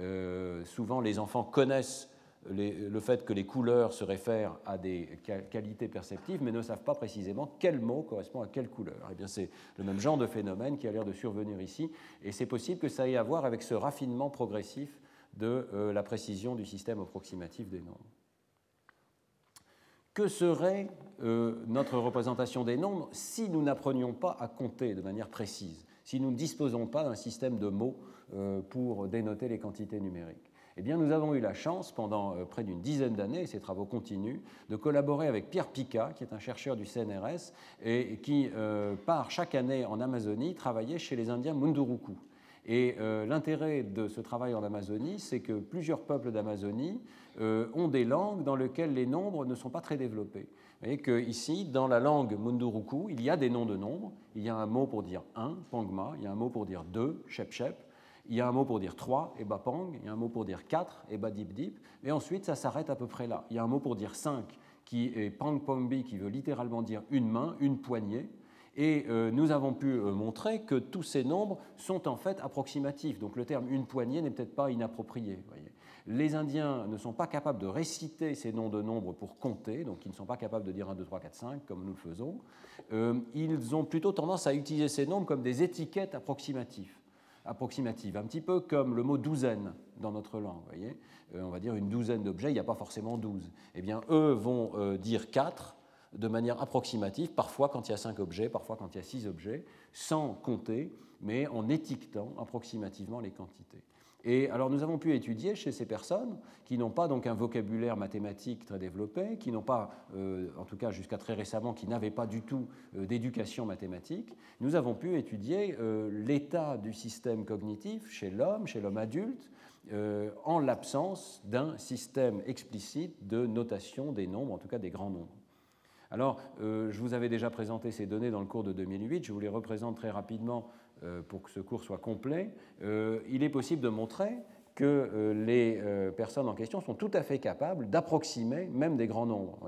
Euh, 0.00 0.64
souvent, 0.64 1.00
les 1.00 1.18
enfants 1.18 1.44
connaissent 1.44 2.10
le 2.46 3.00
fait 3.00 3.24
que 3.24 3.32
les 3.32 3.44
couleurs 3.44 3.92
se 3.92 4.04
réfèrent 4.04 4.58
à 4.64 4.78
des 4.78 5.20
qualités 5.50 5.88
perceptives, 5.88 6.42
mais 6.42 6.52
ne 6.52 6.62
savent 6.62 6.82
pas 6.82 6.94
précisément 6.94 7.56
quel 7.58 7.80
mot 7.80 8.02
correspond 8.02 8.42
à 8.42 8.46
quelle 8.46 8.68
couleur. 8.68 9.10
Eh 9.10 9.26
c'est 9.26 9.50
le 9.76 9.84
même 9.84 10.00
genre 10.00 10.16
de 10.16 10.26
phénomène 10.26 10.78
qui 10.78 10.88
a 10.88 10.92
l'air 10.92 11.04
de 11.04 11.12
survenir 11.12 11.60
ici, 11.60 11.90
et 12.22 12.32
c'est 12.32 12.46
possible 12.46 12.80
que 12.80 12.88
ça 12.88 13.08
ait 13.08 13.16
à 13.16 13.22
voir 13.22 13.44
avec 13.44 13.62
ce 13.62 13.74
raffinement 13.74 14.30
progressif 14.30 14.98
de 15.36 15.68
euh, 15.72 15.92
la 15.92 16.02
précision 16.02 16.54
du 16.54 16.64
système 16.64 17.00
approximatif 17.00 17.68
des 17.68 17.80
nombres. 17.80 17.98
Que 20.14 20.26
serait 20.26 20.88
euh, 21.22 21.62
notre 21.66 21.98
représentation 21.98 22.64
des 22.64 22.76
nombres 22.76 23.08
si 23.12 23.48
nous 23.48 23.62
n'apprenions 23.62 24.14
pas 24.14 24.36
à 24.40 24.48
compter 24.48 24.94
de 24.94 25.02
manière 25.02 25.28
précise, 25.28 25.86
si 26.02 26.18
nous 26.18 26.30
ne 26.30 26.36
disposons 26.36 26.86
pas 26.86 27.04
d'un 27.04 27.14
système 27.14 27.58
de 27.58 27.68
mots 27.68 27.98
euh, 28.34 28.62
pour 28.62 29.06
dénoter 29.06 29.48
les 29.48 29.58
quantités 29.58 30.00
numériques? 30.00 30.47
Eh 30.78 30.82
bien, 30.82 30.96
nous 30.96 31.10
avons 31.10 31.34
eu 31.34 31.40
la 31.40 31.54
chance, 31.54 31.90
pendant 31.90 32.36
euh, 32.36 32.44
près 32.44 32.62
d'une 32.62 32.80
dizaine 32.80 33.14
d'années, 33.14 33.42
et 33.42 33.46
ces 33.46 33.58
travaux 33.58 33.84
continuent, 33.84 34.38
de 34.70 34.76
collaborer 34.76 35.26
avec 35.26 35.50
Pierre 35.50 35.66
Pica, 35.66 36.12
qui 36.14 36.22
est 36.22 36.32
un 36.32 36.38
chercheur 36.38 36.76
du 36.76 36.86
CNRS, 36.86 37.52
et 37.84 38.18
qui 38.22 38.48
euh, 38.54 38.94
part 38.94 39.32
chaque 39.32 39.56
année 39.56 39.84
en 39.84 40.00
Amazonie 40.00 40.54
travailler 40.54 40.98
chez 40.98 41.16
les 41.16 41.30
Indiens 41.30 41.54
Munduruku. 41.54 42.12
Et 42.64 42.94
euh, 43.00 43.26
l'intérêt 43.26 43.82
de 43.82 44.06
ce 44.06 44.20
travail 44.20 44.54
en 44.54 44.62
Amazonie, 44.62 45.18
c'est 45.18 45.40
que 45.40 45.54
plusieurs 45.54 46.00
peuples 46.00 46.30
d'Amazonie 46.30 47.00
ont 47.40 47.86
des 47.86 48.04
langues 48.04 48.42
dans 48.42 48.56
lesquelles 48.56 48.94
les 48.94 49.06
nombres 49.06 49.46
ne 49.46 49.54
sont 49.54 49.70
pas 49.70 49.80
très 49.80 49.96
développés. 49.96 50.48
Vous 50.80 50.88
voyez 50.88 50.98
qu'ici, 51.00 51.66
dans 51.66 51.86
la 51.86 52.00
langue 52.00 52.36
Munduruku, 52.36 53.10
il 53.10 53.22
y 53.22 53.30
a 53.30 53.36
des 53.36 53.48
noms 53.48 53.64
de 53.64 53.76
nombres. 53.76 54.12
Il 54.34 54.42
y 54.42 54.48
a 54.48 54.56
un 54.56 54.66
mot 54.66 54.88
pour 54.88 55.04
dire 55.04 55.22
1, 55.36 55.56
Pangma, 55.70 56.14
il 56.16 56.24
y 56.24 56.26
a 56.26 56.32
un 56.32 56.34
mot 56.34 56.50
pour 56.50 56.66
dire 56.66 56.82
2, 56.82 57.22
Shep 57.28 57.52
Shep, 57.52 57.76
il 58.28 58.36
y 58.36 58.40
a 58.40 58.48
un 58.48 58.52
mot 58.52 58.64
pour 58.64 58.78
dire 58.78 58.94
3, 58.94 59.34
et 59.38 59.44
Bapang, 59.44 59.92
il 59.94 60.06
y 60.06 60.08
a 60.08 60.12
un 60.12 60.16
mot 60.16 60.28
pour 60.28 60.44
dire 60.44 60.66
4, 60.66 61.06
et 61.10 61.18
Dip 61.18 61.52
Dip, 61.54 61.78
et 62.04 62.12
ensuite 62.12 62.44
ça 62.44 62.54
s'arrête 62.54 62.90
à 62.90 62.96
peu 62.96 63.06
près 63.06 63.26
là. 63.26 63.44
Il 63.50 63.56
y 63.56 63.58
a 63.58 63.62
un 63.62 63.66
mot 63.66 63.80
pour 63.80 63.96
dire 63.96 64.14
5, 64.14 64.44
qui 64.84 65.06
est 65.14 65.30
Pang 65.30 65.58
Pombi, 65.58 66.04
qui 66.04 66.18
veut 66.18 66.28
littéralement 66.28 66.82
dire 66.82 67.02
une 67.10 67.28
main, 67.28 67.56
une 67.60 67.78
poignée, 67.78 68.28
et 68.76 69.06
euh, 69.08 69.32
nous 69.32 69.50
avons 69.50 69.74
pu 69.74 69.88
euh, 69.88 70.12
montrer 70.12 70.62
que 70.62 70.76
tous 70.76 71.02
ces 71.02 71.24
nombres 71.24 71.58
sont 71.76 72.06
en 72.06 72.16
fait 72.16 72.38
approximatifs. 72.40 73.18
Donc 73.18 73.34
le 73.34 73.44
terme 73.44 73.68
une 73.68 73.86
poignée 73.86 74.22
n'est 74.22 74.30
peut-être 74.30 74.54
pas 74.54 74.70
inapproprié. 74.70 75.40
Les 76.06 76.34
Indiens 76.36 76.86
ne 76.86 76.96
sont 76.96 77.12
pas 77.12 77.26
capables 77.26 77.58
de 77.58 77.66
réciter 77.66 78.34
ces 78.34 78.52
noms 78.52 78.68
de 78.68 78.80
nombres 78.80 79.12
pour 79.12 79.38
compter, 79.38 79.84
donc 79.84 80.06
ils 80.06 80.10
ne 80.10 80.14
sont 80.14 80.24
pas 80.24 80.36
capables 80.36 80.64
de 80.64 80.72
dire 80.72 80.88
1, 80.88 80.94
2, 80.94 81.04
3, 81.04 81.20
4, 81.20 81.34
5 81.34 81.66
comme 81.66 81.84
nous 81.84 81.92
le 81.92 81.96
faisons. 81.96 82.38
Euh, 82.92 83.18
ils 83.34 83.74
ont 83.74 83.84
plutôt 83.84 84.12
tendance 84.12 84.46
à 84.46 84.54
utiliser 84.54 84.88
ces 84.88 85.06
nombres 85.06 85.26
comme 85.26 85.42
des 85.42 85.62
étiquettes 85.62 86.14
approximatives 86.14 86.97
approximative, 87.48 88.16
un 88.16 88.24
petit 88.24 88.40
peu 88.40 88.60
comme 88.60 88.94
le 88.94 89.02
mot 89.02 89.18
douzaine 89.18 89.72
dans 89.98 90.12
notre 90.12 90.38
langue. 90.38 90.62
Voyez 90.66 90.96
euh, 91.34 91.42
on 91.42 91.50
va 91.50 91.60
dire 91.60 91.74
une 91.74 91.88
douzaine 91.88 92.22
d'objets, 92.22 92.50
il 92.50 92.54
n'y 92.54 92.58
a 92.58 92.64
pas 92.64 92.74
forcément 92.74 93.18
douze. 93.18 93.50
Eh 93.74 93.82
bien, 93.82 94.00
eux 94.10 94.32
vont 94.32 94.72
euh, 94.74 94.96
dire 94.96 95.30
quatre 95.30 95.76
de 96.14 96.28
manière 96.28 96.60
approximative, 96.62 97.32
parfois 97.32 97.68
quand 97.68 97.88
il 97.88 97.90
y 97.90 97.94
a 97.94 97.98
cinq 97.98 98.18
objets, 98.18 98.48
parfois 98.48 98.76
quand 98.76 98.94
il 98.94 98.98
y 98.98 99.00
a 99.00 99.04
six 99.04 99.26
objets, 99.26 99.64
sans 99.92 100.32
compter, 100.32 100.90
mais 101.20 101.46
en 101.48 101.68
étiquetant 101.68 102.32
approximativement 102.38 103.20
les 103.20 103.30
quantités. 103.30 103.82
Et 104.24 104.50
alors 104.50 104.68
nous 104.68 104.82
avons 104.82 104.98
pu 104.98 105.14
étudier 105.14 105.54
chez 105.54 105.70
ces 105.70 105.86
personnes 105.86 106.38
qui 106.64 106.76
n'ont 106.76 106.90
pas 106.90 107.08
donc 107.08 107.26
un 107.26 107.32
vocabulaire 107.32 107.96
mathématique 107.96 108.66
très 108.66 108.78
développé, 108.78 109.38
qui 109.38 109.50
n'ont 109.50 109.62
pas, 109.62 109.90
euh, 110.14 110.48
en 110.58 110.64
tout 110.64 110.76
cas 110.76 110.90
jusqu'à 110.90 111.16
très 111.16 111.32
récemment, 111.32 111.72
qui 111.72 111.86
n'avaient 111.86 112.10
pas 112.10 112.26
du 112.26 112.42
tout 112.42 112.68
euh, 112.96 113.06
d'éducation 113.06 113.64
mathématique, 113.64 114.34
nous 114.60 114.74
avons 114.74 114.94
pu 114.94 115.16
étudier 115.16 115.76
euh, 115.80 116.10
l'état 116.12 116.76
du 116.76 116.92
système 116.92 117.46
cognitif 117.46 118.10
chez 118.10 118.30
l'homme, 118.30 118.66
chez 118.66 118.80
l'homme 118.80 118.98
adulte, 118.98 119.50
en 120.44 120.58
l'absence 120.58 121.40
d'un 121.46 121.78
système 121.78 122.42
explicite 122.44 123.26
de 123.26 123.46
notation 123.46 124.12
des 124.12 124.26
nombres, 124.26 124.52
en 124.52 124.58
tout 124.58 124.68
cas 124.68 124.76
des 124.76 124.90
grands 124.90 125.08
nombres. 125.08 125.34
Alors, 126.10 126.42
je 126.60 127.00
vous 127.00 127.14
avais 127.14 127.30
déjà 127.30 127.48
présenté 127.48 127.90
ces 127.90 128.04
données 128.04 128.30
dans 128.30 128.40
le 128.40 128.46
cours 128.46 128.64
de 128.64 128.74
2008, 128.74 129.24
je 129.24 129.32
vous 129.32 129.40
les 129.40 129.48
représente 129.48 129.96
très 129.96 130.10
rapidement 130.10 130.68
pour 131.28 131.42
que 131.42 131.50
ce 131.50 131.60
cours 131.60 131.82
soit 131.82 131.98
complet, 131.98 132.50
euh, 132.82 133.20
il 133.28 133.42
est 133.42 133.48
possible 133.48 133.82
de 133.82 133.88
montrer 133.88 134.32
que 134.78 134.84
euh, 134.84 135.34
les 135.34 135.80
euh, 135.82 136.12
personnes 136.12 136.48
en 136.48 136.54
question 136.54 136.80
sont 136.80 136.94
tout 136.94 137.10
à 137.12 137.24
fait 137.24 137.40
capables 137.40 137.90
d'approximer 137.90 138.66
même 138.66 138.96
des 138.96 139.08
grands 139.08 139.26
nombres. 139.26 139.58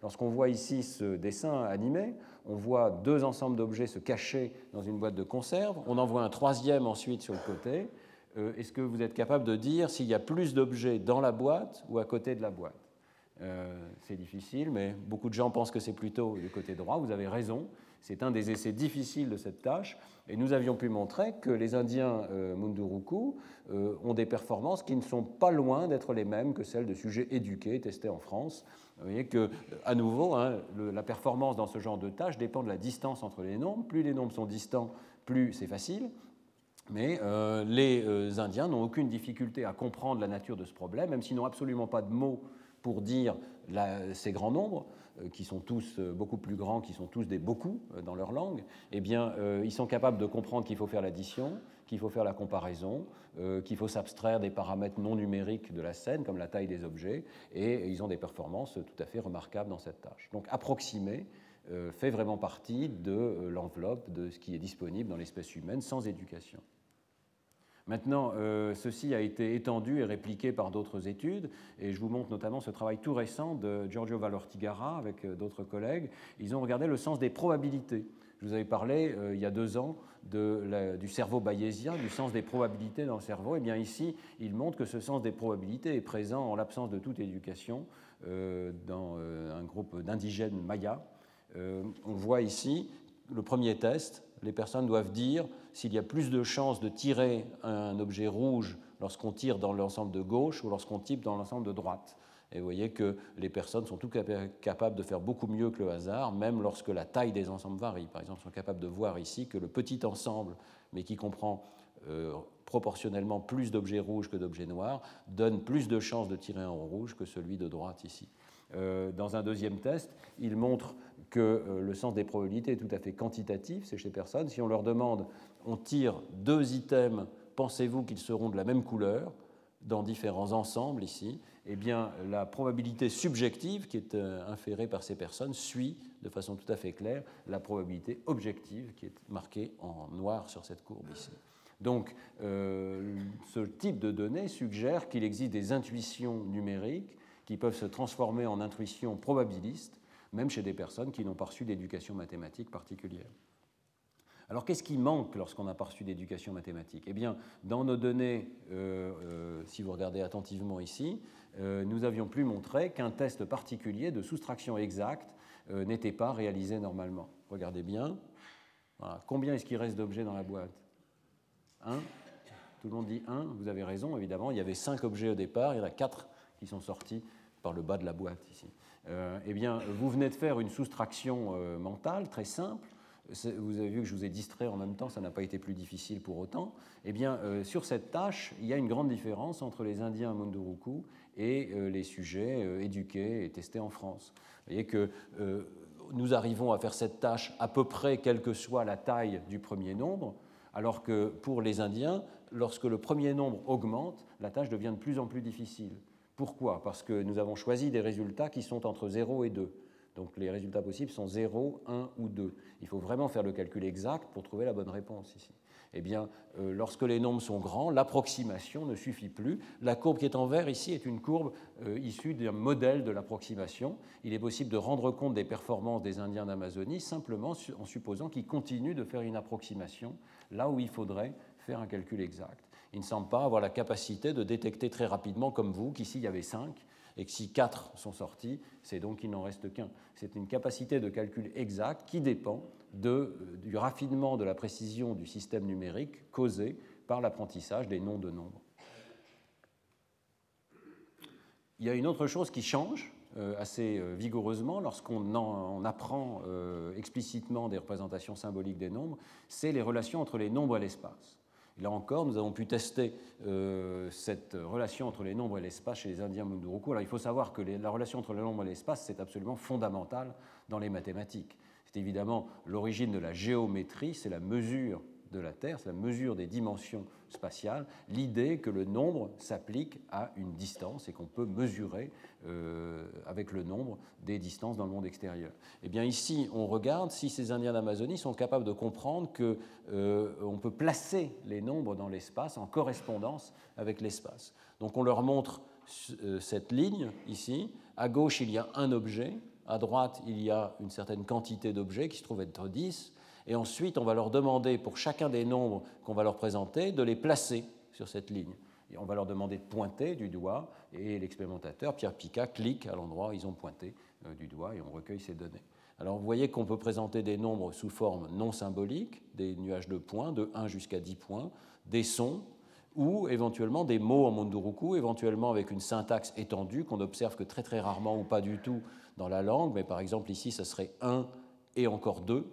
Lorsqu'on 0.00 0.30
voit 0.30 0.48
ici 0.48 0.82
ce 0.82 1.16
dessin 1.16 1.64
animé, 1.64 2.14
on 2.46 2.54
voit 2.54 2.88
deux 2.88 3.24
ensembles 3.24 3.56
d'objets 3.56 3.86
se 3.86 3.98
cacher 3.98 4.54
dans 4.72 4.80
une 4.80 4.98
boîte 4.98 5.16
de 5.16 5.22
conserve, 5.22 5.76
on 5.86 5.98
en 5.98 6.06
voit 6.06 6.22
un 6.22 6.30
troisième 6.30 6.86
ensuite 6.86 7.20
sur 7.20 7.34
le 7.34 7.40
côté. 7.44 7.90
Euh, 8.38 8.54
est-ce 8.56 8.72
que 8.72 8.80
vous 8.80 9.02
êtes 9.02 9.12
capable 9.12 9.44
de 9.44 9.54
dire 9.54 9.90
s'il 9.90 10.06
y 10.06 10.14
a 10.14 10.18
plus 10.18 10.54
d'objets 10.54 10.98
dans 10.98 11.20
la 11.20 11.30
boîte 11.30 11.84
ou 11.90 11.98
à 11.98 12.06
côté 12.06 12.34
de 12.34 12.40
la 12.40 12.50
boîte? 12.50 12.72
C'est 14.04 14.16
difficile, 14.16 14.70
mais 14.70 14.94
beaucoup 15.06 15.28
de 15.28 15.34
gens 15.34 15.50
pensent 15.50 15.72
que 15.72 15.80
c'est 15.80 15.92
plutôt 15.92 16.38
du 16.38 16.48
côté 16.48 16.74
droit. 16.74 16.96
Vous 16.98 17.10
avez 17.10 17.26
raison. 17.26 17.66
C'est 18.04 18.22
un 18.22 18.30
des 18.30 18.50
essais 18.50 18.72
difficiles 18.72 19.30
de 19.30 19.38
cette 19.38 19.62
tâche. 19.62 19.96
Et 20.28 20.36
nous 20.36 20.52
avions 20.52 20.76
pu 20.76 20.90
montrer 20.90 21.36
que 21.40 21.48
les 21.48 21.74
Indiens 21.74 22.28
euh, 22.30 22.54
Munduruku 22.54 23.36
euh, 23.70 23.96
ont 24.04 24.12
des 24.12 24.26
performances 24.26 24.82
qui 24.82 24.94
ne 24.94 25.00
sont 25.00 25.22
pas 25.22 25.50
loin 25.50 25.88
d'être 25.88 26.12
les 26.12 26.26
mêmes 26.26 26.52
que 26.52 26.64
celles 26.64 26.84
de 26.84 26.92
sujets 26.92 27.26
éduqués 27.30 27.80
testés 27.80 28.10
en 28.10 28.18
France. 28.18 28.66
Vous 28.98 29.04
voyez 29.04 29.26
que, 29.26 29.48
à 29.86 29.94
nouveau, 29.94 30.34
hein, 30.34 30.58
la 30.76 31.02
performance 31.02 31.56
dans 31.56 31.66
ce 31.66 31.78
genre 31.78 31.96
de 31.96 32.10
tâche 32.10 32.36
dépend 32.36 32.62
de 32.62 32.68
la 32.68 32.76
distance 32.76 33.22
entre 33.22 33.42
les 33.42 33.56
nombres. 33.56 33.86
Plus 33.86 34.02
les 34.02 34.12
nombres 34.12 34.32
sont 34.32 34.44
distants, 34.44 34.92
plus 35.24 35.54
c'est 35.54 35.66
facile. 35.66 36.10
Mais 36.90 37.18
euh, 37.22 37.64
les 37.64 38.38
Indiens 38.38 38.68
n'ont 38.68 38.82
aucune 38.82 39.08
difficulté 39.08 39.64
à 39.64 39.72
comprendre 39.72 40.20
la 40.20 40.28
nature 40.28 40.58
de 40.58 40.66
ce 40.66 40.74
problème, 40.74 41.08
même 41.08 41.22
s'ils 41.22 41.36
n'ont 41.36 41.46
absolument 41.46 41.86
pas 41.86 42.02
de 42.02 42.12
mots 42.12 42.42
pour 42.82 43.00
dire 43.00 43.34
ces 44.12 44.32
grands 44.32 44.50
nombres. 44.50 44.84
Euh, 45.20 45.28
qui 45.28 45.44
sont 45.44 45.60
tous 45.60 46.00
euh, 46.00 46.12
beaucoup 46.12 46.38
plus 46.38 46.56
grands, 46.56 46.80
qui 46.80 46.92
sont 46.92 47.06
tous 47.06 47.28
des 47.28 47.38
beaucoup 47.38 47.80
euh, 47.94 48.02
dans 48.02 48.16
leur 48.16 48.32
langue, 48.32 48.64
eh 48.90 49.00
bien, 49.00 49.32
ils 49.62 49.70
sont 49.70 49.86
capables 49.86 50.18
de 50.18 50.26
comprendre 50.26 50.66
qu'il 50.66 50.76
faut 50.76 50.88
faire 50.88 51.02
l'addition, 51.02 51.60
qu'il 51.86 52.00
faut 52.00 52.08
faire 52.08 52.24
la 52.24 52.32
comparaison, 52.32 53.06
qu'il 53.64 53.76
faut 53.76 53.88
s'abstraire 53.88 54.40
des 54.40 54.50
paramètres 54.50 54.98
non 55.00 55.16
numériques 55.16 55.72
de 55.72 55.82
la 55.82 55.92
scène, 55.92 56.24
comme 56.24 56.38
la 56.38 56.46
taille 56.46 56.66
des 56.68 56.84
objets, 56.84 57.24
et 57.52 57.88
ils 57.88 58.02
ont 58.02 58.08
des 58.08 58.16
performances 58.16 58.74
tout 58.74 59.02
à 59.02 59.06
fait 59.06 59.20
remarquables 59.20 59.68
dans 59.68 59.78
cette 59.78 60.00
tâche. 60.00 60.28
Donc, 60.32 60.46
approximer 60.50 61.26
fait 61.90 62.10
vraiment 62.10 62.38
partie 62.38 62.88
de 62.88 63.48
l'enveloppe 63.48 64.10
de 64.12 64.30
ce 64.30 64.38
qui 64.38 64.54
est 64.54 64.58
disponible 64.58 65.10
dans 65.10 65.16
l'espèce 65.16 65.54
humaine 65.56 65.80
sans 65.80 66.06
éducation. 66.06 66.60
Maintenant, 67.86 68.32
euh, 68.34 68.72
ceci 68.74 69.14
a 69.14 69.20
été 69.20 69.54
étendu 69.54 70.00
et 70.00 70.04
répliqué 70.04 70.52
par 70.52 70.70
d'autres 70.70 71.06
études, 71.06 71.50
et 71.78 71.92
je 71.92 72.00
vous 72.00 72.08
montre 72.08 72.30
notamment 72.30 72.60
ce 72.60 72.70
travail 72.70 72.96
tout 72.96 73.12
récent 73.12 73.54
de 73.54 73.86
Giorgio 73.90 74.18
Valortigara 74.18 74.96
avec 74.96 75.22
euh, 75.26 75.34
d'autres 75.34 75.64
collègues. 75.64 76.08
Ils 76.40 76.56
ont 76.56 76.60
regardé 76.60 76.86
le 76.86 76.96
sens 76.96 77.18
des 77.18 77.28
probabilités. 77.28 78.06
Je 78.40 78.46
vous 78.46 78.54
avais 78.54 78.64
parlé 78.64 79.14
euh, 79.18 79.34
il 79.34 79.40
y 79.40 79.44
a 79.44 79.50
deux 79.50 79.76
ans 79.76 79.96
du 80.22 81.08
cerveau 81.08 81.38
bayésien, 81.38 81.94
du 81.96 82.08
sens 82.08 82.32
des 82.32 82.40
probabilités 82.40 83.04
dans 83.04 83.16
le 83.16 83.20
cerveau. 83.20 83.56
Et 83.56 83.58
eh 83.58 83.60
bien 83.60 83.76
ici, 83.76 84.16
ils 84.40 84.54
montrent 84.54 84.78
que 84.78 84.86
ce 84.86 84.98
sens 84.98 85.20
des 85.20 85.32
probabilités 85.32 85.94
est 85.94 86.00
présent 86.00 86.50
en 86.50 86.56
l'absence 86.56 86.88
de 86.88 86.98
toute 86.98 87.20
éducation 87.20 87.84
dans 88.86 89.18
un 89.18 89.62
groupe 89.64 90.00
d'indigènes 90.00 90.58
mayas. 90.62 91.04
on 91.54 92.14
voit 92.14 92.40
ici 92.40 92.90
le 93.34 93.42
premier 93.42 93.76
test, 93.76 94.23
les 94.42 94.52
personnes 94.52 94.86
doivent 94.86 95.10
dire 95.10 95.46
s'il 95.72 95.92
y 95.92 95.98
a 95.98 96.02
plus 96.02 96.30
de 96.30 96.42
chances 96.42 96.80
de 96.80 96.88
tirer 96.88 97.46
un 97.62 97.98
objet 97.98 98.26
rouge 98.26 98.78
lorsqu'on 99.00 99.32
tire 99.32 99.58
dans 99.58 99.72
l'ensemble 99.72 100.12
de 100.12 100.20
gauche 100.20 100.62
ou 100.64 100.70
lorsqu'on 100.70 100.98
tire 100.98 101.18
dans 101.20 101.36
l'ensemble 101.36 101.66
de 101.66 101.72
droite. 101.72 102.16
Et 102.52 102.58
vous 102.58 102.64
voyez 102.64 102.90
que 102.90 103.16
les 103.36 103.48
personnes 103.48 103.84
sont 103.84 103.96
tout 103.96 104.08
capables 104.08 104.94
de 104.94 105.02
faire 105.02 105.20
beaucoup 105.20 105.48
mieux 105.48 105.70
que 105.70 105.82
le 105.82 105.90
hasard, 105.90 106.32
même 106.32 106.62
lorsque 106.62 106.88
la 106.88 107.04
taille 107.04 107.32
des 107.32 107.50
ensembles 107.50 107.78
varie. 107.78 108.06
Par 108.06 108.22
exemple, 108.22 108.42
sont 108.42 108.50
capables 108.50 108.78
de 108.78 108.86
voir 108.86 109.18
ici 109.18 109.48
que 109.48 109.58
le 109.58 109.66
petit 109.66 110.06
ensemble, 110.06 110.56
mais 110.92 111.02
qui 111.02 111.16
comprend 111.16 111.64
euh, 112.08 112.32
proportionnellement 112.64 113.40
plus 113.40 113.70
d'objets 113.70 113.98
rouges 113.98 114.28
que 114.28 114.36
d'objets 114.36 114.66
noirs, 114.66 115.02
donne 115.26 115.62
plus 115.62 115.88
de 115.88 115.98
chances 116.00 116.28
de 116.28 116.36
tirer 116.36 116.64
en 116.64 116.76
rouge 116.76 117.16
que 117.16 117.24
celui 117.24 117.56
de 117.56 117.66
droite 117.66 118.04
ici. 118.04 118.28
Euh, 118.76 119.12
dans 119.12 119.36
un 119.36 119.42
deuxième 119.42 119.78
test, 119.78 120.10
il 120.38 120.56
montre 120.56 120.94
que 121.30 121.40
euh, 121.40 121.80
le 121.80 121.94
sens 121.94 122.14
des 122.14 122.24
probabilités 122.24 122.72
est 122.72 122.76
tout 122.76 122.88
à 122.90 122.98
fait 122.98 123.12
quantitatif, 123.12 123.84
c'est 123.84 123.98
chez 123.98 124.10
personne. 124.10 124.48
Si 124.48 124.60
on 124.60 124.68
leur 124.68 124.82
demande, 124.82 125.26
on 125.64 125.76
tire 125.76 126.20
deux 126.32 126.74
items, 126.74 127.26
pensez-vous 127.56 128.02
qu'ils 128.02 128.18
seront 128.18 128.48
de 128.48 128.56
la 128.56 128.64
même 128.64 128.82
couleur 128.82 129.32
dans 129.82 130.02
différents 130.02 130.52
ensembles 130.52 131.04
ici 131.04 131.40
Eh 131.66 131.76
bien, 131.76 132.10
la 132.28 132.46
probabilité 132.46 133.08
subjective 133.08 133.86
qui 133.86 133.96
est 133.96 134.14
euh, 134.14 134.46
inférée 134.48 134.86
par 134.86 135.02
ces 135.02 135.14
personnes 135.14 135.54
suit 135.54 135.96
de 136.22 136.28
façon 136.28 136.56
tout 136.56 136.70
à 136.72 136.76
fait 136.76 136.92
claire 136.92 137.22
la 137.46 137.60
probabilité 137.60 138.20
objective 138.26 138.94
qui 138.94 139.06
est 139.06 139.14
marquée 139.28 139.72
en 139.80 140.08
noir 140.12 140.48
sur 140.48 140.64
cette 140.64 140.82
courbe 140.82 141.06
ici. 141.14 141.30
Donc, 141.80 142.14
ce 142.40 143.60
type 143.78 143.98
de 143.98 144.10
données 144.10 144.48
suggère 144.48 145.08
qu'il 145.08 145.22
existe 145.22 145.52
des 145.52 145.72
intuitions 145.72 146.42
numériques 146.44 147.14
qui 147.46 147.56
peuvent 147.56 147.76
se 147.76 147.86
transformer 147.86 148.46
en 148.46 148.60
intuitions 148.60 149.16
probabilistes, 149.16 150.00
même 150.32 150.50
chez 150.50 150.62
des 150.62 150.74
personnes 150.74 151.12
qui 151.12 151.24
n'ont 151.24 151.34
pas 151.34 151.46
reçu 151.46 151.64
d'éducation 151.64 152.14
mathématique 152.14 152.70
particulière. 152.70 153.30
Alors 154.50 154.64
qu'est-ce 154.64 154.82
qui 154.82 154.98
manque 154.98 155.34
lorsqu'on 155.36 155.64
n'a 155.64 155.74
pas 155.74 155.84
reçu 155.84 156.04
d'éducation 156.04 156.52
mathématique? 156.52 157.04
Eh 157.06 157.12
bien, 157.12 157.36
dans 157.62 157.84
nos 157.84 157.96
données, 157.96 158.50
euh, 158.70 159.12
euh, 159.22 159.62
si 159.66 159.82
vous 159.82 159.92
regardez 159.92 160.20
attentivement 160.20 160.80
ici, 160.80 161.20
euh, 161.58 161.84
nous 161.84 162.04
avions 162.04 162.26
pu 162.26 162.44
montrer 162.44 162.90
qu'un 162.90 163.10
test 163.10 163.44
particulier 163.44 164.10
de 164.10 164.22
soustraction 164.22 164.76
exacte 164.76 165.34
n'était 165.70 166.12
pas 166.12 166.34
réalisé 166.34 166.78
normalement. 166.78 167.30
Regardez 167.48 167.82
bien. 167.82 168.18
Combien 169.26 169.54
est-ce 169.54 169.64
qu'il 169.64 169.78
reste 169.78 169.96
d'objets 169.96 170.22
dans 170.22 170.34
la 170.34 170.42
boîte? 170.42 170.78
Un 171.80 172.00
Tout 172.82 172.88
le 172.88 172.90
monde 172.90 173.06
dit 173.06 173.22
un. 173.26 173.44
Vous 173.44 173.66
avez 173.66 173.82
raison, 173.82 174.14
évidemment. 174.14 174.50
Il 174.50 174.58
y 174.58 174.60
avait 174.60 174.74
cinq 174.74 175.04
objets 175.04 175.30
au 175.30 175.34
départ, 175.34 175.72
il 175.72 175.78
y 175.78 175.80
en 175.80 175.84
a 175.84 175.90
quatre 175.90 176.28
qui 176.58 176.66
sont 176.66 176.80
sortis 176.80 177.24
par 177.64 177.72
le 177.72 177.82
bas 177.82 177.96
de 177.96 178.04
la 178.04 178.12
boîte 178.12 178.46
ici. 178.52 178.66
Euh, 179.08 179.38
eh 179.46 179.54
bien, 179.54 179.80
vous 179.88 180.10
venez 180.10 180.28
de 180.28 180.34
faire 180.34 180.60
une 180.60 180.68
soustraction 180.68 181.54
euh, 181.54 181.78
mentale 181.78 182.28
très 182.28 182.44
simple. 182.44 182.88
Vous 183.56 183.78
avez 183.78 183.88
vu 183.88 184.02
que 184.02 184.06
je 184.06 184.14
vous 184.14 184.26
ai 184.26 184.28
distrait 184.28 184.66
en 184.66 184.76
même 184.76 184.96
temps, 184.96 185.08
ça 185.08 185.22
n'a 185.22 185.30
pas 185.30 185.42
été 185.42 185.58
plus 185.58 185.72
difficile 185.72 186.20
pour 186.20 186.36
autant. 186.36 186.74
Eh 187.06 187.12
bien, 187.12 187.36
euh, 187.36 187.64
sur 187.64 187.86
cette 187.86 188.10
tâche, 188.10 188.54
il 188.60 188.66
y 188.66 188.74
a 188.74 188.76
une 188.76 188.86
grande 188.86 189.08
différence 189.08 189.62
entre 189.62 189.82
les 189.82 190.02
Indiens 190.02 190.34
Munduruku 190.34 191.04
et 191.38 191.74
les 191.90 192.04
sujets 192.04 192.84
éduqués 192.84 193.44
et 193.44 193.50
testés 193.50 193.80
en 193.80 193.88
France. 193.88 194.32
Vous 194.36 194.74
voyez 194.74 194.86
que 194.86 195.10
nous 196.12 196.32
arrivons 196.32 196.70
à 196.70 196.78
faire 196.78 196.94
cette 196.94 197.18
tâche 197.18 197.52
à 197.58 197.66
peu 197.66 197.82
près 197.82 198.18
quelle 198.18 198.40
que 198.40 198.52
soit 198.52 198.84
la 198.84 198.96
taille 198.96 199.42
du 199.48 199.58
premier 199.58 199.94
nombre, 199.94 200.36
alors 200.74 201.02
que 201.02 201.26
pour 201.42 201.60
les 201.60 201.80
Indiens, 201.80 202.22
lorsque 202.52 202.84
le 202.84 202.98
premier 202.98 203.34
nombre 203.34 203.68
augmente, 203.68 204.24
la 204.38 204.52
tâche 204.52 204.68
devient 204.68 204.92
de 204.92 205.00
plus 205.00 205.18
en 205.18 205.26
plus 205.26 205.40
difficile. 205.40 205.96
Pourquoi? 206.36 206.82
Parce 206.82 207.02
que 207.02 207.22
nous 207.22 207.38
avons 207.38 207.54
choisi 207.54 207.90
des 207.90 208.00
résultats 208.00 208.48
qui 208.48 208.62
sont 208.62 208.86
entre 208.86 209.08
0 209.08 209.44
et 209.44 209.50
2. 209.50 209.72
Donc 210.16 210.36
les 210.36 210.50
résultats 210.50 210.82
possibles 210.82 211.10
sont 211.10 211.26
0, 211.26 211.82
1 211.86 212.10
ou 212.18 212.28
2. 212.28 212.54
Il 212.80 212.88
faut 212.88 212.98
vraiment 212.98 213.28
faire 213.28 213.42
le 213.42 213.52
calcul 213.52 213.84
exact 213.84 214.32
pour 214.32 214.42
trouver 214.42 214.64
la 214.64 214.72
bonne 214.72 214.88
réponse 214.88 215.34
ici. 215.36 215.52
Eh 215.96 216.02
bien, 216.02 216.28
euh, 216.58 216.72
lorsque 216.72 217.02
les 217.02 217.20
nombres 217.20 217.40
sont 217.40 217.60
grands, 217.60 217.90
l'approximation 217.90 218.84
ne 218.84 218.96
suffit 218.96 219.28
plus. 219.28 219.60
La 219.80 219.94
courbe 219.94 220.18
qui 220.18 220.24
est 220.24 220.34
en 220.34 220.46
vert 220.46 220.68
ici 220.68 220.92
est 220.92 221.06
une 221.06 221.20
courbe 221.20 221.52
euh, 221.86 221.98
issue 222.00 222.34
d'un 222.34 222.50
modèle 222.50 223.04
de 223.04 223.12
l'approximation. 223.12 223.96
Il 224.24 224.32
est 224.32 224.40
possible 224.40 224.70
de 224.70 224.76
rendre 224.76 225.12
compte 225.12 225.34
des 225.34 225.44
performances 225.44 226.02
des 226.02 226.18
Indiens 226.18 226.46
d'Amazonie 226.46 227.00
simplement 227.00 227.54
en 227.78 227.84
supposant 227.84 228.28
qu'ils 228.28 228.46
continuent 228.46 228.96
de 228.96 229.04
faire 229.04 229.20
une 229.20 229.36
approximation 229.36 230.16
là 230.50 230.68
où 230.68 230.80
il 230.80 230.88
faudrait 230.88 231.32
faire 231.58 231.80
un 231.80 231.86
calcul 231.86 232.20
exact 232.20 232.63
il 232.94 233.00
ne 233.00 233.04
semble 233.04 233.28
pas 233.28 233.44
avoir 233.44 233.60
la 233.60 233.70
capacité 233.70 234.32
de 234.32 234.42
détecter 234.42 234.90
très 234.90 235.06
rapidement, 235.06 235.50
comme 235.50 235.72
vous, 235.72 235.92
qu'ici 235.92 236.18
il 236.18 236.24
y 236.24 236.26
avait 236.26 236.42
5 236.42 236.74
et 237.16 237.24
que 237.24 237.30
si 237.30 237.52
4 237.52 237.96
sont 237.96 238.12
sortis, 238.12 238.60
c'est 238.82 238.98
donc 238.98 239.20
qu'il 239.20 239.30
n'en 239.30 239.42
reste 239.42 239.72
qu'un. 239.72 239.88
C'est 240.16 240.34
une 240.34 240.48
capacité 240.48 241.00
de 241.00 241.08
calcul 241.08 241.52
exact 241.54 242.08
qui 242.08 242.20
dépend 242.20 242.64
de, 242.92 243.58
du 243.62 243.76
raffinement 243.76 244.36
de 244.36 244.44
la 244.44 244.54
précision 244.54 245.14
du 245.14 245.26
système 245.26 245.64
numérique 245.64 246.30
causé 246.30 246.78
par 247.06 247.20
l'apprentissage 247.20 247.88
des 247.88 248.00
noms 248.00 248.18
de 248.18 248.30
nombres. 248.30 248.60
Il 251.78 251.86
y 251.86 251.90
a 251.90 251.94
une 251.94 252.06
autre 252.06 252.26
chose 252.26 252.50
qui 252.50 252.62
change 252.62 253.12
euh, 253.36 253.54
assez 253.58 253.98
euh, 253.98 254.14
vigoureusement 254.14 254.80
lorsqu'on 254.80 255.84
apprend 255.84 256.42
euh, 256.46 256.94
explicitement 256.94 257.68
des 257.68 257.78
représentations 257.78 258.36
symboliques 258.36 258.78
des 258.78 258.90
nombres, 258.90 259.18
c'est 259.48 259.72
les 259.72 259.82
relations 259.82 260.20
entre 260.20 260.38
les 260.38 260.50
nombres 260.50 260.76
et 260.76 260.80
l'espace. 260.80 261.36
Là 261.78 261.90
encore, 261.90 262.24
nous 262.24 262.36
avons 262.36 262.52
pu 262.52 262.66
tester 262.66 263.14
euh, 263.46 264.08
cette 264.10 264.54
relation 264.54 265.08
entre 265.08 265.24
les 265.24 265.34
nombres 265.34 265.58
et 265.58 265.60
l'espace 265.60 265.98
chez 265.98 266.08
les 266.08 266.20
Indiens 266.20 266.44
Munduruku. 266.44 266.92
Alors 266.92 267.02
il 267.02 267.08
faut 267.08 267.18
savoir 267.18 267.52
que 267.52 267.62
la 267.62 267.90
relation 267.90 268.20
entre 268.20 268.32
les 268.32 268.40
nombres 268.40 268.62
et 268.62 268.66
l'espace, 268.66 269.04
c'est 269.04 269.18
absolument 269.18 269.56
fondamental 269.56 270.34
dans 270.68 270.78
les 270.78 270.88
mathématiques. 270.88 271.58
C'est 271.84 271.98
évidemment 271.98 272.46
l'origine 272.64 273.10
de 273.10 273.18
la 273.18 273.32
géométrie, 273.32 274.14
c'est 274.14 274.28
la 274.28 274.40
mesure 274.40 275.02
de 275.34 275.40
la 275.40 275.52
Terre, 275.52 275.78
c'est 275.78 275.88
la 275.88 275.92
mesure 275.92 276.36
des 276.36 276.46
dimensions 276.46 277.04
spatiales, 277.28 277.86
l'idée 278.08 278.58
que 278.58 278.70
le 278.70 278.84
nombre 278.84 279.30
s'applique 279.38 280.00
à 280.10 280.30
une 280.36 280.54
distance 280.54 281.08
et 281.08 281.12
qu'on 281.12 281.26
peut 281.26 281.44
mesurer 281.44 282.10
euh, 282.46 283.06
avec 283.26 283.52
le 283.52 283.64
nombre 283.64 283.98
des 284.22 284.38
distances 284.38 284.76
dans 284.76 284.86
le 284.86 284.92
monde 284.92 285.06
extérieur. 285.06 285.50
Eh 285.82 285.88
bien 285.88 286.04
ici, 286.04 286.48
on 286.54 286.66
regarde 286.66 287.10
si 287.10 287.28
ces 287.28 287.50
Indiens 287.50 287.72
d'Amazonie 287.72 288.18
sont 288.18 288.34
capables 288.34 288.64
de 288.64 288.72
comprendre 288.72 289.32
qu'on 289.32 289.56
euh, 289.92 290.56
peut 290.62 290.70
placer 290.70 291.30
les 291.46 291.60
nombres 291.60 291.94
dans 291.96 292.08
l'espace 292.08 292.56
en 292.56 292.66
correspondance 292.66 293.52
avec 293.76 294.00
l'espace. 294.00 294.54
Donc 294.80 294.96
on 294.96 295.02
leur 295.02 295.22
montre 295.22 295.60
euh, 296.22 296.40
cette 296.40 296.72
ligne 296.72 297.10
ici. 297.26 297.70
À 297.96 298.08
gauche, 298.08 298.40
il 298.40 298.50
y 298.50 298.58
a 298.58 298.68
un 298.74 298.92
objet. 298.92 299.34
À 299.66 299.78
droite, 299.78 300.20
il 300.26 300.40
y 300.42 300.50
a 300.50 300.74
une 300.80 300.90
certaine 300.90 301.24
quantité 301.24 301.72
d'objets 301.72 302.08
qui 302.08 302.18
se 302.18 302.22
trouve 302.22 302.42
être 302.42 302.68
10. 302.68 303.13
Et 303.46 303.54
ensuite, 303.54 303.98
on 303.98 304.04
va 304.04 304.14
leur 304.14 304.30
demander, 304.30 304.78
pour 304.78 304.96
chacun 304.96 305.28
des 305.28 305.44
nombres 305.44 305.82
qu'on 306.04 306.14
va 306.14 306.22
leur 306.22 306.36
présenter, 306.36 306.92
de 306.92 307.02
les 307.02 307.16
placer 307.16 307.64
sur 307.92 308.08
cette 308.08 308.30
ligne. 308.30 308.54
Et 308.90 308.98
on 308.98 309.04
va 309.04 309.14
leur 309.14 309.26
demander 309.26 309.58
de 309.58 309.62
pointer 309.62 310.14
du 310.14 310.28
doigt, 310.28 310.70
et 310.92 311.18
l'expérimentateur, 311.18 311.94
Pierre 311.94 312.14
Picard, 312.14 312.52
clique 312.52 312.86
à 312.86 312.94
l'endroit 312.94 313.28
où 313.28 313.32
ils 313.32 313.46
ont 313.46 313.52
pointé 313.52 313.94
euh, 314.26 314.34
du 314.34 314.46
doigt, 314.46 314.74
et 314.74 314.80
on 314.80 314.90
recueille 314.90 315.20
ces 315.20 315.34
données. 315.34 315.62
Alors 315.98 316.18
vous 316.18 316.24
voyez 316.24 316.48
qu'on 316.48 316.64
peut 316.64 316.78
présenter 316.78 317.22
des 317.22 317.36
nombres 317.36 317.72
sous 317.72 317.90
forme 317.90 318.28
non 318.32 318.50
symbolique, 318.50 319.22
des 319.34 319.54
nuages 319.54 319.88
de 319.88 319.98
points, 319.98 320.32
de 320.32 320.50
1 320.54 320.66
jusqu'à 320.68 321.00
10 321.00 321.14
points, 321.16 321.50
des 321.86 322.02
sons, 322.02 322.42
ou 322.96 323.28
éventuellement 323.28 323.84
des 323.84 323.98
mots 323.98 324.26
en 324.26 324.30
Munduruku, 324.30 324.96
éventuellement 324.96 325.50
avec 325.50 325.70
une 325.70 325.80
syntaxe 325.80 326.32
étendue 326.36 326.84
qu'on 326.84 327.00
observe 327.00 327.36
que 327.36 327.42
très 327.42 327.62
très 327.62 327.80
rarement 327.80 328.18
ou 328.18 328.24
pas 328.24 328.40
du 328.40 328.58
tout 328.58 328.82
dans 329.16 329.28
la 329.28 329.42
langue, 329.42 329.72
mais 329.74 329.84
par 329.84 330.00
exemple 330.00 330.30
ici, 330.30 330.50
ça 330.50 330.64
serait 330.64 330.92
un 331.00 331.26
et 331.76 331.86
encore 331.86 332.20
deux, 332.20 332.46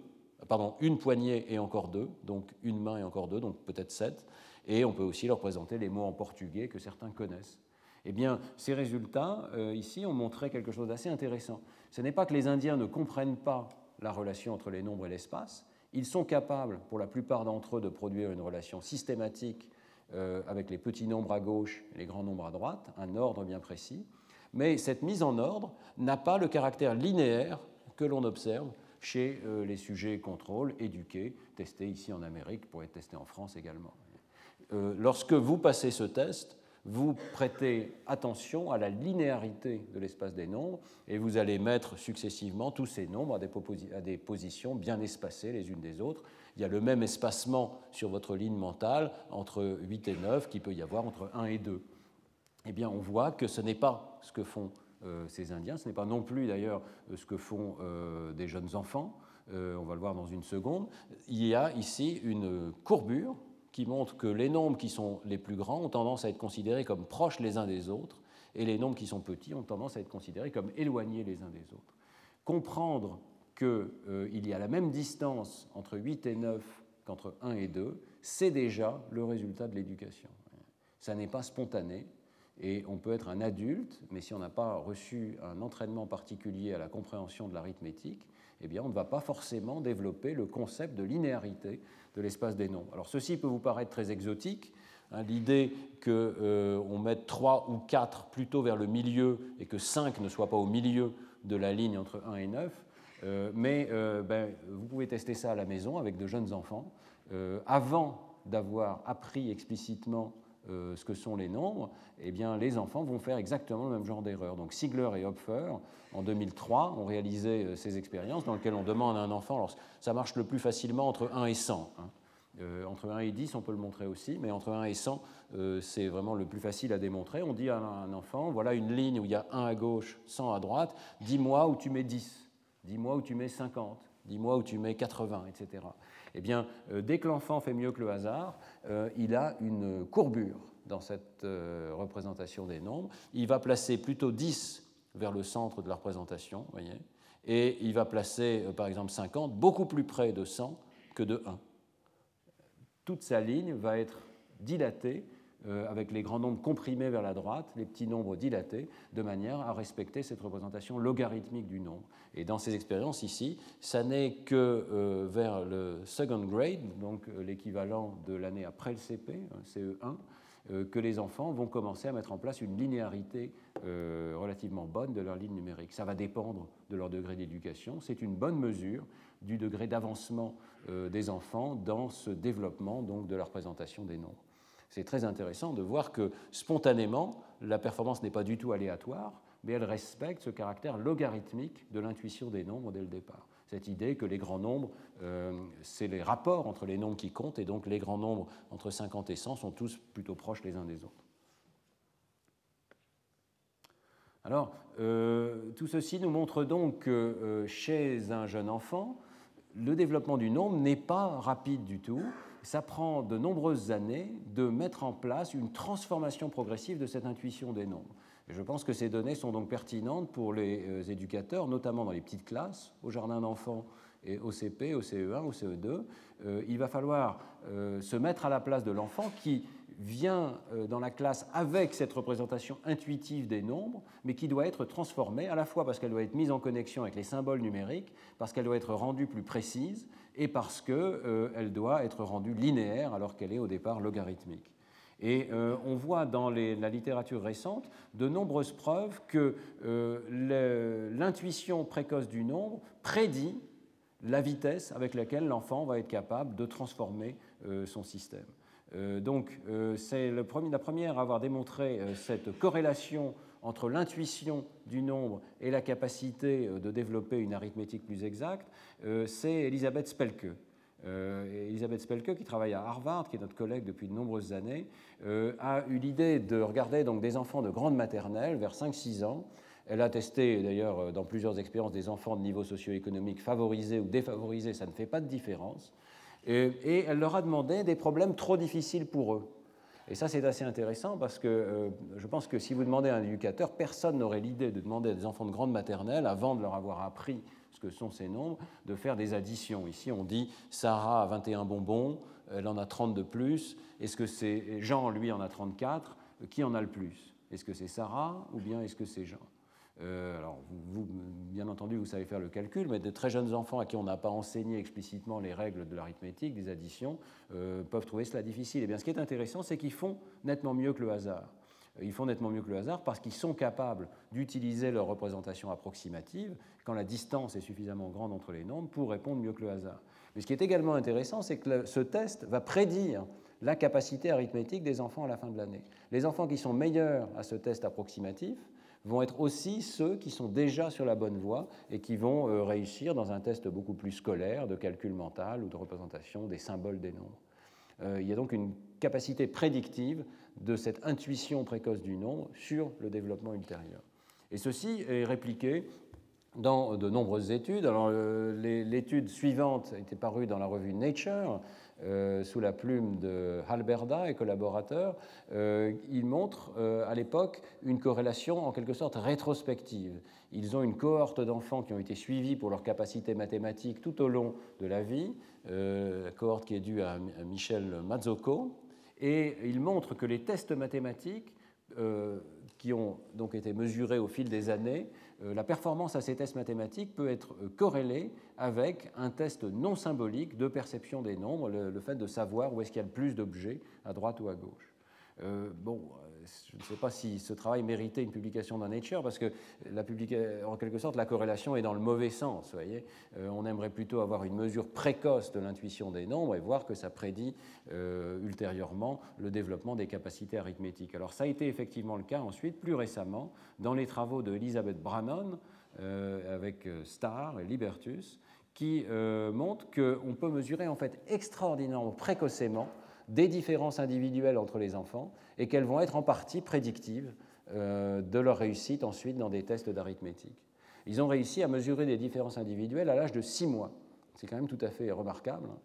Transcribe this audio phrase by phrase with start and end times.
[0.48, 4.24] pardon, une poignée et encore deux, donc une main et encore deux, donc peut-être sept,
[4.66, 7.58] et on peut aussi leur présenter les mots en portugais que certains connaissent.
[8.04, 11.60] Eh bien, ces résultats, euh, ici, ont montré quelque chose d'assez intéressant.
[11.90, 13.68] Ce n'est pas que les Indiens ne comprennent pas
[14.00, 17.80] la relation entre les nombres et l'espace, ils sont capables, pour la plupart d'entre eux,
[17.80, 19.68] de produire une relation systématique
[20.14, 23.44] euh, avec les petits nombres à gauche et les grands nombres à droite, un ordre
[23.44, 24.06] bien précis,
[24.54, 27.60] mais cette mise en ordre n'a pas le caractère linéaire
[27.96, 28.70] que l'on observe
[29.02, 33.56] chez euh, les sujets contrôle éduqués, testés ici en Amérique, pour être testés en France
[33.56, 33.92] également.
[34.72, 40.46] Euh, lorsque vous passez ce test, vous prêtez attention à la linéarité de l'espace des
[40.46, 45.70] nombres et vous allez mettre successivement tous ces nombres à des, positions bien espacées les
[45.70, 46.24] unes des autres.
[46.56, 50.60] Il y a le même espacement sur votre ligne mentale entre 8 et 9 qu'il
[50.60, 51.82] peut y avoir entre 1 et 2.
[52.66, 54.70] Eh bien, on voit que ce n'est pas ce que font
[55.28, 56.82] ces Indiens, ce n'est pas non plus d'ailleurs
[57.14, 59.18] ce que font euh, des jeunes enfants,
[59.52, 60.86] euh, on va le voir dans une seconde.
[61.28, 63.36] Il y a ici une courbure
[63.72, 66.84] qui montre que les nombres qui sont les plus grands ont tendance à être considérés
[66.84, 68.20] comme proches les uns des autres,
[68.54, 71.48] et les nombres qui sont petits ont tendance à être considérés comme éloignés les uns
[71.48, 71.96] des autres.
[72.44, 73.18] Comprendre
[73.56, 76.62] qu'il euh, y a la même distance entre 8 et 9
[77.04, 80.28] qu'entre 1 et 2, c'est déjà le résultat de l'éducation.
[81.00, 82.06] Ça n'est pas spontané,
[82.62, 86.72] et on peut être un adulte, mais si on n'a pas reçu un entraînement particulier
[86.72, 88.26] à la compréhension de l'arithmétique,
[88.62, 91.80] eh bien, on ne va pas forcément développer le concept de linéarité
[92.14, 92.92] de l'espace des nombres.
[92.92, 94.72] Alors ceci peut vous paraître très exotique.
[95.10, 95.72] Hein, l'idée
[96.04, 100.48] qu'on euh, mette 3 ou 4 plutôt vers le milieu et que 5 ne soit
[100.48, 101.12] pas au milieu
[101.44, 102.72] de la ligne entre 1 et 9.
[103.24, 106.92] Euh, mais euh, ben, vous pouvez tester ça à la maison avec de jeunes enfants.
[107.66, 110.32] avant d'avoir appris explicitement
[110.68, 111.90] ce que sont les nombres,
[112.20, 114.56] eh bien, les enfants vont faire exactement le même genre d'erreur.
[114.56, 115.72] Donc Sigler et Hopfer,
[116.12, 119.66] en 2003, ont réalisé ces expériences dans lesquelles on demande à un enfant,
[120.00, 121.92] ça marche le plus facilement entre 1 et 100.
[122.60, 125.22] Euh, entre 1 et 10, on peut le montrer aussi, mais entre 1 et 100,
[125.54, 127.42] euh, c'est vraiment le plus facile à démontrer.
[127.42, 130.18] On dit à un enfant, voilà une ligne où il y a 1 à gauche,
[130.26, 132.50] 100 à droite, dis-moi où tu mets 10,
[132.84, 135.86] dis-moi où tu mets 50, dis-moi où tu mets 80, etc.
[136.34, 138.58] Eh bien, euh, dès que l'enfant fait mieux que le hasard,
[139.16, 143.08] il a une courbure dans cette représentation des nombres.
[143.32, 146.98] Il va placer plutôt 10 vers le centre de la représentation, voyez,
[147.44, 150.78] et il va placer, par exemple, 50 beaucoup plus près de 100
[151.14, 151.58] que de 1
[153.04, 154.18] toute sa ligne va être
[154.60, 155.31] dilatée euh,
[155.68, 159.72] avec les grands nombres comprimés vers la droite, les petits nombres dilatés, de manière à
[159.72, 162.02] respecter cette représentation logarithmique du nombre.
[162.34, 167.42] Et dans ces expériences ici, ça n'est que euh, vers le second grade, donc euh,
[167.42, 170.16] l'équivalent de l'année après le CP, CE1,
[170.92, 173.52] que les enfants vont commencer à mettre en place une linéarité
[173.82, 175.92] relativement bonne de leur ligne numérique.
[175.92, 177.98] Ça va dépendre de leur degré d'éducation.
[178.00, 179.04] C'est une bonne mesure
[179.44, 180.54] du degré d'avancement
[180.88, 184.44] euh, des enfants dans ce développement donc, de la représentation des nombres.
[184.92, 189.32] C'est très intéressant de voir que spontanément, la performance n'est pas du tout aléatoire,
[189.64, 193.48] mais elle respecte ce caractère logarithmique de l'intuition des nombres dès le départ.
[193.68, 194.90] Cette idée que les grands nombres,
[195.22, 198.90] euh, c'est les rapports entre les nombres qui comptent, et donc les grands nombres entre
[198.90, 201.24] 50 et 100 sont tous plutôt proches les uns des autres.
[204.44, 209.16] Alors, euh, tout ceci nous montre donc que chez un jeune enfant,
[209.74, 212.22] le développement du nombre n'est pas rapide du tout.
[212.62, 217.72] Ça prend de nombreuses années de mettre en place une transformation progressive de cette intuition
[217.72, 218.14] des nombres.
[218.48, 222.20] je pense que ces données sont donc pertinentes pour les euh, éducateurs, notamment dans les
[222.20, 223.84] petites classes, au jardin d'enfants
[224.24, 226.04] et au CP, au CE1, au CE2.
[226.44, 229.64] Euh, il va falloir euh, se mettre à la place de l'enfant qui
[229.98, 230.58] vient
[230.88, 235.54] dans la classe avec cette représentation intuitive des nombres, mais qui doit être transformée à
[235.54, 238.64] la fois parce qu'elle doit être mise en connexion avec les symboles numériques, parce qu'elle
[238.64, 243.52] doit être rendue plus précise et parce qu'elle euh, doit être rendue linéaire alors qu'elle
[243.52, 244.70] est au départ logarithmique.
[245.20, 249.54] Et euh, on voit dans la littérature récente de nombreuses preuves que
[251.10, 253.56] l'intuition précoce du nombre prédit
[254.22, 257.36] la vitesse avec laquelle l'enfant va être capable de transformer
[257.84, 258.46] son système.
[258.94, 265.02] Euh, donc, euh, c'est la première à avoir démontré euh, cette corrélation entre l'intuition du
[265.02, 268.70] nombre et la capacité de développer une arithmétique plus exacte,
[269.26, 270.46] c'est Elisabeth Spelke.
[271.04, 274.86] Elisabeth Spelke, qui travaille à Harvard, qui est notre collègue depuis de nombreuses années,
[275.58, 279.44] a eu l'idée de regarder donc, des enfants de grande maternelle, vers 5-6 ans.
[279.86, 284.74] Elle a testé d'ailleurs dans plusieurs expériences des enfants de niveau socio-économique favorisés ou défavorisés,
[284.74, 285.92] ça ne fait pas de différence
[286.46, 289.48] et elle leur a demandé des problèmes trop difficiles pour eux.
[290.08, 293.16] Et ça, c'est assez intéressant parce que euh, je pense que si vous demandez à
[293.16, 296.62] un éducateur, personne n'aurait l'idée de demander à des enfants de grande maternelle, avant de
[296.62, 299.86] leur avoir appris ce que sont ces nombres, de faire des additions.
[299.86, 303.76] Ici, on dit Sarah a 21 bonbons, elle en a 30 de plus.
[304.00, 306.16] Est-ce que c'est Jean, lui, en a 34
[306.50, 307.34] Qui en a le plus?
[307.50, 309.38] Est-ce que c'est Sarah ou bien est-ce que c'est Jean?
[310.00, 310.58] Euh, alors,
[311.52, 314.02] bien entendu, vous savez faire le calcul, mais de très jeunes enfants à qui on
[314.02, 317.18] n'a pas enseigné explicitement les règles de l'arithmétique, des additions,
[317.54, 318.80] euh, peuvent trouver cela difficile.
[318.80, 321.52] Et eh bien, ce qui est intéressant, c'est qu'ils font nettement mieux que le hasard.
[321.98, 325.70] Euh, ils font nettement mieux que le hasard parce qu'ils sont capables d'utiliser leur représentation
[325.70, 329.70] approximative quand la distance est suffisamment grande entre les nombres pour répondre mieux que le
[329.70, 330.00] hasard.
[330.34, 333.26] Mais ce qui est également intéressant, c'est que ce test va prédire
[333.60, 335.84] la capacité arithmétique des enfants à la fin de l'année.
[336.10, 338.58] Les enfants qui sont meilleurs à ce test approximatif
[339.04, 342.62] vont être aussi ceux qui sont déjà sur la bonne voie et qui vont euh,
[342.62, 347.00] réussir dans un test beaucoup plus scolaire de calcul mental ou de représentation des symboles
[347.00, 347.40] des nombres.
[348.02, 350.24] Euh, il y a donc une capacité prédictive
[350.60, 354.02] de cette intuition précoce du nombre sur le développement ultérieur.
[354.50, 355.88] Et ceci est répliqué
[356.56, 357.86] dans de nombreuses études.
[357.86, 361.60] Alors, euh, l'étude suivante été parue dans la revue Nature,
[362.04, 365.16] euh, sous la plume de Halberda et collaborateurs.
[365.52, 366.72] Euh, il montre
[367.06, 370.20] à l'époque une corrélation en quelque sorte rétrospective.
[370.52, 374.28] Ils ont une cohorte d'enfants qui ont été suivis pour leur capacité mathématique tout au
[374.28, 375.34] long de la vie,
[375.66, 378.76] la cohorte qui est due à, à Michel Mazzocco,
[379.20, 381.54] et ils montrent que les tests mathématiques
[382.78, 386.54] qui ont donc été mesurés au fil des années euh, la performance à ces tests
[386.54, 392.00] mathématiques peut être euh, corrélée avec un test non symbolique de perception des nombres, le,
[392.00, 394.54] fait de savoir où est-ce qu'il y a le plus d'objets, à droite ou à
[394.54, 394.94] gauche.
[395.42, 396.00] Euh, bon,
[396.70, 399.52] je ne sais pas si ce travail méritait une publication dans Nature, parce que
[400.64, 402.72] en quelque sorte, la corrélation est dans le mauvais sens.
[402.72, 403.04] Voyez
[403.36, 406.94] euh, on aimerait plutôt avoir une mesure précoce de l'intuition des nombres et voir que
[406.94, 407.54] ça prédit
[407.92, 411.14] euh, ultérieurement le développement des capacités arithmétiques.
[411.14, 415.02] Alors ça a été effectivement le cas ensuite, plus récemment, dans les travaux de Elizabeth
[415.02, 415.58] Brannon
[416.00, 418.38] euh, avec Starr et Libertus,
[418.74, 419.04] qui
[419.52, 422.88] montrent qu'on peut mesurer en fait extraordinairement précocement
[423.32, 427.32] des différences individuelles entre les enfants et qu'elles vont être en partie prédictives
[427.74, 430.66] euh, de leur réussite ensuite dans des tests d'arithmétique.
[431.06, 433.90] Ils ont réussi à mesurer des différences individuelles à l'âge de 6 mois.
[434.36, 435.68] C'est quand même tout à fait remarquable.
[435.70, 435.78] Hein.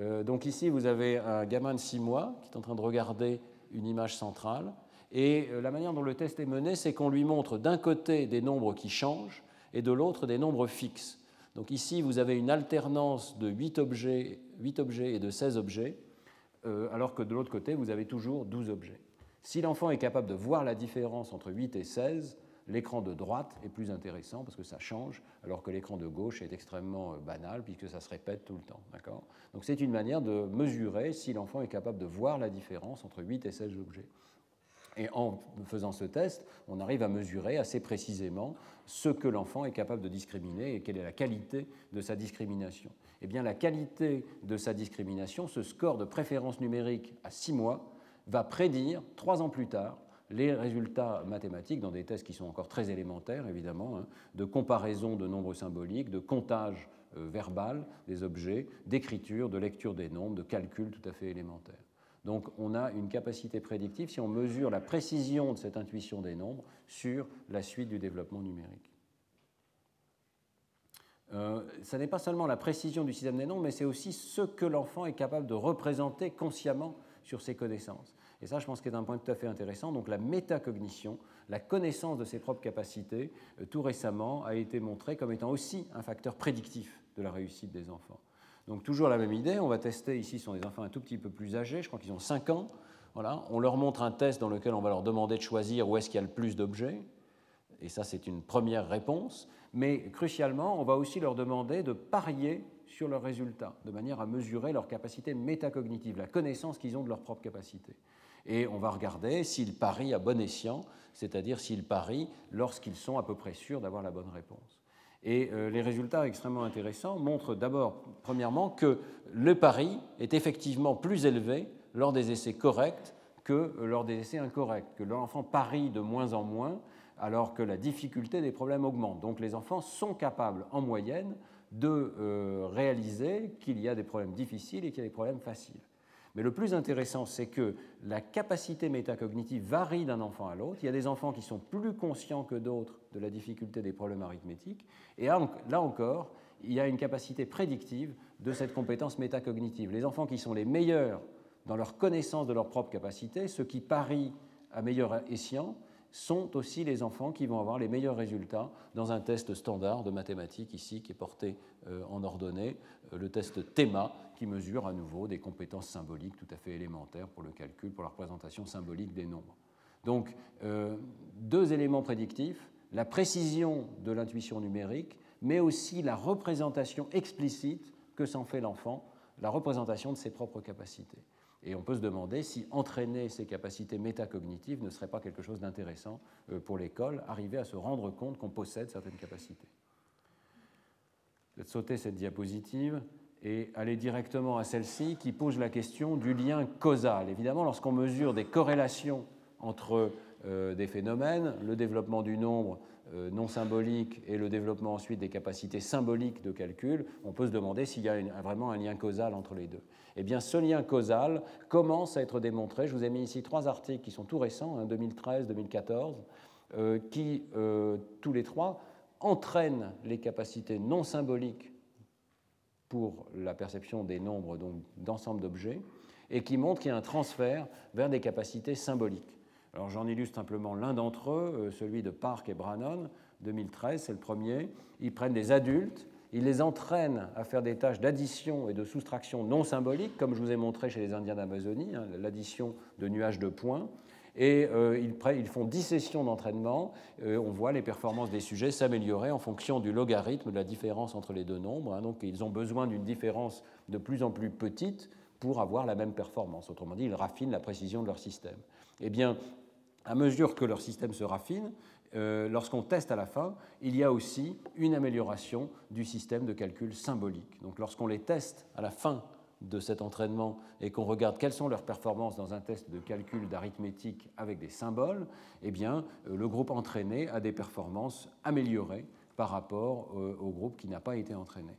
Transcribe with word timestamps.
Euh, 0.00 0.22
donc 0.22 0.46
ici, 0.46 0.68
vous 0.68 0.86
avez 0.86 1.18
un 1.18 1.44
gamin 1.44 1.74
de 1.74 1.80
6 1.80 1.98
mois 1.98 2.34
qui 2.42 2.50
est 2.50 2.56
en 2.56 2.60
train 2.60 2.74
de 2.74 2.80
regarder 2.80 3.40
une 3.72 3.86
image 3.86 4.16
centrale. 4.16 4.72
Et 5.10 5.48
euh, 5.50 5.60
la 5.60 5.70
manière 5.70 5.92
dont 5.92 6.02
le 6.02 6.14
test 6.14 6.38
est 6.40 6.46
mené, 6.46 6.76
c'est 6.76 6.94
qu'on 6.94 7.10
lui 7.10 7.24
montre 7.24 7.58
d'un 7.58 7.78
côté 7.78 8.26
des 8.26 8.40
nombres 8.40 8.74
qui 8.74 8.88
changent 8.88 9.42
et 9.74 9.82
de 9.82 9.92
l'autre 9.92 10.26
des 10.26 10.38
nombres 10.38 10.68
fixes. 10.68 11.18
Donc 11.56 11.70
ici, 11.70 12.00
vous 12.00 12.18
avez 12.18 12.36
une 12.36 12.48
alternance 12.48 13.36
de 13.38 13.48
8 13.48 13.78
objets, 13.78 14.38
8 14.60 14.78
objets 14.78 15.14
et 15.14 15.18
de 15.18 15.30
16 15.30 15.58
objets. 15.58 15.96
Euh, 16.64 16.88
alors 16.92 17.14
que 17.14 17.22
de 17.22 17.34
l'autre 17.34 17.50
côté, 17.50 17.74
vous 17.74 17.90
avez 17.90 18.06
toujours 18.06 18.44
12 18.44 18.70
objets. 18.70 19.00
Si 19.42 19.60
l'enfant 19.60 19.90
est 19.90 19.98
capable 19.98 20.28
de 20.28 20.34
voir 20.34 20.64
la 20.64 20.74
différence 20.74 21.32
entre 21.32 21.50
8 21.50 21.74
et 21.74 21.84
16, 21.84 22.38
l'écran 22.68 23.02
de 23.02 23.12
droite 23.12 23.56
est 23.64 23.68
plus 23.68 23.90
intéressant 23.90 24.44
parce 24.44 24.56
que 24.56 24.62
ça 24.62 24.78
change, 24.78 25.22
alors 25.42 25.62
que 25.62 25.70
l'écran 25.70 25.96
de 25.96 26.06
gauche 26.06 26.42
est 26.42 26.52
extrêmement 26.52 27.14
euh, 27.14 27.16
banal 27.16 27.62
puisque 27.64 27.88
ça 27.88 28.00
se 28.00 28.08
répète 28.08 28.44
tout 28.44 28.54
le 28.54 28.62
temps. 28.62 28.80
Donc 29.52 29.64
c'est 29.64 29.80
une 29.80 29.90
manière 29.90 30.22
de 30.22 30.46
mesurer 30.46 31.12
si 31.12 31.32
l'enfant 31.32 31.62
est 31.62 31.68
capable 31.68 31.98
de 31.98 32.06
voir 32.06 32.38
la 32.38 32.50
différence 32.50 33.04
entre 33.04 33.22
8 33.22 33.46
et 33.46 33.52
16 33.52 33.78
objets. 33.78 34.06
Et 34.96 35.08
en 35.12 35.42
faisant 35.64 35.90
ce 35.90 36.04
test, 36.04 36.44
on 36.68 36.78
arrive 36.78 37.02
à 37.02 37.08
mesurer 37.08 37.56
assez 37.56 37.80
précisément 37.80 38.54
ce 38.84 39.08
que 39.08 39.26
l'enfant 39.26 39.64
est 39.64 39.72
capable 39.72 40.02
de 40.02 40.08
discriminer 40.08 40.74
et 40.74 40.82
quelle 40.82 40.98
est 40.98 41.02
la 41.02 41.12
qualité 41.12 41.66
de 41.92 42.00
sa 42.02 42.14
discrimination. 42.14 42.90
Eh 43.22 43.28
bien, 43.28 43.42
la 43.42 43.54
qualité 43.54 44.24
de 44.42 44.56
sa 44.56 44.74
discrimination, 44.74 45.46
ce 45.46 45.62
score 45.62 45.96
de 45.96 46.04
préférence 46.04 46.60
numérique 46.60 47.14
à 47.22 47.30
6 47.30 47.52
mois, 47.52 47.92
va 48.26 48.44
prédire, 48.44 49.02
trois 49.16 49.42
ans 49.42 49.48
plus 49.48 49.68
tard, 49.68 49.98
les 50.30 50.52
résultats 50.52 51.24
mathématiques 51.26 51.80
dans 51.80 51.90
des 51.90 52.04
tests 52.04 52.26
qui 52.26 52.32
sont 52.32 52.46
encore 52.46 52.68
très 52.68 52.90
élémentaires, 52.90 53.48
évidemment, 53.48 53.98
hein, 53.98 54.06
de 54.34 54.44
comparaison 54.44 55.16
de 55.16 55.26
nombres 55.26 55.54
symboliques, 55.54 56.10
de 56.10 56.18
comptage 56.18 56.88
euh, 57.16 57.28
verbal 57.28 57.86
des 58.08 58.22
objets, 58.22 58.66
d'écriture, 58.86 59.48
de 59.48 59.58
lecture 59.58 59.94
des 59.94 60.08
nombres, 60.08 60.34
de 60.34 60.42
calcul 60.42 60.90
tout 60.90 61.06
à 61.08 61.12
fait 61.12 61.30
élémentaire. 61.30 61.78
Donc 62.24 62.48
on 62.58 62.74
a 62.74 62.92
une 62.92 63.08
capacité 63.08 63.60
prédictive 63.60 64.08
si 64.08 64.20
on 64.20 64.28
mesure 64.28 64.70
la 64.70 64.80
précision 64.80 65.52
de 65.52 65.58
cette 65.58 65.76
intuition 65.76 66.22
des 66.22 66.34
nombres 66.34 66.64
sur 66.86 67.28
la 67.48 67.62
suite 67.62 67.88
du 67.88 67.98
développement 67.98 68.40
numérique. 68.40 68.91
Euh, 71.34 71.62
ce 71.82 71.96
n'est 71.96 72.06
pas 72.06 72.18
seulement 72.18 72.46
la 72.46 72.56
précision 72.56 73.04
du 73.04 73.12
système 73.12 73.38
des 73.38 73.46
nombres, 73.46 73.62
mais 73.62 73.70
c'est 73.70 73.84
aussi 73.84 74.12
ce 74.12 74.42
que 74.42 74.66
l'enfant 74.66 75.06
est 75.06 75.14
capable 75.14 75.46
de 75.46 75.54
représenter 75.54 76.30
consciemment 76.30 76.96
sur 77.22 77.40
ses 77.40 77.54
connaissances. 77.54 78.14
Et 78.42 78.46
ça, 78.46 78.58
je 78.58 78.66
pense 78.66 78.80
qu'il 78.80 78.92
est 78.92 78.96
un 78.96 79.04
point 79.04 79.18
tout 79.18 79.30
à 79.30 79.34
fait 79.34 79.46
intéressant. 79.46 79.92
Donc 79.92 80.08
la 80.08 80.18
métacognition, 80.18 81.18
la 81.48 81.60
connaissance 81.60 82.18
de 82.18 82.24
ses 82.24 82.38
propres 82.38 82.60
capacités, 82.60 83.32
euh, 83.60 83.64
tout 83.64 83.82
récemment, 83.82 84.44
a 84.44 84.54
été 84.54 84.80
montrée 84.80 85.16
comme 85.16 85.32
étant 85.32 85.50
aussi 85.50 85.86
un 85.94 86.02
facteur 86.02 86.34
prédictif 86.34 87.00
de 87.16 87.22
la 87.22 87.30
réussite 87.30 87.70
des 87.70 87.88
enfants. 87.88 88.20
Donc 88.68 88.82
toujours 88.82 89.08
la 89.08 89.18
même 89.18 89.32
idée, 89.32 89.58
on 89.58 89.68
va 89.68 89.78
tester, 89.78 90.18
ici 90.18 90.38
ce 90.38 90.46
sont 90.46 90.54
des 90.54 90.64
enfants 90.64 90.82
un 90.82 90.88
tout 90.88 91.00
petit 91.00 91.18
peu 91.18 91.30
plus 91.30 91.56
âgés, 91.56 91.82
je 91.82 91.88
crois 91.88 91.98
qu'ils 91.98 92.12
ont 92.12 92.20
5 92.20 92.50
ans, 92.50 92.70
Voilà, 93.14 93.44
on 93.50 93.58
leur 93.58 93.76
montre 93.76 94.02
un 94.02 94.12
test 94.12 94.40
dans 94.40 94.48
lequel 94.48 94.72
on 94.72 94.80
va 94.80 94.88
leur 94.88 95.02
demander 95.02 95.36
de 95.36 95.42
choisir 95.42 95.88
où 95.88 95.96
est-ce 95.96 96.08
qu'il 96.08 96.14
y 96.14 96.18
a 96.18 96.22
le 96.22 96.32
plus 96.32 96.56
d'objets, 96.56 97.02
et 97.82 97.88
ça 97.88 98.04
c'est 98.04 98.26
une 98.26 98.42
première 98.42 98.88
réponse, 98.88 99.48
mais 99.74 100.10
crucialement, 100.10 100.80
on 100.80 100.84
va 100.84 100.96
aussi 100.96 101.20
leur 101.20 101.34
demander 101.34 101.82
de 101.82 101.92
parier 101.92 102.64
sur 102.86 103.08
leurs 103.08 103.22
résultats, 103.22 103.74
de 103.84 103.90
manière 103.90 104.20
à 104.20 104.26
mesurer 104.26 104.72
leur 104.72 104.86
capacité 104.86 105.34
métacognitive, 105.34 106.18
la 106.18 106.26
connaissance 106.26 106.78
qu'ils 106.78 106.96
ont 106.96 107.02
de 107.02 107.08
leur 107.08 107.20
propre 107.20 107.42
capacité. 107.42 107.96
Et 108.44 108.66
on 108.66 108.78
va 108.78 108.90
regarder 108.90 109.44
s'ils 109.44 109.74
parient 109.74 110.14
à 110.14 110.18
bon 110.18 110.40
escient, 110.40 110.84
c'est-à-dire 111.14 111.60
s'ils 111.60 111.84
parient 111.84 112.28
lorsqu'ils 112.50 112.96
sont 112.96 113.18
à 113.18 113.22
peu 113.22 113.34
près 113.34 113.54
sûrs 113.54 113.80
d'avoir 113.80 114.02
la 114.02 114.10
bonne 114.10 114.28
réponse. 114.28 114.80
Et 115.22 115.50
euh, 115.52 115.70
les 115.70 115.82
résultats 115.82 116.26
extrêmement 116.26 116.64
intéressants 116.64 117.18
montrent 117.18 117.54
d'abord, 117.54 118.02
premièrement, 118.22 118.70
que 118.70 118.98
le 119.32 119.54
pari 119.54 120.00
est 120.18 120.34
effectivement 120.34 120.96
plus 120.96 121.26
élevé 121.26 121.68
lors 121.94 122.12
des 122.12 122.32
essais 122.32 122.54
corrects 122.54 123.14
que 123.44 123.74
lors 123.80 124.04
des 124.04 124.18
essais 124.18 124.38
incorrects, 124.38 124.94
que 124.96 125.02
l'enfant 125.02 125.42
parie 125.42 125.90
de 125.90 126.00
moins 126.00 126.32
en 126.32 126.42
moins 126.42 126.80
alors 127.22 127.54
que 127.54 127.62
la 127.62 127.76
difficulté 127.76 128.42
des 128.42 128.50
problèmes 128.50 128.84
augmente. 128.84 129.20
Donc 129.20 129.38
les 129.38 129.54
enfants 129.54 129.80
sont 129.80 130.12
capables, 130.12 130.66
en 130.72 130.80
moyenne, 130.80 131.36
de 131.70 132.12
euh, 132.18 132.68
réaliser 132.70 133.54
qu'il 133.60 133.80
y 133.80 133.88
a 133.88 133.94
des 133.94 134.02
problèmes 134.02 134.32
difficiles 134.32 134.84
et 134.84 134.90
qu'il 134.90 135.04
y 135.04 135.06
a 135.06 135.08
des 135.08 135.14
problèmes 135.14 135.38
faciles. 135.38 135.80
Mais 136.34 136.42
le 136.42 136.50
plus 136.50 136.74
intéressant, 136.74 137.24
c'est 137.24 137.46
que 137.46 137.76
la 138.02 138.20
capacité 138.20 138.88
métacognitive 138.88 139.62
varie 139.62 140.04
d'un 140.04 140.20
enfant 140.20 140.48
à 140.48 140.56
l'autre. 140.56 140.78
Il 140.82 140.86
y 140.86 140.88
a 140.88 140.92
des 140.92 141.06
enfants 141.06 141.30
qui 141.30 141.42
sont 141.42 141.58
plus 141.58 141.94
conscients 141.94 142.42
que 142.42 142.56
d'autres 142.56 142.98
de 143.14 143.20
la 143.20 143.30
difficulté 143.30 143.82
des 143.82 143.92
problèmes 143.92 144.22
arithmétiques. 144.22 144.84
Et 145.16 145.26
là 145.26 145.80
encore, 145.80 146.32
il 146.64 146.72
y 146.72 146.80
a 146.80 146.88
une 146.88 146.96
capacité 146.96 147.46
prédictive 147.46 148.14
de 148.40 148.52
cette 148.52 148.74
compétence 148.74 149.18
métacognitive. 149.18 149.92
Les 149.92 150.04
enfants 150.04 150.26
qui 150.26 150.38
sont 150.38 150.54
les 150.54 150.64
meilleurs 150.64 151.20
dans 151.66 151.76
leur 151.76 151.96
connaissance 151.98 152.48
de 152.48 152.52
leur 152.52 152.68
propre 152.68 152.90
capacité, 152.90 153.46
ceux 153.46 153.64
qui 153.64 153.80
parient 153.80 154.32
à 154.72 154.82
meilleur 154.82 155.22
escient, 155.30 155.76
sont 156.12 156.56
aussi 156.56 156.84
les 156.84 157.02
enfants 157.02 157.32
qui 157.32 157.46
vont 157.46 157.58
avoir 157.58 157.78
les 157.78 157.88
meilleurs 157.88 158.16
résultats 158.16 158.70
dans 158.94 159.12
un 159.12 159.20
test 159.20 159.54
standard 159.54 160.04
de 160.04 160.10
mathématiques 160.10 160.74
ici 160.74 161.02
qui 161.02 161.12
est 161.12 161.16
porté 161.16 161.56
euh, 161.88 162.02
en 162.10 162.22
ordonnée, 162.22 162.76
euh, 163.12 163.18
le 163.18 163.30
test 163.30 163.74
TEMA 163.74 164.12
qui 164.36 164.46
mesure 164.46 164.86
à 164.86 164.92
nouveau 164.92 165.26
des 165.26 165.38
compétences 165.38 165.88
symboliques 165.88 166.36
tout 166.36 166.54
à 166.54 166.56
fait 166.56 166.72
élémentaires 166.72 167.28
pour 167.28 167.42
le 167.42 167.50
calcul, 167.50 167.90
pour 167.90 168.04
la 168.04 168.10
représentation 168.10 168.66
symbolique 168.66 169.14
des 169.14 169.24
nombres. 169.24 169.56
Donc 170.04 170.36
euh, 170.64 170.96
deux 171.36 171.72
éléments 171.72 172.02
prédictifs, 172.02 172.70
la 172.92 173.06
précision 173.06 173.86
de 174.04 174.12
l'intuition 174.12 174.60
numérique, 174.60 175.16
mais 175.40 175.60
aussi 175.60 176.02
la 176.02 176.14
représentation 176.14 177.08
explicite 177.12 177.90
que 178.16 178.26
s'en 178.26 178.44
fait 178.44 178.60
l'enfant, 178.60 179.04
la 179.40 179.48
représentation 179.48 180.12
de 180.12 180.18
ses 180.18 180.30
propres 180.30 180.60
capacités. 180.60 181.24
Et 181.64 181.74
on 181.74 181.82
peut 181.82 181.96
se 181.96 182.00
demander 182.00 182.42
si 182.42 182.66
entraîner 182.70 183.28
ces 183.28 183.46
capacités 183.46 183.98
métacognitives 183.98 184.82
ne 184.82 184.90
serait 184.90 185.08
pas 185.08 185.20
quelque 185.20 185.42
chose 185.42 185.60
d'intéressant 185.60 186.20
euh, 186.50 186.58
pour 186.58 186.76
l'école, 186.76 187.22
arriver 187.28 187.58
à 187.58 187.64
se 187.64 187.76
rendre 187.76 188.10
compte 188.10 188.38
qu'on 188.38 188.48
possède 188.48 188.90
certaines 188.90 189.16
capacités. 189.16 189.68
Je 191.56 191.62
vais 191.62 191.68
sauter 191.68 191.96
cette 191.96 192.16
diapositive 192.16 193.00
et 193.42 193.70
aller 193.74 193.96
directement 193.96 194.58
à 194.58 194.64
celle-ci 194.64 195.16
qui 195.16 195.32
pose 195.32 195.58
la 195.58 195.68
question 195.68 196.16
du 196.16 196.34
lien 196.34 196.66
causal. 196.66 197.28
Évidemment, 197.28 197.64
lorsqu'on 197.64 197.92
mesure 197.92 198.34
des 198.34 198.44
corrélations 198.44 199.24
entre 199.60 200.12
des 200.44 200.86
phénomènes, 200.86 201.54
le 201.62 201.76
développement 201.76 202.22
du 202.22 202.36
nombre 202.36 202.78
euh, 203.14 203.30
non 203.30 203.46
symbolique 203.46 204.22
et 204.26 204.38
le 204.38 204.48
développement 204.48 204.94
ensuite 204.94 205.18
des 205.18 205.28
capacités 205.28 205.80
symboliques 205.80 206.42
de 206.42 206.50
calcul, 206.50 207.04
on 207.24 207.32
peut 207.32 207.46
se 207.46 207.52
demander 207.52 207.84
s'il 207.84 208.04
y 208.04 208.08
a 208.08 208.18
vraiment 208.42 208.70
un 208.70 208.78
lien 208.78 208.94
causal 208.94 209.34
entre 209.34 209.54
les 209.54 209.66
deux. 209.66 209.82
Eh 210.16 210.22
bien, 210.22 210.40
ce 210.40 210.56
lien 210.56 210.82
causal 210.82 211.42
commence 211.68 212.16
à 212.16 212.22
être 212.22 212.40
démontré. 212.40 212.88
Je 212.88 212.96
vous 212.96 213.04
ai 213.04 213.10
mis 213.10 213.22
ici 213.22 213.42
trois 213.42 213.68
articles 213.68 214.02
qui 214.02 214.10
sont 214.10 214.24
tout 214.24 214.38
récents, 214.38 214.86
2013, 214.86 215.42
hein, 215.42 215.46
2014, 215.46 216.22
euh, 216.74 216.98
qui, 217.10 217.44
euh, 217.54 217.98
tous 218.22 218.32
les 218.32 218.44
trois, 218.44 218.80
entraînent 219.20 219.92
les 220.04 220.18
capacités 220.18 220.78
non 220.78 221.02
symboliques 221.02 221.70
pour 222.88 223.26
la 223.34 223.52
perception 223.52 224.04
des 224.04 224.20
nombres 224.20 224.58
d'ensemble 224.96 225.42
d'objets 225.42 225.80
et 226.30 226.42
qui 226.42 226.56
montrent 226.56 226.80
qu'il 226.80 226.90
y 226.90 226.94
a 226.94 226.96
un 226.96 227.02
transfert 227.02 227.66
vers 227.92 228.08
des 228.08 228.20
capacités 228.20 228.74
symboliques. 228.74 229.34
Alors 229.74 229.88
j'en 229.88 230.06
illustre 230.06 230.34
simplement 230.34 230.74
l'un 230.74 230.92
d'entre 230.92 231.30
eux, 231.30 231.54
euh, 231.56 231.70
celui 231.70 232.02
de 232.02 232.10
Park 232.10 232.46
et 232.50 232.54
Brannon, 232.54 233.08
2013, 233.40 234.02
c'est 234.02 234.12
le 234.12 234.18
premier. 234.18 234.68
Ils 235.00 235.14
prennent 235.14 235.32
des 235.32 235.50
adultes, 235.50 236.06
ils 236.34 236.44
les 236.44 236.60
entraînent 236.60 237.28
à 237.36 237.44
faire 237.44 237.62
des 237.62 237.76
tâches 237.76 237.98
d'addition 237.98 238.68
et 238.68 238.74
de 238.74 238.84
soustraction 238.84 239.44
non 239.44 239.64
symboliques, 239.64 240.18
comme 240.18 240.34
je 240.34 240.40
vous 240.40 240.50
ai 240.50 240.56
montré 240.56 240.90
chez 240.90 241.00
les 241.00 241.14
Indiens 241.14 241.36
d'Amazonie, 241.36 241.94
hein, 241.94 242.04
l'addition 242.18 242.74
de 242.98 243.08
nuages 243.08 243.38
de 243.38 243.48
points. 243.48 243.88
Et 244.36 244.66
euh, 244.70 244.98
ils, 244.98 245.46
font 245.46 245.64
10 245.64 245.82
sessions 245.82 246.24
d'entraînement. 246.24 246.92
Euh, 247.22 247.38
on 247.38 247.50
voit 247.50 247.72
les 247.72 247.82
performances 247.82 248.30
des 248.30 248.40
sujets 248.40 248.70
s'améliorer 248.70 249.30
en 249.30 249.38
fonction 249.38 249.80
du 249.80 249.90
logarithme 249.90 250.50
de 250.50 250.56
la 250.56 250.64
différence 250.64 251.14
entre 251.14 251.32
les 251.32 251.44
deux 251.44 251.58
nombres. 251.58 251.94
Hein. 251.94 252.02
donc 252.02 252.18
ils 252.22 252.44
ont 252.44 252.50
besoin 252.50 252.86
d'une 252.86 253.04
différence 253.04 253.64
de 253.88 253.96
plus 253.96 254.22
en 254.22 254.30
plus 254.30 254.50
petite 254.50 255.08
pour 255.40 255.60
avoir 255.60 255.86
la 255.86 255.94
même 255.94 256.12
performance. 256.12 256.68
Autrement 256.68 256.94
dit, 256.94 257.06
ils 257.06 257.14
raffinent 257.14 257.50
la 257.50 257.60
précision 257.60 258.02
de 258.02 258.06
leur 258.06 258.18
système. 258.18 258.56
Eh 259.00 259.10
bien, 259.10 259.36
à 260.04 260.14
mesure 260.14 260.54
que 260.54 260.64
leur 260.64 260.80
système 260.80 261.12
se 261.12 261.24
raffine, 261.24 261.72
euh, 262.14 262.48
lorsqu'on 262.48 262.82
teste 262.82 263.10
à 263.10 263.16
la 263.16 263.26
fin, 263.26 263.54
il 263.80 263.96
y 263.96 264.02
a 264.02 264.12
aussi 264.12 264.58
une 264.76 264.94
amélioration 264.94 265.70
du 265.90 266.04
système 266.04 266.44
de 266.44 266.52
calcul 266.52 266.94
symbolique. 266.94 267.60
Donc 267.62 267.78
lorsqu'on 267.78 268.06
les 268.06 268.18
teste 268.18 268.66
à 268.74 268.82
la 268.82 268.90
fin 268.90 269.22
de 269.62 269.80
cet 269.80 270.02
entraînement 270.02 270.58
et 270.80 270.90
qu'on 270.90 271.04
regarde 271.04 271.38
quelles 271.38 271.52
sont 271.52 271.68
leurs 271.68 271.82
performances 271.82 272.36
dans 272.36 272.52
un 272.52 272.60
test 272.60 272.90
de 272.90 272.98
calcul 272.98 273.48
d'arithmétique 273.48 274.28
avec 274.36 274.58
des 274.58 274.68
symboles, 274.68 275.26
eh 275.62 275.70
bien, 275.70 276.04
euh, 276.28 276.36
le 276.36 276.48
groupe 276.48 276.70
entraîné 276.70 277.28
a 277.28 277.40
des 277.40 277.52
performances 277.52 278.28
améliorées 278.44 279.06
par 279.36 279.50
rapport 279.50 280.10
euh, 280.16 280.36
au 280.40 280.50
groupe 280.50 280.76
qui 280.76 280.88
n'a 280.88 281.00
pas 281.00 281.16
été 281.16 281.34
entraîné. 281.34 281.72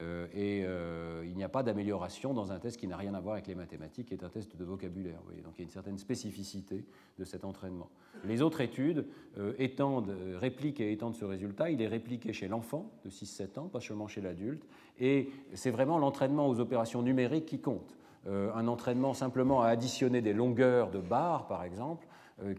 Euh, 0.00 0.26
et 0.34 0.64
euh, 0.64 1.22
il 1.24 1.36
n'y 1.36 1.44
a 1.44 1.48
pas 1.48 1.62
d'amélioration 1.62 2.34
dans 2.34 2.50
un 2.50 2.58
test 2.58 2.78
qui 2.78 2.88
n'a 2.88 2.96
rien 2.96 3.14
à 3.14 3.20
voir 3.20 3.34
avec 3.34 3.46
les 3.46 3.54
mathématiques, 3.54 4.08
qui 4.08 4.14
est 4.14 4.24
un 4.24 4.28
test 4.28 4.56
de 4.56 4.64
vocabulaire. 4.64 5.20
Donc 5.44 5.54
il 5.56 5.60
y 5.60 5.62
a 5.62 5.64
une 5.64 5.70
certaine 5.70 5.98
spécificité 5.98 6.84
de 7.18 7.24
cet 7.24 7.44
entraînement. 7.44 7.88
Les 8.24 8.42
autres 8.42 8.60
études 8.60 9.06
euh, 9.38 9.52
étendent, 9.58 10.14
répliquent 10.34 10.80
et 10.80 10.90
étendent 10.90 11.14
ce 11.14 11.24
résultat. 11.24 11.70
Il 11.70 11.80
est 11.80 11.86
répliqué 11.86 12.32
chez 12.32 12.48
l'enfant 12.48 12.90
de 13.04 13.10
6-7 13.10 13.58
ans, 13.60 13.68
pas 13.68 13.80
seulement 13.80 14.08
chez 14.08 14.20
l'adulte. 14.20 14.66
Et 14.98 15.30
c'est 15.52 15.70
vraiment 15.70 15.98
l'entraînement 15.98 16.48
aux 16.48 16.58
opérations 16.58 17.02
numériques 17.02 17.46
qui 17.46 17.60
compte. 17.60 17.96
un 18.26 18.68
entraînement 18.68 19.12
simplement 19.12 19.62
à 19.62 19.68
additionner 19.68 20.22
des 20.22 20.32
longueurs 20.32 20.90
de 20.90 20.98
barres, 20.98 21.46
par 21.46 21.62
exemple, 21.62 22.06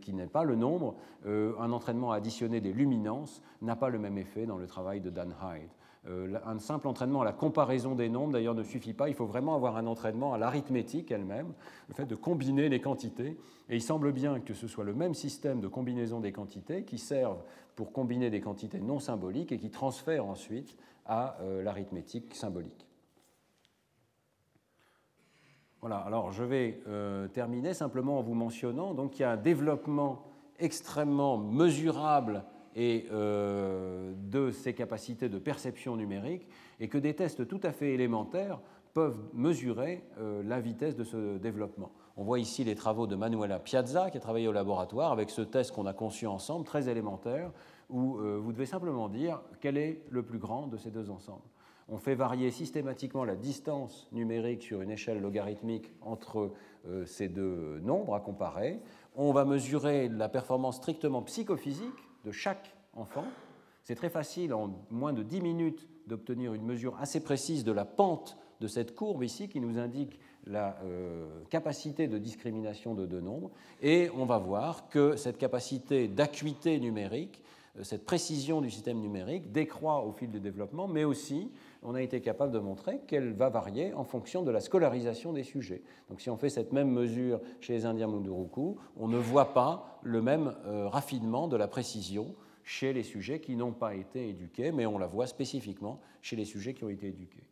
qui 0.02 0.14
n'est 0.14 0.28
pas 0.28 0.44
le 0.44 0.56
nombre, 0.56 0.95
un 1.26 1.72
entraînement 1.72 2.12
à 2.12 2.18
additionner 2.18 2.62
des 2.62 2.74
luminances 2.74 3.41
n'a 3.62 3.76
pas 3.76 3.90
le 3.90 3.99
même 3.99 4.18
effet 4.18 4.45
dans 4.45 4.57
le 4.57 4.68
travail 4.68 4.99
de 5.02 5.10
Dan 5.10 5.34
Hyde. 5.41 5.70
Euh, 6.07 6.38
un 6.45 6.60
simple 6.60 6.88
entraînement 6.88 7.22
à 7.22 7.26
la 7.26 7.34
comparaison 7.34 7.95
des 7.95 8.10
nombres, 8.10 8.34
d'ailleurs, 8.34 8.53
ne 8.53 8.64
suffit 8.64 8.94
pas. 8.94 9.10
Il 9.10 9.15
faut 9.15 9.26
vraiment 9.26 9.56
avoir 9.56 9.77
un 9.77 9.88
entraînement 9.88 10.34
à 10.34 10.38
l'arithmétique 10.38 11.11
elle-même, 11.11 11.53
le 11.88 11.94
fait 11.95 12.06
de 12.06 12.15
combiner 12.15 12.69
les 12.69 12.80
quantités. 12.80 13.38
Et 13.69 13.76
il 13.76 13.82
semble 13.82 14.11
bien 14.11 14.40
que 14.40 14.53
ce 14.53 14.68
soit 14.68 14.84
le 14.84 14.94
même 14.94 15.15
système 15.15 15.61
de 15.61 15.68
combinaison 15.68 16.19
des 16.19 16.32
quantités 16.32 16.84
qui 16.84 16.99
serve 16.99 17.41
pour 17.76 17.91
combiner 17.91 18.30
des 18.30 18.41
quantités 18.41 18.80
non 18.80 18.99
symboliques 18.99 19.52
et 19.52 19.57
qui 19.57 19.72
transfère 19.72 20.26
ensuite 20.26 20.77
à 21.06 21.38
euh, 21.41 21.64
l'arithmétique 21.64 22.36
symbolique. 22.36 22.88
Voilà, 25.82 25.98
alors 25.98 26.32
je 26.32 26.44
vais 26.44 26.82
euh, 26.88 27.27
terminer 27.27 27.73
simplement 27.73 28.19
en 28.19 28.23
vous 28.23 28.34
mentionnant 28.34 28.95
qu'il 29.07 29.22
y 29.22 29.23
a 29.23 29.32
un 29.32 29.38
développement 29.38 30.23
extrêmement 30.60 31.38
mesurable 31.38 32.44
et 32.76 33.07
euh, 33.11 34.14
de 34.18 34.52
ses 34.52 34.73
capacités 34.73 35.30
de 35.30 35.39
perception 35.39 35.95
numérique, 35.95 36.47
et 36.80 36.89
que 36.89 36.97
des 36.97 37.15
tests 37.15 37.47
tout 37.47 37.61
à 37.64 37.72
fait 37.72 37.93
élémentaires 37.93 38.60
peuvent 38.93 39.19
mesurer 39.34 40.03
euh, 40.19 40.43
la 40.43 40.60
vitesse 40.60 40.95
de 40.95 41.03
ce 41.03 41.38
développement. 41.38 41.91
On 42.18 42.23
voit 42.23 42.39
ici 42.39 42.64
les 42.64 42.76
travaux 42.76 43.07
de 43.07 43.15
Manuela 43.15 43.60
Piazza, 43.60 44.10
qui 44.10 44.18
a 44.18 44.19
travaillé 44.19 44.47
au 44.47 44.53
laboratoire, 44.53 45.11
avec 45.11 45.30
ce 45.30 45.41
test 45.41 45.72
qu'on 45.72 45.85
a 45.85 45.93
conçu 45.93 46.27
ensemble, 46.27 46.65
très 46.65 46.89
élémentaire, 46.89 47.52
où 47.89 48.18
euh, 48.19 48.38
vous 48.41 48.52
devez 48.52 48.65
simplement 48.65 49.10
dire 49.10 49.41
quel 49.61 49.77
est 49.77 50.02
le 50.10 50.23
plus 50.23 50.39
grand 50.39 50.68
de 50.68 50.77
ces 50.77 50.91
deux 50.91 51.10
ensembles. 51.10 51.43
On 51.88 51.97
fait 51.97 52.15
varier 52.15 52.49
systématiquement 52.52 53.26
la 53.26 53.35
distance 53.35 54.07
numérique 54.11 54.64
sur 54.64 54.81
une 54.81 54.89
échelle 54.89 55.22
logarithmique 55.22 55.91
entre 56.02 56.52
ces 57.06 57.27
deux 57.27 57.80
nombres 57.84 58.15
à 58.15 58.19
comparer. 58.19 58.81
On 59.15 59.31
va 59.31 59.45
mesurer 59.45 60.10
la 60.10 60.27
performance 60.27 60.77
strictement 60.77 61.22
psychophysique 61.22 61.93
de 62.26 62.31
chaque 62.31 62.76
enfant. 62.93 63.26
C'est 63.84 63.95
très 63.95 64.10
facile, 64.10 64.53
en 64.53 64.73
moins 64.89 65.14
de 65.14 65.23
10 65.23 65.41
minutes, 65.41 65.88
d'obtenir 66.07 66.53
une 66.53 66.65
mesure 66.65 66.97
assez 66.99 67.19
précise 67.19 67.64
de 67.64 67.72
la 67.72 67.85
pente 67.85 68.38
de 68.61 68.68
cette 68.68 68.95
courbe 68.95 69.23
ici 69.23 69.47
qui 69.47 69.60
nous 69.60 69.77
indique 69.77 70.19
la 70.45 70.77
euh, 70.84 71.43
capacité 71.49 72.07
de 72.07 72.18
discrimination 72.18 72.93
de 72.93 73.06
deux 73.06 73.22
nombres. 73.22 73.52
Et 73.81 74.10
on 74.15 74.26
va 74.26 74.38
voir 74.38 74.89
que 74.89 75.15
cette 75.15 75.38
capacité 75.38 76.07
d'acuité 76.07 76.80
numérique, 76.80 77.41
euh, 77.77 77.84
cette 77.84 78.06
précision 78.06 78.61
du 78.61 78.69
système 78.69 78.99
numérique 78.99 79.52
décroît 79.52 80.03
au 80.03 80.11
fil 80.11 80.31
du 80.31 80.39
développement, 80.39 80.88
mais 80.88 81.03
aussi 81.03 81.52
on 81.86 81.95
a 81.95 82.02
été 82.02 82.20
capable 82.20 82.52
de 82.52 82.60
montrer 82.60 82.99
qu'elle 83.07 83.34
va 83.34 83.49
varier 83.49 83.94
en 83.94 84.03
fonction 84.03 84.41
de 84.41 84.52
la 84.52 84.60
scolarisation 84.60 85.34
des 85.34 85.44
sujets. 85.44 85.82
Donc 86.10 86.20
si 86.20 86.30
on 86.30 86.38
fait 86.38 86.49
cette 86.49 86.74
même 86.74 86.90
mesure 86.90 87.40
chez 87.62 87.74
les 87.74 87.86
Indiens 87.86 88.07
Munduruku, 88.07 88.76
on 88.98 89.07
ne 89.07 89.18
voit 89.18 89.53
pas 89.53 89.99
le 90.03 90.22
même 90.22 90.56
euh, 90.66 90.88
raffinement 90.88 91.48
de 91.48 91.56
la 91.56 91.68
précision 91.68 92.36
chez 92.64 92.91
les 92.91 93.03
sujets 93.03 93.40
qui 93.40 93.56
n'ont 93.56 93.72
pas 93.72 93.94
été 93.94 94.30
éduqués, 94.30 94.72
mais 94.72 94.88
on 94.88 94.98
la 94.98 95.06
voit 95.06 95.28
spécifiquement 95.28 96.02
chez 96.22 96.36
les 96.36 96.45
sujets 96.45 96.74
qui 96.74 96.84
ont 96.84 96.90
été 96.90 97.07
éduqués. 97.07 97.44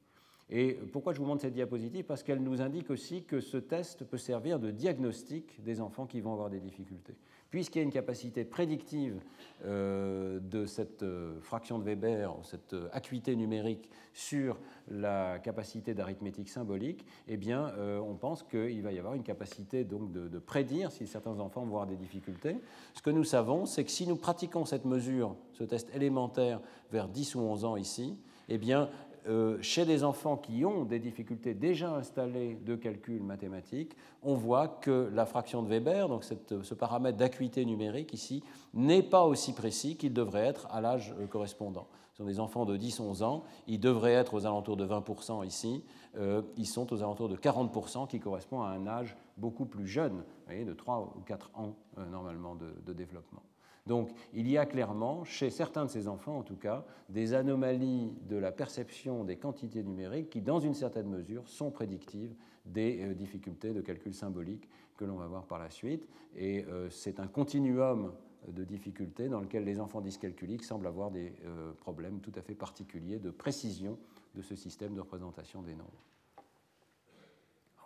Et 0.49 0.73
pourquoi 0.91 1.13
je 1.13 1.19
vous 1.19 1.25
montre 1.25 1.41
cette 1.41 1.53
diapositive? 1.53 2.03
Parce 2.03 2.23
qu'elle 2.23 2.41
nous 2.41 2.61
indique 2.61 2.89
aussi 2.89 3.23
que 3.23 3.39
ce 3.39 3.57
test 3.57 4.03
peut 4.03 4.17
servir 4.17 4.59
de 4.59 4.71
diagnostic 4.71 5.63
des 5.63 5.79
enfants 5.79 6.05
qui 6.05 6.21
vont 6.21 6.33
avoir 6.33 6.49
des 6.49 6.59
difficultés 6.59 7.15
puisqu'il 7.53 7.77
y 7.77 7.81
a 7.81 7.83
une 7.83 7.91
capacité 7.91 8.45
prédictive 8.45 9.21
euh, 9.63 10.39
de 10.39 10.65
cette 10.65 11.03
euh, 11.03 11.39
fraction 11.41 11.77
de 11.77 11.83
Weber, 11.83 12.35
cette 12.41 12.73
euh, 12.73 12.89
acuité 12.91 13.35
numérique 13.35 13.91
sur 14.11 14.57
la 14.89 15.37
capacité 15.37 15.93
d'arithmétique 15.93 16.49
symbolique, 16.49 17.05
eh 17.27 17.37
on 17.53 18.15
pense 18.15 18.41
qu'il 18.41 18.81
va 18.81 18.91
y 18.91 18.97
avoir 18.97 19.13
une 19.13 19.21
capacité 19.21 19.83
de, 19.83 20.39
prédire 20.39 20.91
si 20.91 21.05
certains 21.05 21.39
enfants 21.39 21.61
vont 21.61 21.75
avoir 21.75 21.85
des 21.85 21.95
difficultés. 21.95 22.57
Ce 22.95 23.03
que 23.03 23.11
nous 23.11 23.23
savons, 23.23 23.67
c'est 23.67 23.83
que 23.83 23.91
si 23.91 24.07
nous 24.07 24.15
pratiquons 24.15 24.65
cette 24.65 24.85
mesure, 24.85 25.35
ce 25.51 25.63
test 25.63 25.93
élémentaire, 25.93 26.59
vers 26.91 27.07
10 27.07 27.35
ou 27.35 27.41
11 27.41 27.65
ans 27.65 27.77
ici, 27.77 28.17
eh 28.49 28.57
bien, 28.57 28.89
euh, 29.27 29.57
chez 29.61 29.85
des 29.85 30.03
enfants 30.03 30.35
qui 30.35 30.65
ont 30.65 30.83
des 30.83 30.99
difficultés 30.99 31.53
déjà 31.53 31.95
installées 31.95 32.55
de 32.55 32.75
calcul 32.75 33.23
mathématique, 33.23 33.95
on 34.21 34.35
voit 34.35 34.67
que 34.67 35.09
la 35.13 35.25
fraction 35.25 35.63
de 35.63 35.69
Weber, 35.69 36.09
donc 36.09 36.23
ce 36.23 36.73
paramètre 36.73 37.17
d'acuité 37.17 37.63
numérique 37.65 38.13
ici, 38.13 38.43
n'est 38.73 39.03
pas 39.03 39.23
aussi 39.25 39.53
précis 39.53 39.95
qu'il 39.95 40.13
devrait 40.13 40.45
être 40.45 40.67
à 40.71 40.81
l'âge 40.81 41.13
euh, 41.19 41.27
correspondant. 41.27 41.87
Ce 42.11 42.17
sont 42.17 42.25
des 42.25 42.39
enfants 42.39 42.65
de 42.65 42.77
10-11 42.77 43.23
ans, 43.23 43.43
ils 43.65 43.79
devraient 43.79 44.13
être 44.13 44.33
aux 44.33 44.45
alentours 44.45 44.77
de 44.77 44.85
20% 44.85 45.45
ici, 45.45 45.83
euh, 46.17 46.41
ils 46.57 46.67
sont 46.67 46.91
aux 46.93 47.01
alentours 47.01 47.29
de 47.29 47.37
40% 47.37 48.07
qui 48.07 48.19
correspond 48.19 48.61
à 48.61 48.67
un 48.67 48.85
âge 48.87 49.15
beaucoup 49.37 49.65
plus 49.65 49.87
jeune, 49.87 50.23
de 50.49 50.73
3 50.73 51.13
ou 51.17 51.21
4 51.21 51.49
ans 51.55 51.75
normalement 52.11 52.55
de 52.55 52.93
développement. 52.93 53.41
Donc 53.85 54.11
il 54.33 54.49
y 54.49 54.57
a 54.57 54.65
clairement, 54.65 55.23
chez 55.25 55.49
certains 55.49 55.85
de 55.85 55.89
ces 55.89 56.07
enfants 56.07 56.37
en 56.37 56.43
tout 56.43 56.55
cas, 56.55 56.85
des 57.09 57.33
anomalies 57.33 58.13
de 58.29 58.37
la 58.37 58.51
perception 58.51 59.23
des 59.23 59.35
quantités 59.37 59.83
numériques 59.83 60.29
qui, 60.29 60.41
dans 60.41 60.59
une 60.59 60.73
certaine 60.73 61.07
mesure, 61.07 61.47
sont 61.49 61.69
prédictives 61.69 62.33
des 62.65 63.03
euh, 63.03 63.13
difficultés 63.13 63.73
de 63.73 63.81
calcul 63.81 64.13
symbolique 64.13 64.69
que 64.95 65.05
l'on 65.05 65.17
va 65.17 65.27
voir 65.27 65.45
par 65.45 65.59
la 65.59 65.69
suite. 65.69 66.07
Et 66.35 66.63
euh, 66.65 66.89
c'est 66.89 67.19
un 67.19 67.27
continuum 67.27 68.13
de 68.47 68.63
difficultés 68.63 69.29
dans 69.29 69.39
lequel 69.39 69.63
les 69.63 69.79
enfants 69.79 70.01
dyscalculiques 70.01 70.63
semblent 70.63 70.87
avoir 70.87 71.11
des 71.11 71.33
euh, 71.45 71.73
problèmes 71.73 72.19
tout 72.19 72.33
à 72.35 72.41
fait 72.41 72.55
particuliers 72.55 73.19
de 73.19 73.31
précision 73.31 73.97
de 74.35 74.41
ce 74.41 74.55
système 74.55 74.93
de 74.93 75.01
représentation 75.01 75.61
des 75.61 75.75
nombres. 75.75 76.03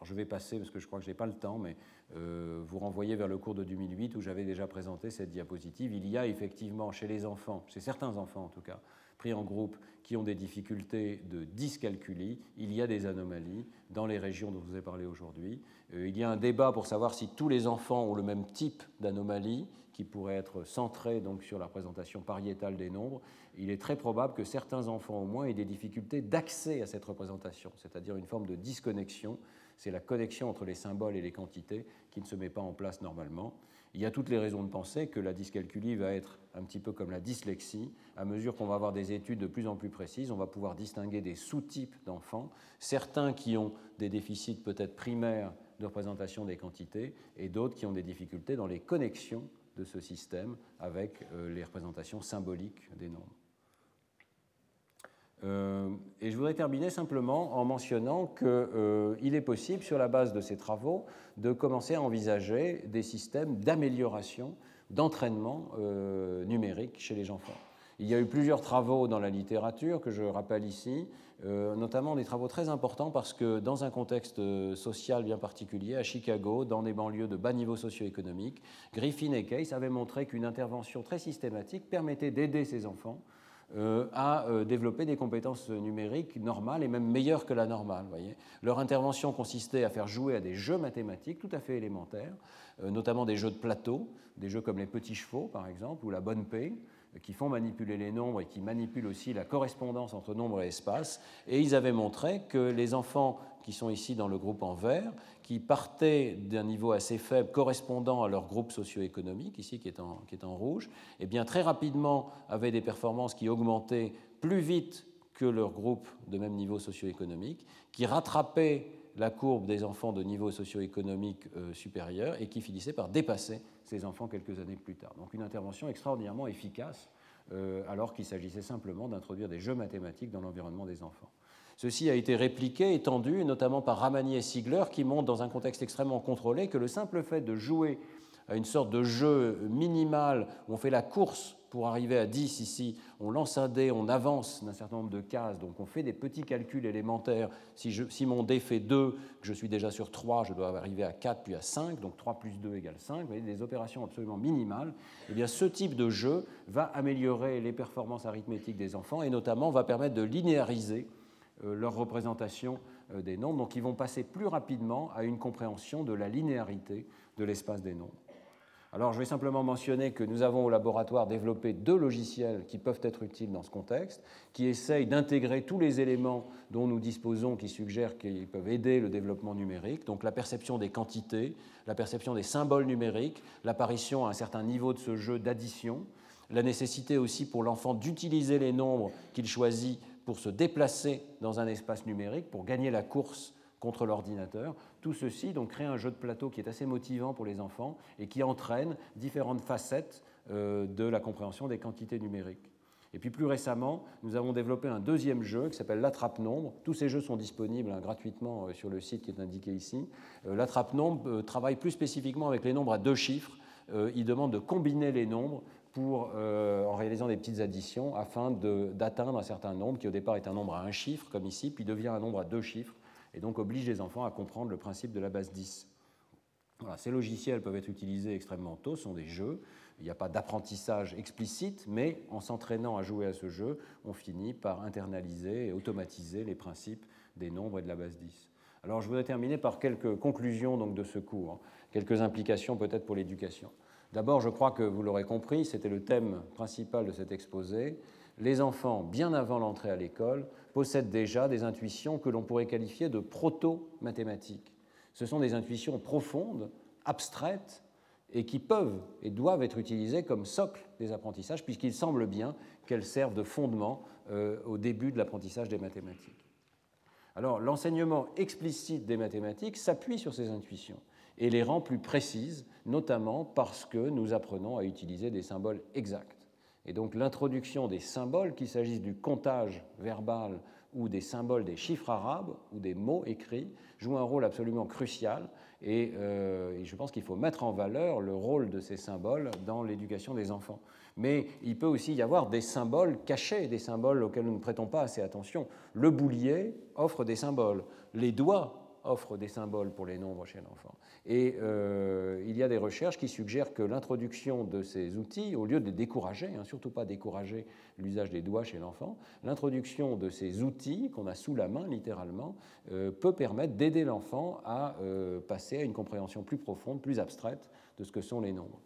Je 0.04 0.14
vais 0.14 0.26
passer, 0.26 0.58
parce 0.58 0.72
que 0.72 0.80
je 0.80 0.88
crois 0.88 1.00
que 1.00 1.06
je 1.06 1.12
n'ai 1.12 1.16
pas 1.16 1.26
le 1.26 1.34
temps, 1.34 1.58
mais 1.58 1.76
euh, 2.16 2.62
vous 2.66 2.80
renvoyez 2.80 3.16
vers 3.16 3.28
le 3.28 3.38
cours 3.38 3.56
de 3.56 3.64
2008 3.64 4.16
où 4.16 4.22
j'avais 4.22 4.46
déjà 4.46 4.68
présenté 4.68 5.10
cette 5.10 5.32
diapositive. 5.32 5.94
Il 5.94 6.08
y 6.08 6.18
a 6.18 6.28
effectivement 6.28 6.92
chez 6.92 7.08
les 7.08 7.26
enfants, 7.26 7.64
chez 7.68 7.80
certains 7.80 8.16
enfants 8.18 8.46
en 8.46 8.50
tout 8.50 8.62
cas, 8.62 8.80
pris 9.18 9.34
en 9.34 9.44
groupe 9.44 9.76
qui 10.04 10.16
ont 10.16 10.24
des 10.24 10.36
difficultés 10.36 11.22
de 11.30 11.44
dyscalculie, 11.44 12.40
il 12.58 12.72
y 12.72 12.82
a 12.82 12.88
des 12.88 13.06
anomalies 13.06 13.66
dans 13.90 14.06
les 14.06 14.20
régions 14.20 14.52
dont 14.52 14.62
je 14.62 14.72
vous 14.72 14.78
ai 14.78 14.82
parlé 14.82 15.06
aujourd'hui. 15.06 15.62
Euh, 15.94 16.08
il 16.08 16.18
y 16.18 16.24
a 16.24 16.30
un 16.30 16.38
débat 16.38 16.72
pour 16.72 16.86
savoir 16.86 17.14
si 17.14 17.28
tous 17.28 17.50
les 17.50 17.68
enfants 17.68 18.06
ont 18.06 18.16
le 18.16 18.24
même 18.24 18.46
type 18.46 18.84
d'anomalie 19.00 19.68
qui 19.92 20.04
pourrait 20.04 20.36
être 20.36 20.64
centré 20.64 21.20
donc 21.20 21.44
sur 21.44 21.58
la 21.58 21.66
représentation 21.66 22.22
pariétale 22.22 22.78
des 22.78 22.90
nombres. 22.90 23.20
Il 23.58 23.72
est 23.72 23.82
très 23.82 23.96
probable 23.96 24.36
que 24.36 24.44
certains 24.44 24.88
enfants 24.88 25.24
au 25.24 25.26
moins 25.26 25.46
aient 25.46 25.56
des 25.56 25.66
difficultés 25.66 26.22
d'accès 26.22 26.82
à 26.84 26.86
cette 26.86 27.04
représentation, 27.04 27.72
c'est-à-dire 27.78 28.16
une 28.16 28.28
forme 28.28 28.46
de 28.46 28.56
disconnexion 28.56 29.40
c'est 29.78 29.92
la 29.92 30.00
connexion 30.00 30.50
entre 30.50 30.66
les 30.66 30.76
symboles 30.76 31.16
et 31.16 31.22
les 31.22 31.32
quantités 31.32 31.86
qui 32.12 32.20
ne 32.20 32.26
se 32.26 32.36
met 32.36 32.50
pas 32.50 32.62
en 32.62 32.74
place 32.74 33.02
normalement. 33.02 33.54
Il 33.94 34.02
y 34.02 34.06
a 34.06 34.12
toutes 34.12 34.30
les 34.30 34.38
raisons 34.38 34.64
de 34.64 34.70
penser 34.70 35.08
que 35.08 35.20
la 35.20 35.34
dyscalculie 35.34 35.96
va 35.96 36.14
être 36.14 36.40
un 36.54 36.64
petit 36.64 36.80
peu 36.80 36.92
comme 36.92 37.10
la 37.10 37.20
dyslexie. 37.20 37.92
À 38.16 38.26
mesure 38.26 38.56
qu'on 38.56 38.68
va 38.68 38.76
avoir 38.76 38.92
des 38.92 39.14
études 39.14 39.40
de 39.40 39.48
plus 39.48 39.68
en 39.68 39.76
plus 39.76 39.90
précises, 39.90 40.30
on 40.30 40.36
va 40.36 40.46
pouvoir 40.46 40.76
distinguer 40.76 41.22
des 41.22 41.36
sous-types 41.36 41.96
d'enfants, 42.06 42.52
certains 42.80 43.34
qui 43.34 43.58
ont 43.58 43.74
des 43.98 44.10
déficits 44.10 44.62
peut-être 44.62 44.96
primaires 44.96 45.54
de 45.80 45.86
représentation 45.86 46.46
des 46.46 46.58
quantités 46.58 47.16
et 47.38 47.50
d'autres 47.50 47.76
qui 47.76 47.86
ont 47.86 47.92
des 47.92 48.04
difficultés 48.04 48.56
dans 48.56 48.68
les 48.68 48.80
connexions 48.80 49.48
de 49.78 49.84
ce 49.84 50.00
système 50.00 50.58
avec 50.80 51.26
euh, 51.34 51.54
les 51.54 51.64
représentations 51.64 52.22
symboliques 52.22 52.90
des 52.98 53.10
nombres. 53.10 53.36
Euh, 55.44 55.90
et 56.20 56.32
je 56.32 56.38
voudrais 56.38 56.56
terminer 56.56 56.90
simplement 56.90 57.58
en 57.58 57.66
mentionnant 57.66 58.28
qu'il 58.28 58.48
euh, 58.48 59.16
est 59.22 59.42
possible, 59.42 59.84
sur 59.84 59.98
la 59.98 60.08
base 60.08 60.34
de 60.34 60.42
ces 60.42 60.58
travaux, 60.58 61.06
de 61.38 61.52
commencer 61.52 61.96
à 61.96 62.02
envisager 62.02 62.84
des 62.88 63.04
systèmes 63.04 63.58
d'amélioration, 63.58 64.56
d'entraînement 64.90 65.70
euh, 65.78 66.44
numérique 66.46 67.00
chez 67.00 67.14
les 67.14 67.30
enfants. 67.30 67.54
Il 68.00 68.08
y 68.08 68.16
a 68.16 68.20
eu 68.20 68.26
plusieurs 68.26 68.62
travaux 68.62 69.08
dans 69.08 69.20
la 69.20 69.30
littérature 69.30 70.02
que 70.02 70.12
je 70.12 70.22
rappelle 70.22 70.66
ici, 70.66 71.08
notamment 71.44 72.16
des 72.16 72.24
travaux 72.24 72.48
très 72.48 72.70
importants 72.70 73.10
parce 73.10 73.34
que 73.34 73.60
dans 73.60 73.84
un 73.84 73.90
contexte 73.90 74.40
social 74.76 75.24
bien 75.24 75.40
particulier, 75.40 75.96
à 75.96 76.04
Chicago, 76.04 76.64
dans 76.64 76.84
des 76.84 76.94
banlieues 76.94 77.28
de 77.28 77.36
bas 77.36 77.54
niveau 77.54 77.76
socio-économique, 77.76 78.62
Griffin 78.94 79.32
et 79.32 79.46
Case 79.46 79.74
avaient 79.74 79.90
montré 79.90 80.28
qu'une 80.28 80.46
intervention 80.46 81.02
très 81.02 81.18
systématique 81.18 81.90
permettait 81.90 82.30
d'aider 82.30 82.66
ces 82.66 82.86
enfants 82.86 83.20
à 83.76 84.46
euh, 84.48 84.64
développer 84.64 85.06
des 85.06 85.18
compétences 85.18 85.70
numériques 85.70 86.38
normales 86.38 86.84
et 86.84 86.88
même 86.88 87.06
meilleures 87.06 87.46
que 87.46 87.54
la 87.54 87.66
normale. 87.66 88.06
Voyez. 88.10 88.36
Leur 88.64 88.80
intervention 88.80 89.34
consistait 89.34 89.84
à 89.84 89.90
faire 89.90 90.08
jouer 90.08 90.36
à 90.36 90.40
des 90.40 90.56
jeux 90.56 90.78
mathématiques 90.78 91.40
tout 91.40 91.50
à 91.52 91.60
fait 91.60 91.78
élémentaires, 91.78 92.34
euh, 92.84 92.90
notamment 92.90 93.26
des 93.26 93.36
jeux 93.36 93.52
de 93.52 93.58
plateau, 93.58 94.08
des 94.38 94.50
jeux 94.50 94.62
comme 94.62 94.78
les 94.78 94.86
petits 94.86 95.16
chevaux 95.16 95.48
par 95.48 95.68
exemple, 95.68 96.06
ou 96.06 96.10
la 96.10 96.22
bonne 96.22 96.46
paix, 96.46 96.74
qui 97.22 97.34
font 97.34 97.50
manipuler 97.50 97.98
les 97.98 98.12
nombres 98.12 98.42
et 98.42 98.46
qui 98.46 98.62
manipulent 98.62 99.08
aussi 99.08 99.34
la 99.34 99.44
correspondance 99.44 100.14
entre 100.14 100.34
nombre 100.34 100.62
et 100.62 100.68
espace. 100.68 101.20
Et 101.48 101.60
ils 101.60 101.76
avaient 101.76 101.92
montré 101.92 102.44
que 102.48 102.72
les 102.72 102.94
enfants 102.94 103.40
qui 103.64 103.74
sont 103.74 103.90
ici 103.90 104.16
dans 104.16 104.28
le 104.28 104.38
groupe 104.38 104.64
en 104.64 104.76
vert, 104.76 105.12
qui 105.48 105.60
partaient 105.62 106.34
d'un 106.34 106.66
niveau 106.66 106.92
assez 106.92 107.18
faible 107.18 107.52
correspondant 107.54 108.22
à 108.22 108.28
leur 108.28 108.48
groupe 108.48 108.74
socio-économique, 108.74 109.58
ici 109.58 109.80
qui 109.80 109.88
est, 109.88 110.02
en, 110.02 110.58
rouge, 110.58 110.90
eh 111.22 111.26
bien 111.26 111.46
très 111.46 111.62
rapidement 111.62 112.32
avaient 112.50 112.70
des 112.70 112.82
performances 112.82 113.34
qui 113.34 113.48
augmentaient 113.48 114.12
plus 114.42 114.60
vite 114.60 115.08
que 115.34 115.46
leur 115.46 115.72
groupe 115.72 116.10
de 116.28 116.38
même 116.38 116.52
niveau 116.52 116.80
socio-économique, 116.80 117.66
qui 117.94 118.06
rattrapaient 118.06 118.88
la 119.16 119.30
courbe 119.30 119.66
des 119.66 119.86
enfants 119.86 120.12
de 120.12 120.22
niveau 120.22 120.52
socio-économique 120.52 121.48
euh, 121.56 121.74
supérieur 121.74 122.36
et 122.42 122.48
qui 122.48 122.60
finissaient 122.60 122.92
par 122.92 123.08
dépasser 123.08 123.62
ces 123.86 124.04
enfants 124.04 124.28
quelques 124.28 124.60
années 124.60 124.76
plus 124.76 124.96
tard. 124.96 125.14
Donc 125.18 125.34
une 125.34 125.44
intervention 125.44 125.88
extraordinairement 125.88 126.48
efficace 126.48 127.10
euh, 127.54 127.86
alors 127.88 128.14
qu'il 128.14 128.26
s'agissait 128.26 128.62
simplement 128.62 129.08
d'introduire 129.08 129.48
des 129.48 129.62
jeux 129.62 129.76
mathématiques 129.76 130.30
dans 130.30 130.42
l'environnement 130.42 130.86
des 130.86 131.04
enfants. 131.04 131.32
Ceci 131.78 132.10
a 132.10 132.16
été 132.16 132.36
répliqué, 132.36 132.96
étendu, 132.96 133.46
notamment 133.46 133.84
par 133.84 134.00
Ramani 134.00 134.36
et 134.36 134.42
Sigler, 134.42 134.86
qui 134.92 135.04
montrent 135.04 135.28
dans 135.28 135.44
un 135.44 135.48
contexte 135.48 135.84
extrêmement 135.84 136.20
contrôlé 136.20 136.70
que 136.70 136.80
le 136.80 136.88
simple 136.88 137.22
fait 137.22 137.42
de 137.42 137.56
jouer 137.56 138.00
à 138.48 138.56
une 138.56 138.66
sorte 138.66 138.90
de 138.90 139.04
jeu 139.04 139.60
minimal 139.70 140.48
où 140.68 140.74
on 140.74 140.78
fait 140.78 140.90
la 140.90 141.04
course 141.04 141.56
pour 141.70 141.86
arriver 141.86 142.18
à 142.18 142.26
10 142.26 142.62
ici, 142.62 142.96
on 143.20 143.30
lance 143.30 143.60
un 143.60 143.68
dé, 143.68 143.92
on 143.92 144.08
avance 144.08 144.64
d'un 144.64 144.74
certain 144.74 144.96
nombre 144.96 145.12
de 145.12 145.22
cases, 145.22 145.60
donc 145.60 145.80
on 145.80 145.86
fait 145.86 146.02
des 146.02 146.14
petits 146.14 146.44
calculs 146.44 146.86
élémentaires. 146.86 147.50
Si, 147.76 148.26
mon 148.26 148.42
dé 148.42 148.60
fait 148.60 148.80
2, 148.80 149.12
que 149.12 149.18
je 149.44 149.54
suis 149.54 149.70
déjà 149.70 149.92
sur 149.92 150.10
3, 150.10 150.46
je 150.46 150.54
dois 150.54 150.76
arriver 150.76 151.04
à 151.04 151.12
4 151.12 151.44
puis 151.44 151.54
à 151.54 151.62
5, 151.62 152.00
donc 152.00 152.18
3 152.18 152.40
plus 152.40 152.58
2 152.58 152.78
égale 152.78 152.96
5, 152.98 153.22
vous 153.22 153.28
voyez, 153.28 153.42
des 153.42 153.62
opérations 153.62 154.04
absolument 154.04 154.38
minimales. 154.38 154.96
Eh 155.30 155.34
bien, 155.34 155.46
ce 155.46 155.66
type 155.66 155.96
de 155.96 156.10
jeu 156.10 156.48
va 156.70 156.86
améliorer 156.86 157.62
les 157.62 157.74
performances 157.74 158.26
arithmétiques 158.26 158.78
des 158.78 158.96
enfants 158.96 159.22
et 159.22 159.30
notamment 159.30 159.70
va 159.70 159.84
permettre 159.84 160.16
de 160.16 160.24
linéariser 160.24 161.06
leur 161.64 161.96
représentation 161.96 162.80
euh, 163.14 163.22
des 163.22 163.38
nombres, 163.38 163.58
donc 163.58 163.76
ils 163.76 163.82
vont 163.82 163.94
passer 163.94 164.24
plus 164.24 164.48
rapidement 164.48 165.12
à 165.16 165.24
une 165.24 165.38
compréhension 165.38 166.04
de 166.04 166.14
la 166.14 166.30
linéarité 166.30 167.08
de 167.38 167.44
l'espace 167.44 167.82
des 167.82 167.94
nombres. 167.94 168.14
Alors 168.94 169.12
je 169.12 169.20
vais 169.20 169.26
simplement 169.26 169.64
mentionner 169.64 170.12
que 170.12 170.24
nous 170.24 170.44
avons 170.44 170.66
au 170.66 170.70
laboratoire 170.70 171.28
développé 171.28 171.74
deux 171.74 171.98
logiciels 171.98 172.64
qui 172.68 172.78
peuvent 172.78 173.02
être 173.04 173.22
utiles 173.24 173.52
dans 173.52 173.62
ce 173.62 173.70
contexte, 173.70 174.24
qui 174.54 174.66
essayent 174.66 175.06
d'intégrer 175.06 175.64
tous 175.64 175.78
les 175.78 176.00
éléments 176.00 176.48
dont 176.72 176.88
nous 176.88 177.00
disposons, 177.00 177.58
qui 177.58 177.68
suggèrent 177.68 178.18
qu'ils 178.18 178.48
peuvent 178.48 178.70
aider 178.70 179.00
le 179.00 179.10
développement 179.10 179.56
numérique, 179.56 180.06
donc 180.06 180.24
la 180.24 180.32
perception 180.32 180.78
des 180.78 180.90
quantités, 180.90 181.56
la 181.86 181.96
perception 181.96 182.34
des 182.34 182.44
symboles 182.44 182.86
numériques, 182.86 183.44
l'apparition 183.66 184.26
à 184.26 184.30
un 184.30 184.34
certain 184.34 184.64
niveau 184.64 184.94
de 184.94 185.00
ce 185.00 185.16
jeu 185.16 185.38
d'addition, 185.38 186.06
la 186.50 186.64
nécessité 186.64 187.18
aussi 187.18 187.50
pour 187.50 187.64
l'enfant 187.64 187.94
d'utiliser 187.94 188.58
les 188.58 188.72
nombres 188.72 189.12
qu'il 189.34 189.48
choisit 189.48 190.00
pour 190.28 190.40
se 190.40 190.50
déplacer 190.50 191.24
dans 191.40 191.62
un 191.62 191.68
espace 191.68 192.06
numérique, 192.06 192.52
pour 192.52 192.66
gagner 192.66 192.92
la 192.92 193.02
course 193.02 193.54
contre 193.80 194.06
l'ordinateur. 194.06 194.76
Tout 195.00 195.14
ceci 195.14 195.54
donc 195.54 195.70
crée 195.70 195.86
un 195.86 195.96
jeu 195.96 196.12
de 196.12 196.18
plateau 196.18 196.50
qui 196.50 196.60
est 196.60 196.68
assez 196.68 196.86
motivant 196.86 197.34
pour 197.34 197.46
les 197.46 197.62
enfants 197.62 197.98
et 198.20 198.28
qui 198.28 198.44
entraîne 198.44 198.98
différentes 199.16 199.62
facettes 199.62 200.22
euh, 200.52 200.86
de 200.86 201.06
la 201.06 201.22
compréhension 201.22 201.70
des 201.70 201.78
quantités 201.78 202.20
numériques. 202.20 202.74
Et 203.14 203.20
puis 203.20 203.30
plus 203.30 203.46
récemment, 203.46 204.04
nous 204.22 204.36
avons 204.36 204.52
développé 204.52 204.90
un 204.90 205.00
deuxième 205.00 205.44
jeu 205.44 205.70
qui 205.70 205.78
s'appelle 205.78 206.02
l'attrape-nombre. 206.02 206.74
Tous 206.84 206.94
ces 206.94 207.08
jeux 207.08 207.22
sont 207.22 207.38
disponibles 207.38 207.90
hein, 207.90 208.02
gratuitement 208.02 208.68
euh, 208.68 208.74
sur 208.74 208.90
le 208.90 209.00
site 209.00 209.22
qui 209.22 209.32
est 209.32 209.40
indiqué 209.40 209.74
ici. 209.74 210.10
Euh, 210.46 210.58
l'attrape-nombre 210.58 211.42
travaille 211.44 211.78
plus 211.78 211.92
spécifiquement 211.92 212.50
avec 212.50 212.66
les 212.66 212.74
nombres 212.74 212.92
à 212.92 212.98
deux 212.98 213.16
chiffres. 213.16 213.58
il 214.14 214.26
demande 214.26 214.52
de 214.52 214.60
combiner 214.60 215.14
les 215.14 215.26
nombres 215.26 215.64
pour, 215.98 216.36
en 216.36 216.96
réalisant 216.96 217.28
des 217.28 217.38
petites 217.38 217.60
additions 217.60 218.16
afin 218.16 218.52
d'atteindre 218.52 219.40
un 219.40 219.42
certain 219.42 219.74
nombre 219.74 219.98
qui 219.98 220.08
au 220.08 220.12
départ 220.12 220.36
est 220.36 220.48
un 220.48 220.54
nombre 220.54 220.76
à 220.76 220.84
un 220.84 220.92
chiffre, 220.92 221.28
comme 221.32 221.48
ici, 221.48 221.72
puis 221.72 221.86
devient 221.86 222.10
un 222.10 222.20
nombre 222.20 222.40
à 222.40 222.44
deux 222.44 222.62
chiffres, 222.62 222.94
et 223.34 223.40
donc 223.40 223.58
oblige 223.58 223.88
les 223.88 224.00
enfants 224.00 224.24
à 224.24 224.30
comprendre 224.30 224.70
le 224.70 224.78
principe 224.78 225.12
de 225.12 225.20
la 225.20 225.30
base 225.30 225.52
10. 225.52 225.88
ces 226.98 227.10
logiciels 227.10 227.64
peuvent 227.64 227.76
être 227.76 227.90
utilisés 227.90 228.36
extrêmement 228.36 228.76
tôt, 228.76 228.96
ce 228.96 229.04
sont 229.04 229.16
des 229.16 229.26
jeux. 229.26 229.60
Il 230.00 230.04
n'y 230.04 230.12
a 230.12 230.16
pas 230.16 230.30
d'apprentissage 230.30 231.16
explicite, 231.16 231.86
mais 231.88 232.22
en 232.30 232.42
s'entraînant 232.42 232.98
à 232.98 233.02
jouer 233.02 233.26
à 233.26 233.34
ce 233.34 233.50
jeu, 233.50 233.80
on 234.06 234.14
finit 234.14 234.54
par 234.54 234.84
internaliser 234.84 235.70
et 235.70 235.72
automatiser 235.72 236.44
les 236.44 236.54
principes 236.54 237.08
des 237.38 237.50
nombres 237.50 237.80
et 237.80 237.82
de 237.82 237.88
la 237.88 237.96
base 237.96 238.16
10. 238.18 238.52
Alors 238.84 239.02
je 239.02 239.08
voudrais 239.08 239.24
terminer 239.24 239.58
par 239.58 239.80
quelques 239.80 240.16
conclusions 240.20 240.78
donc, 240.78 240.94
de 240.94 241.04
ce 241.04 241.18
cours, 241.18 241.54
hein. 241.54 241.60
quelques 241.90 242.22
implications 242.22 242.78
peut-être 242.78 243.08
pour 243.08 243.16
l'éducation. 243.16 243.72
D'abord, 244.14 244.42
je 244.42 244.50
crois 244.50 244.72
que 244.72 244.84
vous 244.84 245.04
l'aurez 245.04 245.24
compris, 245.24 245.66
c'était 245.66 245.90
le 245.90 246.04
thème 246.04 246.42
principal 246.56 247.06
de 247.06 247.12
cet 247.12 247.32
exposé. 247.32 248.00
Les 248.38 248.62
enfants, 248.62 249.04
bien 249.04 249.34
avant 249.34 249.60
l'entrée 249.60 249.90
à 249.90 249.96
l'école, 249.96 250.48
possèdent 250.74 251.10
déjà 251.10 251.48
des 251.48 251.64
intuitions 251.64 252.18
que 252.18 252.30
l'on 252.30 252.44
pourrait 252.44 252.68
qualifier 252.68 253.10
de 253.10 253.20
proto-mathématiques. 253.20 254.74
Ce 255.14 255.26
sont 255.26 255.40
des 255.40 255.54
intuitions 255.54 256.00
profondes, 256.00 256.70
abstraites, 257.06 257.84
et 258.34 258.46
qui 258.46 258.60
peuvent 258.60 259.02
et 259.22 259.30
doivent 259.30 259.64
être 259.64 259.78
utilisées 259.78 260.24
comme 260.24 260.46
socle 260.46 260.86
des 261.00 261.12
apprentissages, 261.12 261.64
puisqu'il 261.64 261.94
semble 261.94 262.28
bien 262.28 262.56
qu'elles 262.86 263.06
servent 263.06 263.34
de 263.34 263.44
fondement 263.44 264.04
euh, 264.30 264.60
au 264.66 264.78
début 264.78 265.12
de 265.12 265.18
l'apprentissage 265.18 265.70
des 265.70 265.78
mathématiques. 265.78 266.46
Alors, 267.36 267.60
l'enseignement 267.60 268.28
explicite 268.36 269.06
des 269.06 269.18
mathématiques 269.18 269.78
s'appuie 269.78 270.20
sur 270.20 270.34
ces 270.34 270.50
intuitions 270.50 271.00
et 271.38 271.50
les 271.50 271.64
rend 271.64 271.82
plus 271.82 272.00
précises, 272.00 272.66
notamment 272.86 273.46
parce 273.46 273.86
que 273.86 274.10
nous 274.10 274.34
apprenons 274.34 274.78
à 274.78 274.84
utiliser 274.84 275.32
des 275.32 275.44
symboles 275.44 275.82
exacts. 275.94 276.38
Et 276.86 276.94
donc 276.94 277.16
l'introduction 277.16 277.88
des 277.88 278.00
symboles, 278.00 278.56
qu'il 278.56 278.68
s'agisse 278.68 279.02
du 279.02 279.14
comptage 279.14 279.84
verbal 280.00 280.60
ou 280.94 281.10
des 281.10 281.22
symboles 281.22 281.66
des 281.66 281.76
chiffres 281.76 282.10
arabes 282.10 282.56
ou 282.72 282.80
des 282.80 282.96
mots 282.96 283.24
écrits, 283.26 283.74
joue 283.98 284.18
un 284.18 284.24
rôle 284.24 284.46
absolument 284.46 284.86
crucial 284.86 285.50
euh, 285.86 286.80
et, 286.80 286.86
je 286.86 286.96
pense 286.96 287.12
qu'il 287.12 287.24
faut 287.24 287.36
mettre 287.36 287.64
en 287.64 287.72
valeur 287.72 288.20
le 288.20 288.34
rôle 288.34 288.70
de 288.70 288.80
ces 288.80 288.98
symboles 288.98 289.52
dans 289.66 289.84
l'éducation 289.84 290.34
des 290.34 290.52
enfants. 290.52 290.80
Mais 291.18 291.48
il 291.64 291.78
peut 291.78 291.88
aussi 291.88 292.14
y 292.14 292.22
avoir 292.22 292.50
des 292.50 292.62
symboles 292.62 293.18
cachés, 293.26 293.68
des 293.68 293.80
symboles 293.80 294.24
auxquels 294.24 294.46
nous 294.46 294.54
ne 294.54 294.60
prêtons 294.60 294.86
pas 294.86 295.02
assez 295.02 295.22
attention. 295.22 295.68
Le 295.94 296.12
boulier 296.12 296.76
offre 296.96 297.24
des 297.24 297.36
symboles, 297.36 297.84
les 298.14 298.32
doigts 298.32 298.77
offre 299.08 299.38
des 299.38 299.48
symboles 299.48 299.92
pour 299.92 300.06
les 300.06 300.18
nombres 300.18 300.46
chez 300.46 300.60
l'enfant. 300.60 300.96
Et 301.26 301.56
euh, 301.62 302.44
il 302.48 302.56
y 302.56 302.64
a 302.64 302.68
des 302.68 302.78
recherches 302.78 303.18
qui 303.18 303.28
suggèrent 303.28 303.74
que 303.74 303.84
l'introduction 303.84 304.64
de 304.64 304.84
ces 304.84 305.16
outils, 305.16 305.56
au 305.56 305.66
lieu 305.66 305.80
de 305.80 305.92
décourager, 305.92 306.50
hein, 306.58 306.64
surtout 306.64 306.90
pas 306.90 307.06
décourager 307.06 307.66
l'usage 307.98 308.30
des 308.30 308.42
doigts 308.42 308.64
chez 308.64 308.80
l'enfant, 308.80 309.18
l'introduction 309.44 310.16
de 310.16 310.30
ces 310.30 310.64
outils 310.64 311.10
qu'on 311.12 311.28
a 311.28 311.36
sous 311.36 311.56
la 311.56 311.68
main 311.68 311.88
littéralement 311.88 312.56
euh, 312.92 313.12
peut 313.12 313.34
permettre 313.34 313.74
d'aider 313.74 314.04
l'enfant 314.04 314.62
à 314.66 314.96
euh, 315.02 315.40
passer 315.40 315.80
à 315.80 315.84
une 315.84 315.94
compréhension 315.94 316.44
plus 316.44 316.58
profonde, 316.58 317.02
plus 317.02 317.20
abstraite 317.20 317.70
de 317.98 318.04
ce 318.04 318.12
que 318.12 318.22
sont 318.22 318.42
les 318.42 318.52
nombres. 318.52 318.80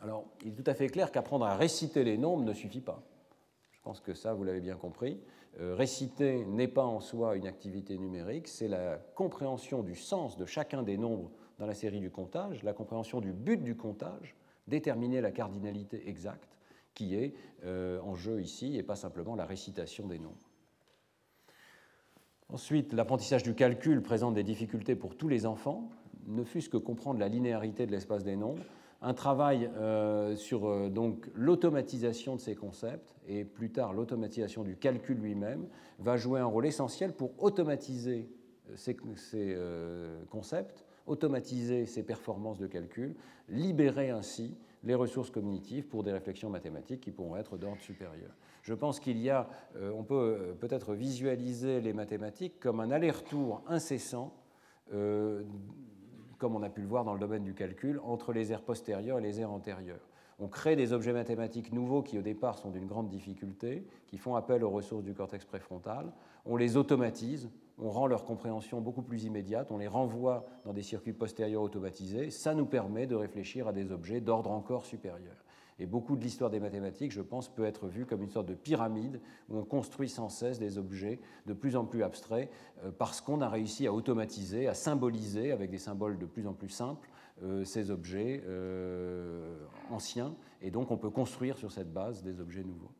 Alors, 0.00 0.26
il 0.44 0.52
est 0.52 0.62
tout 0.62 0.70
à 0.70 0.74
fait 0.74 0.88
clair 0.88 1.10
qu'apprendre 1.10 1.44
à 1.44 1.56
réciter 1.56 2.04
les 2.04 2.18
nombres 2.18 2.44
ne 2.44 2.52
suffit 2.52 2.80
pas. 2.80 3.02
Je 3.72 3.80
pense 3.82 4.00
que 4.00 4.14
ça, 4.14 4.34
vous 4.34 4.44
l'avez 4.44 4.60
bien 4.60 4.76
compris. 4.76 5.20
Euh, 5.60 5.74
réciter 5.74 6.44
n'est 6.44 6.68
pas 6.68 6.84
en 6.84 7.00
soi 7.00 7.36
une 7.36 7.46
activité 7.46 7.98
numérique, 7.98 8.48
c'est 8.48 8.68
la 8.68 8.98
compréhension 9.14 9.82
du 9.82 9.96
sens 9.96 10.36
de 10.36 10.46
chacun 10.46 10.82
des 10.82 10.96
nombres 10.96 11.30
dans 11.58 11.66
la 11.66 11.74
série 11.74 12.00
du 12.00 12.10
comptage, 12.10 12.62
la 12.62 12.72
compréhension 12.72 13.20
du 13.20 13.32
but 13.32 13.62
du 13.62 13.76
comptage, 13.76 14.36
déterminer 14.68 15.20
la 15.20 15.32
cardinalité 15.32 16.08
exacte 16.08 16.56
qui 16.94 17.14
est 17.14 17.34
euh, 17.64 18.00
en 18.02 18.14
jeu 18.14 18.40
ici 18.40 18.76
et 18.76 18.82
pas 18.82 18.96
simplement 18.96 19.34
la 19.34 19.46
récitation 19.46 20.06
des 20.06 20.18
nombres. 20.18 20.48
Ensuite, 22.50 22.92
l'apprentissage 22.92 23.42
du 23.42 23.54
calcul 23.54 24.02
présente 24.02 24.34
des 24.34 24.42
difficultés 24.42 24.96
pour 24.96 25.16
tous 25.16 25.28
les 25.28 25.44
enfants, 25.44 25.90
ne 26.26 26.44
fût-ce 26.44 26.68
que 26.68 26.76
comprendre 26.76 27.20
la 27.20 27.28
linéarité 27.28 27.86
de 27.86 27.92
l'espace 27.92 28.24
des 28.24 28.36
nombres, 28.36 28.62
un 29.00 29.14
travail 29.14 29.70
euh, 29.76 30.34
sur 30.36 30.66
euh, 30.66 30.88
donc 30.88 31.28
l'automatisation 31.34 32.34
de 32.34 32.40
ces 32.40 32.54
concepts 32.54 33.14
et 33.26 33.44
plus 33.44 33.70
tard 33.70 33.92
l'automatisation 33.92 34.64
du 34.64 34.76
calcul 34.76 35.18
lui-même 35.18 35.68
va 35.98 36.16
jouer 36.16 36.40
un 36.40 36.46
rôle 36.46 36.66
essentiel 36.66 37.12
pour 37.12 37.30
automatiser 37.42 38.28
euh, 38.70 38.76
ces, 38.76 38.96
concepts, 40.30 40.84
automatiser 41.06 41.86
ces 41.86 42.02
performances 42.02 42.58
de 42.58 42.66
calcul, 42.66 43.14
libérer 43.48 44.10
ainsi 44.10 44.56
les 44.84 44.94
ressources 44.94 45.30
cognitives 45.30 45.86
pour 45.86 46.02
des 46.02 46.12
réflexions 46.12 46.50
mathématiques 46.50 47.00
qui 47.00 47.10
pourront 47.10 47.36
être 47.36 47.56
d'ordre 47.56 47.80
supérieur. 47.80 48.30
Je 48.62 48.74
pense 48.74 49.00
qu'il 49.00 49.18
y 49.18 49.28
a, 49.30 49.48
on 49.94 50.04
peut 50.04 50.54
peut-être 50.60 50.94
visualiser 50.94 51.80
les 51.80 51.92
mathématiques 51.92 52.60
comme 52.60 52.78
un 52.78 52.92
aller-retour 52.92 53.62
incessant 53.66 54.34
comme 56.38 56.56
on 56.56 56.62
a 56.62 56.70
pu 56.70 56.80
le 56.80 56.86
voir 56.86 57.04
dans 57.04 57.14
le 57.14 57.20
domaine 57.20 57.44
du 57.44 57.54
calcul, 57.54 58.00
entre 58.04 58.32
les 58.32 58.52
aires 58.52 58.62
postérieures 58.62 59.18
et 59.18 59.22
les 59.22 59.40
aires 59.40 59.52
antérieures. 59.52 60.08
On 60.40 60.46
crée 60.46 60.76
des 60.76 60.92
objets 60.92 61.12
mathématiques 61.12 61.72
nouveaux 61.72 62.02
qui 62.02 62.16
au 62.16 62.22
départ 62.22 62.58
sont 62.58 62.70
d'une 62.70 62.86
grande 62.86 63.08
difficulté, 63.08 63.84
qui 64.06 64.18
font 64.18 64.36
appel 64.36 64.62
aux 64.62 64.70
ressources 64.70 65.02
du 65.02 65.12
cortex 65.12 65.44
préfrontal. 65.44 66.12
On 66.46 66.56
les 66.56 66.76
automatise, 66.76 67.50
on 67.76 67.90
rend 67.90 68.06
leur 68.06 68.24
compréhension 68.24 68.80
beaucoup 68.80 69.02
plus 69.02 69.24
immédiate, 69.24 69.72
on 69.72 69.78
les 69.78 69.88
renvoie 69.88 70.46
dans 70.64 70.72
des 70.72 70.82
circuits 70.82 71.12
postérieurs 71.12 71.62
automatisés. 71.62 72.30
Ça 72.30 72.54
nous 72.54 72.66
permet 72.66 73.08
de 73.08 73.16
réfléchir 73.16 73.66
à 73.66 73.72
des 73.72 73.90
objets 73.90 74.20
d'ordre 74.20 74.52
encore 74.52 74.86
supérieur. 74.86 75.34
Et 75.80 75.86
beaucoup 75.86 76.16
de 76.16 76.22
l'histoire 76.22 76.50
des 76.50 76.58
mathématiques, 76.58 77.12
je 77.12 77.20
pense, 77.20 77.48
peut 77.48 77.64
être 77.64 77.86
vue 77.86 78.04
comme 78.04 78.22
une 78.22 78.30
sorte 78.30 78.46
de 78.46 78.54
pyramide 78.54 79.20
où 79.48 79.58
on 79.58 79.64
construit 79.64 80.08
sans 80.08 80.28
cesse 80.28 80.58
des 80.58 80.76
objets 80.76 81.20
de 81.46 81.52
plus 81.52 81.76
en 81.76 81.84
plus 81.84 82.02
abstraits 82.02 82.50
euh, 82.84 82.90
parce 82.90 83.20
qu'on 83.20 83.40
a 83.40 83.48
réussi 83.48 83.86
à 83.86 83.92
automatiser, 83.92 84.66
à 84.66 84.74
symboliser 84.74 85.52
avec 85.52 85.70
des 85.70 85.78
symboles 85.78 86.18
de 86.18 86.26
plus 86.26 86.46
en 86.46 86.52
plus 86.52 86.68
simples 86.68 87.08
euh, 87.44 87.64
ces 87.64 87.92
objets 87.92 88.42
euh, 88.46 89.56
anciens. 89.90 90.34
Et 90.62 90.72
donc 90.72 90.90
on 90.90 90.96
peut 90.96 91.10
construire 91.10 91.56
sur 91.56 91.70
cette 91.70 91.92
base 91.92 92.24
des 92.24 92.40
objets 92.40 92.64
nouveaux. 92.64 92.90